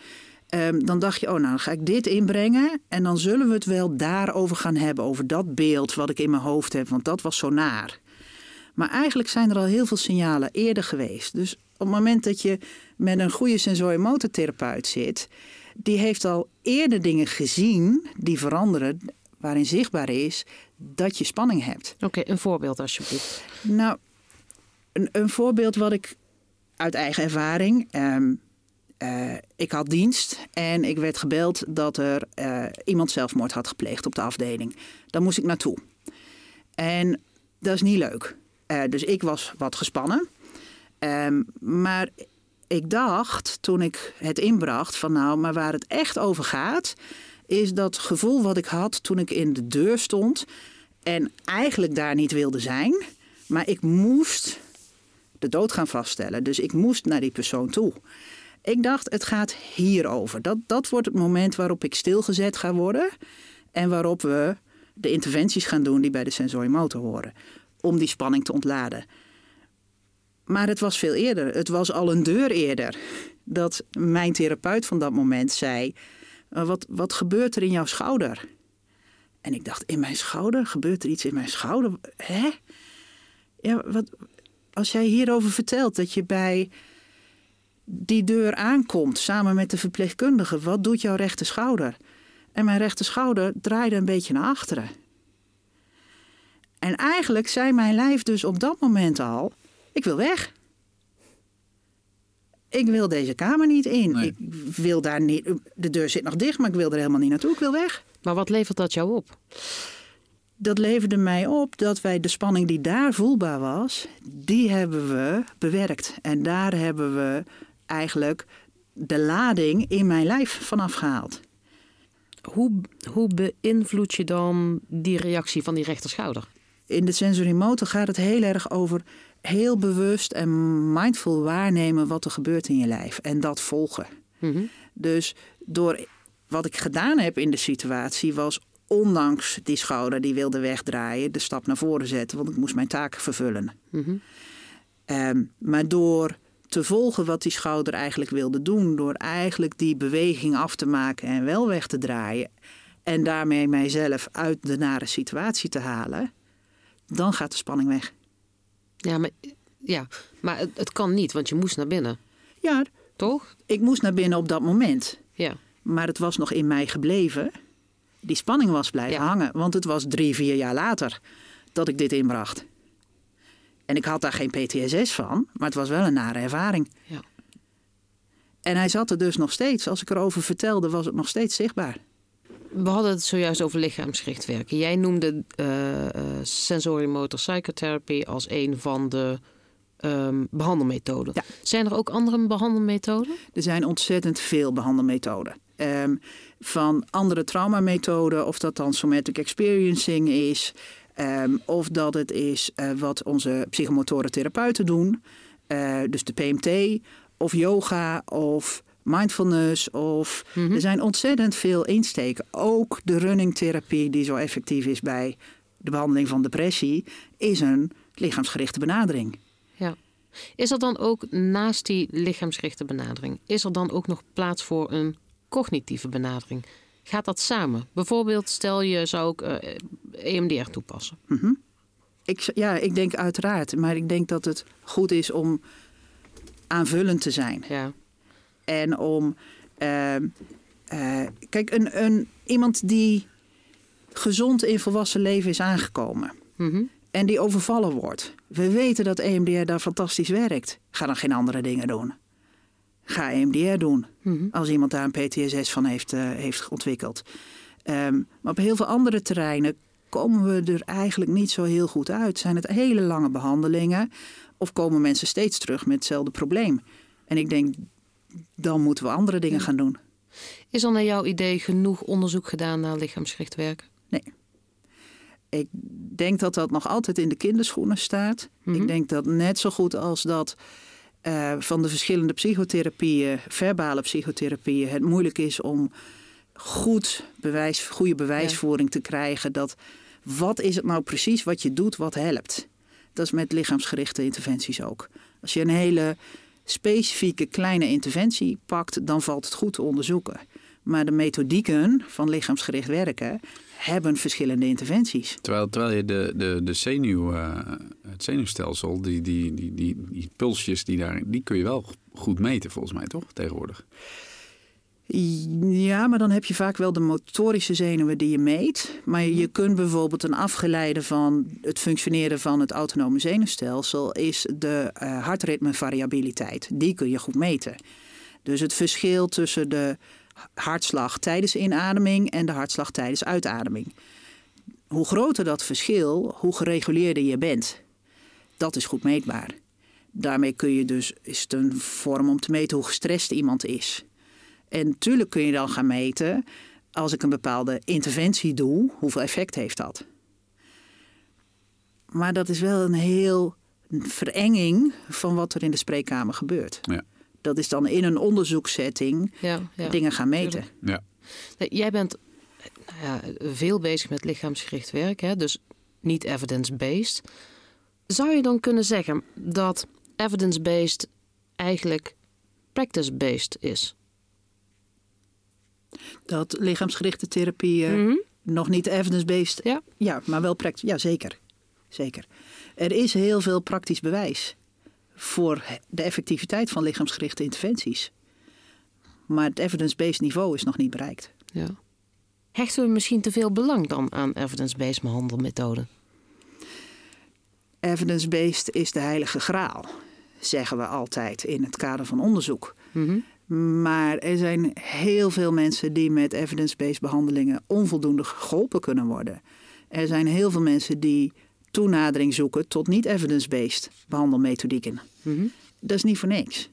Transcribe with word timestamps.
Dan 0.77 0.99
dacht 0.99 1.19
je, 1.19 1.27
oh 1.27 1.33
nou, 1.33 1.47
dan 1.47 1.59
ga 1.59 1.71
ik 1.71 1.85
dit 1.85 2.07
inbrengen. 2.07 2.81
En 2.87 3.03
dan 3.03 3.17
zullen 3.17 3.47
we 3.47 3.53
het 3.53 3.65
wel 3.65 3.97
daarover 3.97 4.55
gaan 4.55 4.75
hebben. 4.75 5.03
Over 5.03 5.27
dat 5.27 5.55
beeld 5.55 5.93
wat 5.93 6.09
ik 6.09 6.19
in 6.19 6.29
mijn 6.29 6.41
hoofd 6.41 6.73
heb. 6.73 6.87
Want 6.87 7.05
dat 7.05 7.21
was 7.21 7.37
zo 7.37 7.49
naar. 7.49 7.99
Maar 8.73 8.89
eigenlijk 8.89 9.29
zijn 9.29 9.49
er 9.49 9.57
al 9.57 9.65
heel 9.65 9.85
veel 9.85 9.97
signalen 9.97 10.49
eerder 10.51 10.83
geweest. 10.83 11.35
Dus 11.35 11.55
op 11.55 11.79
het 11.79 11.87
moment 11.89 12.23
dat 12.23 12.41
je 12.41 12.57
met 12.97 13.19
een 13.19 13.31
goede 13.31 13.57
sensorimotortherapeut 13.57 14.87
zit. 14.87 15.27
Die 15.75 15.97
heeft 15.97 16.25
al 16.25 16.47
eerder 16.61 17.01
dingen 17.01 17.27
gezien 17.27 18.07
die 18.17 18.39
veranderen. 18.39 18.99
Waarin 19.37 19.65
zichtbaar 19.65 20.09
is 20.09 20.45
dat 20.77 21.17
je 21.17 21.23
spanning 21.23 21.63
hebt. 21.63 21.93
Oké, 21.95 22.05
okay, 22.05 22.23
een 22.27 22.37
voorbeeld 22.37 22.79
alsjeblieft. 22.79 23.43
Nou, 23.61 23.97
een, 24.91 25.09
een, 25.11 25.29
voorbeeld 25.29 25.75
wat 25.75 25.91
ik 25.91 26.15
uit 26.75 26.93
eigen 26.93 27.23
ervaring. 27.23 27.87
Um, 27.95 28.41
uh, 29.03 29.33
ik 29.55 29.71
had 29.71 29.89
dienst 29.89 30.39
en 30.53 30.83
ik 30.83 30.97
werd 30.97 31.17
gebeld 31.17 31.63
dat 31.67 31.97
er 31.97 32.23
uh, 32.39 32.65
iemand 32.83 33.11
zelfmoord 33.11 33.51
had 33.51 33.67
gepleegd 33.67 34.05
op 34.05 34.15
de 34.15 34.21
afdeling. 34.21 34.75
Daar 35.07 35.21
moest 35.21 35.37
ik 35.37 35.43
naartoe. 35.43 35.77
En 36.75 37.21
dat 37.59 37.73
is 37.73 37.81
niet 37.81 37.97
leuk. 37.97 38.35
Uh, 38.67 38.81
dus 38.89 39.03
ik 39.03 39.21
was 39.21 39.53
wat 39.57 39.75
gespannen. 39.75 40.27
Um, 40.99 41.45
maar 41.59 42.09
ik 42.67 42.89
dacht 42.89 43.57
toen 43.61 43.81
ik 43.81 44.13
het 44.17 44.39
inbracht 44.39 44.97
van 44.97 45.11
nou, 45.11 45.37
maar 45.37 45.53
waar 45.53 45.73
het 45.73 45.87
echt 45.87 46.19
over 46.19 46.43
gaat, 46.43 46.93
is 47.45 47.73
dat 47.73 47.97
gevoel 47.97 48.41
wat 48.41 48.57
ik 48.57 48.65
had 48.65 49.03
toen 49.03 49.19
ik 49.19 49.29
in 49.29 49.53
de 49.53 49.67
deur 49.67 49.99
stond 49.99 50.45
en 51.03 51.31
eigenlijk 51.45 51.95
daar 51.95 52.15
niet 52.15 52.31
wilde 52.31 52.59
zijn, 52.59 53.03
maar 53.47 53.67
ik 53.67 53.81
moest 53.81 54.59
de 55.39 55.49
dood 55.49 55.71
gaan 55.71 55.87
vaststellen. 55.87 56.43
Dus 56.43 56.59
ik 56.59 56.73
moest 56.73 57.05
naar 57.05 57.21
die 57.21 57.31
persoon 57.31 57.69
toe. 57.69 57.93
Ik 58.61 58.83
dacht, 58.83 59.11
het 59.11 59.23
gaat 59.23 59.53
hierover. 59.53 60.41
Dat, 60.41 60.57
dat 60.65 60.89
wordt 60.89 61.05
het 61.05 61.15
moment 61.15 61.55
waarop 61.55 61.83
ik 61.83 61.95
stilgezet 61.95 62.57
ga 62.57 62.73
worden 62.73 63.09
en 63.71 63.89
waarop 63.89 64.21
we 64.21 64.55
de 64.93 65.11
interventies 65.11 65.65
gaan 65.65 65.83
doen 65.83 66.01
die 66.01 66.11
bij 66.11 66.23
de 66.23 66.29
sensorimotor 66.29 67.01
horen, 67.01 67.33
om 67.85 67.97
die 67.97 68.07
spanning 68.07 68.43
te 68.43 68.53
ontladen. 68.53 69.05
Maar 70.45 70.67
het 70.67 70.79
was 70.79 70.97
veel 70.97 71.13
eerder. 71.13 71.55
Het 71.55 71.67
was 71.67 71.91
al 71.91 72.11
een 72.11 72.23
deur 72.23 72.51
eerder. 72.51 72.95
dat 73.45 73.83
mijn 73.97 74.33
therapeut 74.33 74.85
van 74.85 74.99
dat 74.99 75.13
moment 75.13 75.51
zei: 75.51 75.93
"Eh, 76.49 76.63
wat, 76.63 76.85
wat 76.89 77.13
gebeurt 77.13 77.55
er 77.55 77.63
in 77.63 77.71
jouw 77.71 77.85
schouder? 77.85 78.47
En 79.41 79.53
ik 79.53 79.65
dacht: 79.65 79.83
In 79.83 79.99
mijn 79.99 80.15
schouder? 80.15 80.65
Gebeurt 80.65 81.03
er 81.03 81.09
iets 81.09 81.25
in 81.25 81.33
mijn 81.33 81.49
schouder? 81.49 81.91
Hè? 82.17 82.49
Ja, 83.61 83.83
wat, 83.85 84.09
als 84.73 84.91
jij 84.91 85.05
hierover 85.05 85.51
vertelt 85.51 85.95
dat 85.95 86.13
je 86.13 86.23
bij 86.23 86.69
die 87.85 88.23
deur 88.23 88.55
aankomt 88.55 89.17
samen 89.17 89.55
met 89.55 89.69
de 89.69 89.77
verpleegkundige, 89.77 90.59
wat 90.59 90.83
doet 90.83 91.01
jouw 91.01 91.15
rechter 91.15 91.45
schouder? 91.45 91.97
En 92.51 92.65
mijn 92.65 92.77
rechter 92.77 93.05
schouder 93.05 93.53
draaide 93.61 93.95
een 93.95 94.05
beetje 94.05 94.33
naar 94.33 94.43
achteren. 94.43 94.89
En 96.83 96.95
eigenlijk 96.95 97.47
zei 97.47 97.71
mijn 97.71 97.95
lijf 97.95 98.23
dus 98.23 98.43
op 98.43 98.59
dat 98.59 98.79
moment 98.79 99.19
al: 99.19 99.51
ik 99.91 100.03
wil 100.03 100.17
weg. 100.17 100.51
Ik 102.69 102.85
wil 102.85 103.07
deze 103.07 103.33
kamer 103.33 103.67
niet 103.67 103.85
in. 103.85 104.11
Nee. 104.11 104.27
Ik 104.27 104.35
wil 104.75 105.01
daar 105.01 105.21
niet. 105.21 105.51
De 105.75 105.89
deur 105.89 106.09
zit 106.09 106.23
nog 106.23 106.35
dicht, 106.35 106.57
maar 106.57 106.69
ik 106.69 106.75
wil 106.75 106.91
er 106.91 106.97
helemaal 106.97 107.19
niet 107.19 107.29
naartoe. 107.29 107.51
Ik 107.51 107.59
wil 107.59 107.71
weg. 107.71 108.03
Maar 108.21 108.35
wat 108.35 108.49
levert 108.49 108.77
dat 108.77 108.93
jou 108.93 109.15
op? 109.15 109.37
Dat 110.55 110.77
leverde 110.77 111.17
mij 111.17 111.47
op 111.47 111.77
dat 111.77 112.01
wij 112.01 112.19
de 112.19 112.27
spanning 112.27 112.67
die 112.67 112.81
daar 112.81 113.13
voelbaar 113.13 113.59
was, 113.59 114.07
die 114.23 114.71
hebben 114.71 115.07
we 115.07 115.43
bewerkt. 115.57 116.17
En 116.21 116.43
daar 116.43 116.75
hebben 116.75 117.15
we 117.15 117.43
eigenlijk 117.85 118.45
de 118.93 119.19
lading 119.19 119.85
in 119.87 120.07
mijn 120.07 120.25
lijf 120.25 120.65
vanaf 120.65 120.93
gehaald. 120.93 121.39
Hoe, 122.41 122.71
hoe 123.11 123.29
beïnvloed 123.61 124.13
je 124.13 124.23
dan 124.23 124.79
die 124.87 125.17
reactie 125.17 125.63
van 125.63 125.75
die 125.75 125.83
rechterschouder? 125.83 126.47
In 126.85 127.05
de 127.05 127.11
sensorimotor 127.11 127.87
gaat 127.87 128.07
het 128.07 128.17
heel 128.17 128.41
erg 128.41 128.71
over 128.71 129.01
heel 129.41 129.77
bewust 129.77 130.31
en 130.31 130.93
mindful 130.93 131.43
waarnemen 131.43 132.07
wat 132.07 132.25
er 132.25 132.31
gebeurt 132.31 132.67
in 132.67 132.77
je 132.77 132.87
lijf 132.87 133.17
en 133.17 133.39
dat 133.39 133.61
volgen. 133.61 134.07
Mhm. 134.39 134.63
Dus 134.93 135.35
door 135.59 136.05
wat 136.47 136.65
ik 136.65 136.77
gedaan 136.77 137.19
heb 137.19 137.37
in 137.37 137.51
de 137.51 137.57
situatie 137.57 138.33
was 138.33 138.59
ondanks 138.87 139.59
die 139.63 139.75
schouder 139.75 140.21
die 140.21 140.33
wilde 140.33 140.59
wegdraaien, 140.59 141.31
de 141.31 141.39
stap 141.39 141.67
naar 141.67 141.77
voren 141.77 142.07
zetten, 142.07 142.37
want 142.37 142.49
ik 142.49 142.55
moest 142.55 142.75
mijn 142.75 142.87
taak 142.87 143.15
vervullen. 143.15 143.71
Mhm. 143.89 144.15
Ehm, 145.05 145.43
maar 145.57 145.87
door 145.87 146.37
te 146.67 146.83
volgen 146.83 147.25
wat 147.25 147.41
die 147.41 147.51
schouder 147.51 147.93
eigenlijk 147.93 148.31
wilde 148.31 148.61
doen, 148.61 148.95
door 148.95 149.13
eigenlijk 149.13 149.77
die 149.77 149.95
beweging 149.95 150.55
af 150.55 150.75
te 150.75 150.85
maken 150.85 151.27
en 151.27 151.45
wel 151.45 151.67
weg 151.67 151.87
te 151.87 151.97
draaien 151.97 152.49
en 153.03 153.23
daarmee 153.23 153.67
mijzelf 153.67 154.27
uit 154.31 154.57
de 154.61 154.77
nare 154.77 155.05
situatie 155.05 155.69
te 155.69 155.79
halen, 155.79 156.31
dan 157.07 157.33
gaat 157.33 157.51
de 157.51 157.57
spanning 157.57 157.89
weg. 157.89 158.13
Ja, 158.97 159.17
maar, 159.17 159.29
ja, 159.77 160.07
maar 160.41 160.57
het, 160.57 160.69
het 160.73 160.91
kan 160.91 161.13
niet, 161.13 161.31
want 161.31 161.49
je 161.49 161.55
moest 161.55 161.77
naar 161.77 161.87
binnen, 161.87 162.17
Ja, 162.61 162.83
toch? 163.15 163.55
ik 163.65 163.79
moest 163.81 164.01
naar 164.01 164.13
binnen 164.13 164.37
op 164.37 164.47
dat 164.47 164.61
moment, 164.61 165.19
Ja. 165.33 165.55
maar 165.81 166.07
het 166.07 166.17
was 166.17 166.37
nog 166.37 166.51
in 166.51 166.67
mij 166.67 166.87
gebleven. 166.87 167.51
Die 168.19 168.35
spanning 168.35 168.71
was 168.71 168.89
blijven 168.89 169.13
Ja. 169.21 169.27
hangen, 169.27 169.49
want 169.53 169.73
het 169.73 169.85
was 169.85 170.05
drie, 170.07 170.35
vier 170.35 170.55
jaar 170.55 170.73
later 170.73 171.19
dat 171.71 171.87
ik 171.87 171.97
dit 171.97 172.11
inbracht. 172.13 172.65
En 173.85 173.95
ik 173.95 174.05
had 174.05 174.21
daar 174.21 174.33
geen 174.33 174.49
PTSS 174.49 175.13
van, 175.13 175.47
maar 175.53 175.67
het 175.67 175.77
was 175.77 175.89
wel 175.89 176.05
een 176.05 176.13
nare 176.13 176.39
ervaring. 176.39 176.89
Ja. 177.03 177.21
En 178.61 178.75
hij 178.77 178.89
zat 178.89 179.11
er 179.11 179.17
dus 179.17 179.37
nog 179.37 179.51
steeds. 179.51 179.87
Als 179.87 180.01
ik 180.01 180.09
erover 180.09 180.41
vertelde, 180.41 180.89
was 180.89 181.05
het 181.05 181.15
nog 181.15 181.27
steeds 181.27 181.55
zichtbaar. 181.55 181.97
We 182.73 182.89
hadden 182.89 183.11
het 183.11 183.23
zojuist 183.23 183.61
over 183.61 183.79
lichaamsgericht 183.79 184.45
werken. 184.45 184.77
Jij 184.77 184.95
noemde 184.95 185.43
eh 185.55 186.15
eh, 186.15 186.21
sensorimotor 186.41 187.39
psychotherapy 187.39 188.23
als 188.23 188.49
een 188.49 188.79
van 188.79 189.09
de 189.09 189.39
ehm, 189.97 190.45
behandelmethoden. 190.49 191.33
Ja. 191.35 191.43
Zijn 191.61 191.85
er 191.85 191.95
ook 191.95 192.09
andere 192.09 192.47
behandelmethoden? 192.47 193.35
Er 193.53 193.61
zijn 193.61 193.85
ontzettend 193.85 194.39
veel 194.39 194.73
behandelmethoden. 194.73 195.55
Ehm, 195.75 196.15
van 196.59 197.05
andere 197.09 197.43
traumamethoden, 197.43 198.47
of 198.47 198.59
dat 198.59 198.75
dan 198.75 198.93
somatic 198.93 199.37
experiencing 199.37 200.29
is, 200.29 200.73
ehm, 201.13 201.57
of 201.65 201.87
dat 201.87 202.13
het 202.13 202.31
is 202.31 202.71
eh, 202.75 202.91
wat 202.91 203.23
onze 203.23 203.67
psychomotoren 203.69 204.31
therapeuten 204.31 204.85
doen, 204.85 205.23
dus 206.09 206.23
de 206.23 206.33
PMT, 206.33 206.99
of 207.37 207.53
yoga, 207.53 208.21
of 208.25 208.83
mindfulness, 209.03 209.89
of 209.89 210.43
er 210.55 210.81
zijn 210.81 211.01
ontzettend 211.01 211.55
veel 211.55 211.85
insteken. 211.85 212.45
Ook 212.51 212.99
de 213.03 213.17
running 213.17 213.55
therapie, 213.55 214.09
die 214.09 214.23
zo 214.23 214.35
effectief 214.35 214.85
is 214.85 214.99
bij 215.01 215.37
de 215.77 215.91
behandeling 215.91 216.27
van 216.27 216.41
depressie, 216.41 217.03
is 217.37 217.59
een 217.59 217.91
lichaamsgerichte 218.13 218.79
benadering. 218.79 219.39
Ja. 219.75 219.95
Is 220.55 220.71
er 220.71 220.79
dan 220.79 220.97
ook 220.97 221.31
naast 221.31 221.85
die 221.85 222.07
lichaamsgerichte 222.11 222.85
benadering, 222.85 223.39
is 223.45 223.63
er 223.63 223.71
dan 223.71 223.91
ook 223.91 224.07
nog 224.07 224.23
plaats 224.33 224.63
voor 224.63 224.91
een 224.91 225.15
cognitieve 225.49 226.09
benadering? 226.09 226.65
Gaat 227.03 227.25
dat 227.25 227.39
samen? 227.39 227.87
Bijvoorbeeld, 227.93 228.49
stel 228.49 228.81
je 228.81 229.05
zou 229.05 229.25
ook 229.27 229.41
eh, 229.41 229.75
EMDR 230.35 230.69
toepassen. 230.69 231.17
Ik, 232.25 232.41
z- 232.41 232.49
ja, 232.53 232.75
ik 232.77 232.95
denk 232.95 233.15
uiteraard. 233.15 233.75
Maar 233.75 233.95
ik 233.95 234.09
denk 234.09 234.27
dat 234.27 234.45
het 234.45 234.65
goed 234.81 235.11
is 235.11 235.31
om 235.31 235.61
aanvullend 236.67 237.21
te 237.21 237.31
zijn. 237.31 237.63
Ja. 237.69 237.91
En 238.65 238.97
om. 238.97 239.35
ehm, 239.77 240.27
eh, 240.85 241.27
kijk, 241.49 241.71
een, 241.71 242.03
een, 242.03 242.27
iemand 242.45 242.87
die 242.87 243.27
gezond 244.13 244.63
in 244.63 244.79
volwassen 244.79 245.21
leven 245.21 245.49
is 245.49 245.59
aangekomen. 245.59 246.31
Mhm. 246.55 246.83
En 247.11 247.25
die 247.25 247.39
overvallen 247.39 247.91
wordt. 247.91 248.33
We 248.47 248.71
weten 248.71 249.05
dat 249.05 249.19
EMDR 249.19 249.65
daar 249.65 249.79
fantastisch 249.79 250.29
werkt. 250.29 250.79
Ga 250.91 251.05
dan 251.05 251.15
geen 251.15 251.31
andere 251.31 251.61
dingen 251.61 251.87
doen. 251.87 252.13
Ga 253.03 253.31
EMDR 253.31 253.77
doen. 253.77 254.05
Mhm. 254.21 254.47
Als 254.51 254.69
iemand 254.69 254.91
daar 254.91 255.03
een 255.03 255.27
PTSS 255.27 255.71
van 255.71 255.85
heeft, 255.85 256.13
eh, 256.13 256.21
heeft 256.21 256.67
ontwikkeld. 256.69 257.21
Ehm, 257.83 258.21
maar 258.41 258.51
op 258.51 258.57
heel 258.57 258.75
veel 258.75 258.85
andere 258.85 259.21
terreinen 259.21 259.75
komen 260.09 260.43
we 260.43 260.71
er 260.71 260.81
eigenlijk 260.81 261.31
niet 261.31 261.51
zo 261.51 261.63
heel 261.63 261.87
goed 261.87 262.09
uit. 262.09 262.39
Zijn 262.39 262.55
het 262.55 262.67
hele 262.67 263.01
lange 263.01 263.29
behandelingen? 263.29 264.11
Of 264.57 264.73
komen 264.73 265.01
mensen 265.01 265.27
steeds 265.27 265.57
terug 265.57 265.85
met 265.85 265.95
hetzelfde 265.95 266.31
probleem? 266.31 266.81
En 267.25 267.37
ik 267.37 267.49
denk, 267.49 267.75
dan 268.55 268.81
moeten 268.81 269.03
we 269.03 269.11
andere 269.11 269.39
dingen 269.39 269.59
gaan 269.59 269.75
doen. 269.75 269.97
Is 270.69 270.83
er 270.83 270.91
naar 270.91 271.03
jouw 271.03 271.25
idee 271.25 271.59
genoeg 271.59 272.01
onderzoek 272.01 272.47
gedaan 272.47 272.79
naar 272.79 272.97
lichaamsgericht 272.97 273.55
werken? 273.55 273.87
Ik 275.49 275.67
denk 276.15 276.39
dat 276.39 276.53
dat 276.53 276.71
nog 276.71 276.87
altijd 276.87 277.17
in 277.17 277.29
de 277.29 277.35
kinderschoenen 277.35 277.97
staat. 277.97 278.49
Mhm. 278.63 278.81
Ik 278.81 278.87
denk 278.87 279.09
dat 279.09 279.25
net 279.25 279.59
zo 279.59 279.69
goed 279.69 279.95
als 279.95 280.21
dat 280.21 280.55
eh, 281.21 281.53
van 281.59 281.81
de 281.81 281.89
verschillende 281.89 282.33
psychotherapieën, 282.33 283.39
verbale 283.47 284.01
psychotherapieën, 284.01 284.89
het 284.89 285.01
moeilijk 285.01 285.37
is 285.37 285.61
om 285.61 285.91
goed 286.53 287.23
bewijs, 287.35 287.87
goede 287.87 288.15
bewijsvoering 288.15 288.91
te 288.91 288.99
krijgen. 288.99 289.51
Dat 289.51 289.75
wat 290.23 290.61
is 290.61 290.75
het 290.75 290.85
nou 290.85 291.01
precies 291.01 291.43
wat 291.43 291.61
je 291.61 291.73
doet, 291.73 291.95
wat 291.95 292.13
helpt. 292.13 292.67
Dat 293.13 293.25
is 293.25 293.31
met 293.31 293.51
lichaamsgerichte 293.51 294.23
interventies 294.23 294.81
ook. 294.81 295.09
Als 295.41 295.53
je 295.53 295.61
een 295.61 295.69
hele 295.69 296.15
specifieke 296.63 297.45
kleine 297.45 297.89
interventie 297.89 298.57
pakt, 298.65 299.07
dan 299.07 299.21
valt 299.21 299.45
het 299.45 299.53
goed 299.53 299.73
te 299.73 299.81
onderzoeken. 299.81 300.39
Maar 300.83 301.05
de 301.05 301.11
methodieken 301.11 302.03
van 302.07 302.29
lichaamsgericht 302.29 302.87
werken 302.87 303.39
hebben 303.75 304.17
verschillende 304.17 304.65
interventies. 304.65 305.37
Terwijl, 305.41 305.69
terwijl 305.69 305.95
je 305.95 306.05
de, 306.05 306.33
de, 306.35 306.59
de 306.63 306.73
zenuw, 306.73 307.33
eh, 307.33 307.59
het 308.07 308.23
zenuwstelsel, 308.23 309.01
die, 309.01 309.21
die, 309.21 309.53
die, 309.53 309.73
die, 309.73 309.95
die 310.09 310.29
pulsjes, 310.35 310.83
die, 310.83 310.97
daar, 310.97 311.21
die 311.25 311.41
kun 311.43 311.57
je 311.57 311.63
wel 311.63 311.85
goed 312.13 312.39
meten 312.39 312.71
volgens 312.71 312.93
mij, 312.93 313.05
toch? 313.05 313.23
Tegenwoordig. 313.33 313.85
Ja, 315.05 316.07
maar 316.07 316.19
dan 316.19 316.31
heb 316.31 316.45
je 316.45 316.53
vaak 316.53 316.77
wel 316.77 316.93
de 316.93 316.99
motorische 316.99 317.73
zenuwen 317.73 318.17
die 318.17 318.29
je 318.29 318.37
meet. 318.37 318.99
Maar 319.05 319.23
je 319.23 319.47
kunt 319.47 319.75
bijvoorbeeld 319.75 320.23
een 320.23 320.33
afgeleide 320.33 321.03
van 321.03 321.45
het 321.61 321.79
functioneren 321.79 322.39
van 322.39 322.59
het 322.59 322.71
autonome 322.71 323.19
zenuwstelsel 323.19 324.11
is 324.11 324.47
de 324.55 324.89
eh, 324.93 325.23
hartritmevariabiliteit. 325.23 326.69
Die 326.73 326.93
kun 326.93 327.09
je 327.09 327.19
goed 327.19 327.35
meten. 327.35 327.75
Dus 328.43 328.59
het 328.59 328.73
verschil 328.73 329.27
tussen 329.27 329.69
de 329.69 329.97
hartslag 330.53 331.17
tijdens 331.17 331.55
inademing 331.55 332.31
en 332.31 332.45
de 332.45 332.51
hartslag 332.51 332.91
tijdens 332.91 333.23
uitademing. 333.23 333.93
Hoe 334.87 335.05
groter 335.05 335.43
dat 335.43 335.63
verschil, 335.63 336.35
hoe 336.37 336.55
gereguleerder 336.55 337.23
je 337.23 337.37
bent. 337.37 337.81
Dat 338.57 338.75
is 338.75 338.85
goed 338.85 339.03
meetbaar. 339.03 339.49
Daarmee 340.11 340.53
kun 340.53 340.71
je 340.71 340.85
dus, 340.85 341.13
is 341.21 341.41
het 341.41 341.53
een 341.53 341.77
vorm 341.77 342.29
om 342.29 342.39
te 342.39 342.51
meten 342.51 342.77
hoe 342.77 342.85
gestrest 342.85 343.31
iemand 343.31 343.65
is. 343.65 344.05
En 344.73 344.87
natuurlijk 344.87 345.29
kun 345.29 345.41
je 345.41 345.51
dan 345.51 345.69
gaan 345.69 345.87
meten, 345.87 346.45
als 346.91 347.13
ik 347.13 347.23
een 347.23 347.29
bepaalde 347.29 347.81
interventie 347.83 348.53
doe, 348.53 348.91
hoeveel 348.93 349.21
effect 349.21 349.55
heeft 349.55 349.77
dat? 349.77 350.05
Maar 352.05 352.33
dat 352.33 352.49
is 352.49 352.59
wel 352.59 352.81
een 352.81 352.93
heel 352.93 353.55
verenging 353.89 354.93
van 355.09 355.35
wat 355.35 355.53
er 355.53 355.63
in 355.63 355.71
de 355.71 355.77
spreekkamer 355.77 356.33
gebeurt. 356.33 356.79
Ja. 356.81 357.03
Dat 357.41 357.57
is 357.57 357.69
dan 357.69 357.87
in 357.87 358.03
een 358.03 358.17
onderzoekssetting 358.17 359.33
Ja, 359.41 359.69
ja. 359.75 359.89
dingen 359.89 360.11
gaan 360.11 360.29
meten. 360.29 360.51
tuurlijk. 360.51 360.73
Ja. 360.81 361.01
Nee, 361.57 361.69
Jij 361.75 361.91
bent 361.91 362.17
nou 363.01 363.01
ja, 363.03 363.21
veel 363.53 363.79
bezig 363.79 364.09
met 364.09 364.23
lichaamsgericht 364.25 364.91
werk, 364.91 365.19
hè? 365.19 365.35
dus 365.35 365.57
niet 365.99 366.23
evidence-based. 366.23 367.21
Zou 368.07 368.31
je 368.35 368.41
dan 368.41 368.59
kunnen 368.59 368.85
zeggen 368.85 369.23
dat 369.33 369.87
evidence-based 370.15 371.07
eigenlijk 371.55 372.15
practice-based 372.73 373.57
is? 373.59 373.95
Dat 376.25 376.55
lichaamsgerichte 376.59 377.27
therapieën 377.27 378.03
Mhm. 378.05 378.15
nog 378.41 378.69
niet 378.69 378.87
evidence-based... 378.87 379.59
Ja. 379.63 379.81
Ja, 379.97 380.21
maar 380.25 380.41
wel 380.41 380.53
praktisch. 380.55 380.89
Ja, 380.89 380.97
zeker. 380.97 381.39
zeker. 381.89 382.25
Er 382.75 382.91
is 382.91 383.13
heel 383.13 383.41
veel 383.41 383.59
praktisch 383.59 383.99
bewijs 383.99 384.55
voor 385.15 385.63
de 385.89 386.01
effectiviteit 386.03 386.69
van 386.69 386.83
lichaamsgerichte 386.83 387.43
interventies. 387.43 388.11
Maar 389.25 389.45
het 389.49 389.59
evidence-based 389.59 390.21
niveau 390.21 390.55
is 390.55 390.63
nog 390.63 390.77
niet 390.77 390.89
bereikt. 390.89 391.31
Ja. 391.51 391.67
Hechten 392.51 392.83
we 392.83 392.89
misschien 392.89 393.21
te 393.21 393.31
veel 393.31 393.51
belang 393.51 393.87
dan 393.87 394.11
aan 394.11 394.31
evidence-based 394.33 395.01
behandelmethoden? 395.01 395.87
Evidence-based 397.79 398.69
is 398.75 398.91
de 398.91 398.99
heilige 398.99 399.39
graal, 399.39 399.85
zeggen 400.39 400.77
we 400.77 400.85
altijd 400.85 401.43
in 401.43 401.63
het 401.63 401.77
kader 401.77 402.05
van 402.05 402.19
onderzoek. 402.19 402.75
Mhm. 402.91 403.17
Maar 403.81 404.17
er 404.17 404.37
zijn 404.37 404.71
heel 404.79 405.29
veel 405.29 405.51
mensen 405.51 405.93
die 405.93 406.11
met 406.11 406.33
evidence-based 406.33 406.99
behandelingen 406.99 407.63
onvoldoende 407.67 408.23
geholpen 408.23 408.79
kunnen 408.79 409.05
worden. 409.05 409.41
Er 409.87 410.07
zijn 410.07 410.27
heel 410.27 410.51
veel 410.51 410.61
mensen 410.61 410.99
die 410.99 411.33
toenadering 411.71 412.33
zoeken 412.33 412.67
tot 412.67 412.87
niet-evidence-based 412.87 413.89
behandelmethodieken. 414.07 414.99
Mhm. 415.21 415.45
Dat 415.79 415.97
is 415.97 416.03
niet 416.03 416.17
voor 416.17 416.29
niks. 416.29 416.69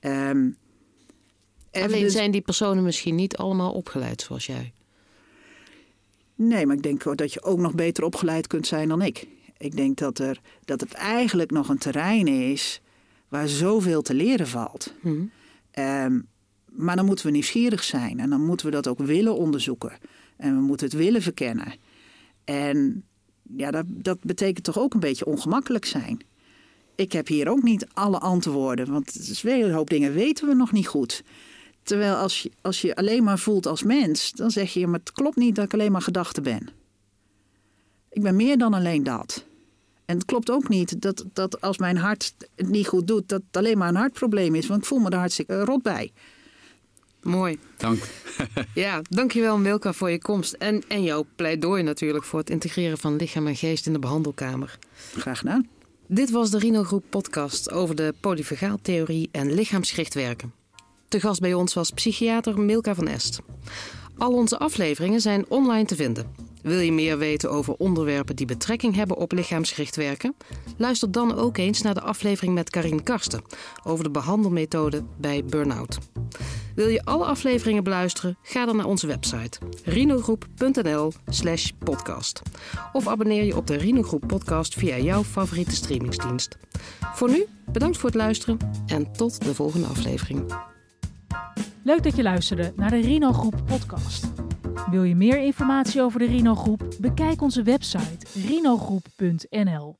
Ehm, 0.00 0.48
Alleen 1.72 2.10
zijn 2.10 2.30
die 2.30 2.40
personen 2.40 2.84
misschien 2.84 3.14
niet 3.14 3.36
allemaal 3.36 3.72
opgeleid 3.72 4.22
zoals 4.22 4.46
jij. 4.46 4.72
Nee, 6.34 6.66
maar 6.66 6.76
ik 6.76 6.82
denk 6.82 7.16
dat 7.18 7.32
je 7.32 7.42
ook 7.42 7.58
nog 7.58 7.74
beter 7.74 8.04
opgeleid 8.04 8.46
kunt 8.46 8.66
zijn 8.66 8.88
dan 8.88 9.02
ik. 9.02 9.26
Ik 9.58 9.76
denk 9.76 9.98
dat, 9.98 10.18
er, 10.18 10.40
dat 10.64 10.80
het 10.80 10.92
eigenlijk 10.92 11.50
nog 11.50 11.68
een 11.68 11.78
terrein 11.78 12.26
is 12.26 12.80
waar 13.28 13.48
zoveel 13.48 14.02
te 14.02 14.14
leren 14.14 14.48
valt. 14.48 14.94
Mhm. 15.00 15.24
Ehm, 15.78 16.20
maar 16.64 16.96
dan 16.96 17.04
moeten 17.04 17.26
we 17.26 17.32
nieuwsgierig 17.32 17.84
zijn 17.84 18.20
en 18.20 18.30
dan 18.30 18.44
moeten 18.44 18.66
we 18.66 18.72
dat 18.72 18.86
ook 18.86 18.98
willen 18.98 19.36
onderzoeken. 19.36 19.98
En 20.36 20.54
we 20.54 20.60
moeten 20.60 20.86
het 20.86 20.96
willen 20.96 21.22
verkennen. 21.22 21.74
En 22.44 23.04
ja, 23.56 23.70
dat, 23.70 23.84
dat 23.88 24.18
betekent 24.20 24.64
toch 24.64 24.78
ook 24.78 24.94
een 24.94 25.00
beetje 25.00 25.26
ongemakkelijk 25.26 25.84
zijn. 25.84 26.18
Ik 26.94 27.12
heb 27.12 27.26
hier 27.26 27.48
ook 27.48 27.62
niet 27.62 27.86
alle 27.92 28.18
antwoorden, 28.18 28.92
want 28.92 29.42
een 29.42 29.72
hoop 29.72 29.90
dingen 29.90 30.12
weten 30.12 30.48
we 30.48 30.54
nog 30.54 30.72
niet 30.72 30.86
goed. 30.86 31.22
Terwijl 31.82 32.14
als 32.14 32.42
je, 32.42 32.50
als 32.60 32.80
je 32.80 32.96
alleen 32.96 33.24
maar 33.24 33.38
voelt 33.38 33.66
als 33.66 33.82
mens, 33.82 34.32
dan 34.32 34.50
zeg 34.50 34.72
je, 34.72 34.86
maar 34.86 34.98
het 34.98 35.12
klopt 35.12 35.36
niet 35.36 35.54
dat 35.54 35.64
ik 35.64 35.72
alleen 35.72 35.92
maar 35.92 36.02
gedachte 36.02 36.40
ben. 36.40 36.68
Ik 38.10 38.22
ben 38.22 38.36
meer 38.36 38.58
dan 38.58 38.74
alleen 38.74 39.02
dat. 39.02 39.46
En 40.08 40.16
het 40.16 40.24
klopt 40.24 40.50
ook 40.50 40.68
niet 40.68 41.00
dat, 41.02 41.24
dat 41.32 41.60
als 41.60 41.78
mijn 41.78 41.96
hart 41.96 42.34
het 42.54 42.68
niet 42.68 42.86
goed 42.88 43.06
doet, 43.06 43.28
dat 43.28 43.42
het 43.46 43.56
alleen 43.56 43.78
maar 43.78 43.88
een 43.88 43.96
hartprobleem 43.96 44.54
is. 44.54 44.66
Want 44.66 44.80
ik 44.80 44.86
voel 44.86 44.98
me 44.98 45.10
er 45.10 45.18
hartstikke 45.18 45.64
rot 45.64 45.82
bij. 45.82 46.12
Mooi. 47.22 47.58
Dank. 47.76 48.02
Ja, 48.74 49.02
dankjewel 49.10 49.58
Milka 49.58 49.92
voor 49.92 50.10
je 50.10 50.18
komst. 50.18 50.52
En, 50.52 50.82
en 50.88 51.02
jouw 51.02 51.26
pleidooi 51.36 51.82
natuurlijk 51.82 52.24
voor 52.24 52.38
het 52.38 52.50
integreren 52.50 52.98
van 52.98 53.16
lichaam 53.16 53.46
en 53.46 53.56
geest 53.56 53.86
in 53.86 53.92
de 53.92 53.98
behandelkamer. 53.98 54.78
Graag 55.16 55.38
gedaan. 55.38 55.68
Dit 56.06 56.30
was 56.30 56.50
de 56.50 56.58
Rino 56.58 56.82
Groep 56.82 57.04
podcast 57.08 57.70
over 57.70 57.94
de 57.94 58.14
polyfagaaltheorie 58.20 59.28
en 59.32 59.54
lichaamsgericht 59.54 60.14
werken. 60.14 60.52
Te 61.08 61.20
gast 61.20 61.40
bij 61.40 61.54
ons 61.54 61.74
was 61.74 61.90
psychiater 61.90 62.60
Milka 62.60 62.94
van 62.94 63.08
Est. 63.08 63.40
Al 64.18 64.32
onze 64.32 64.58
afleveringen 64.58 65.20
zijn 65.20 65.44
online 65.48 65.84
te 65.84 65.96
vinden. 65.96 66.46
Wil 66.62 66.78
je 66.78 66.92
meer 66.92 67.18
weten 67.18 67.50
over 67.50 67.74
onderwerpen 67.74 68.36
die 68.36 68.46
betrekking 68.46 68.94
hebben 68.94 69.16
op 69.16 69.32
lichaamsgericht 69.32 69.96
werken? 69.96 70.36
Luister 70.76 71.10
dan 71.10 71.34
ook 71.34 71.56
eens 71.56 71.82
naar 71.82 71.94
de 71.94 72.00
aflevering 72.00 72.54
met 72.54 72.70
Karin 72.70 73.02
Karsten 73.02 73.42
over 73.84 74.04
de 74.04 74.10
behandelmethode 74.10 75.02
bij 75.16 75.44
burn-out. 75.44 75.98
Wil 76.74 76.88
je 76.88 77.04
alle 77.04 77.24
afleveringen 77.24 77.84
beluisteren? 77.84 78.38
Ga 78.42 78.66
dan 78.66 78.76
naar 78.76 78.86
onze 78.86 79.06
website 79.06 79.58
rinogroep.nl/slash 79.84 81.70
podcast. 81.78 82.42
Of 82.92 83.08
abonneer 83.08 83.44
je 83.44 83.56
op 83.56 83.66
de 83.66 83.76
Rino 83.76 84.02
Groep 84.02 84.24
podcast 84.26 84.74
via 84.74 84.98
jouw 84.98 85.22
favoriete 85.22 85.74
streamingsdienst. 85.74 86.56
Voor 87.14 87.30
nu, 87.30 87.44
bedankt 87.72 87.96
voor 87.96 88.08
het 88.08 88.18
luisteren 88.18 88.58
en 88.86 89.12
tot 89.12 89.44
de 89.44 89.54
volgende 89.54 89.86
aflevering. 89.86 90.52
Leuk 91.82 92.02
dat 92.02 92.16
je 92.16 92.22
luisterde 92.22 92.72
naar 92.76 92.90
de 92.90 93.00
Rino 93.00 93.32
Groep 93.32 93.62
podcast. 93.66 94.26
Wil 94.90 95.02
je 95.02 95.14
meer 95.14 95.38
informatie 95.38 96.02
over 96.02 96.18
de 96.18 96.26
Rino 96.26 96.54
Groep? 96.54 96.82
Bekijk 97.00 97.42
onze 97.42 97.62
website 97.62 98.26
rinogroep.nl. 98.46 99.96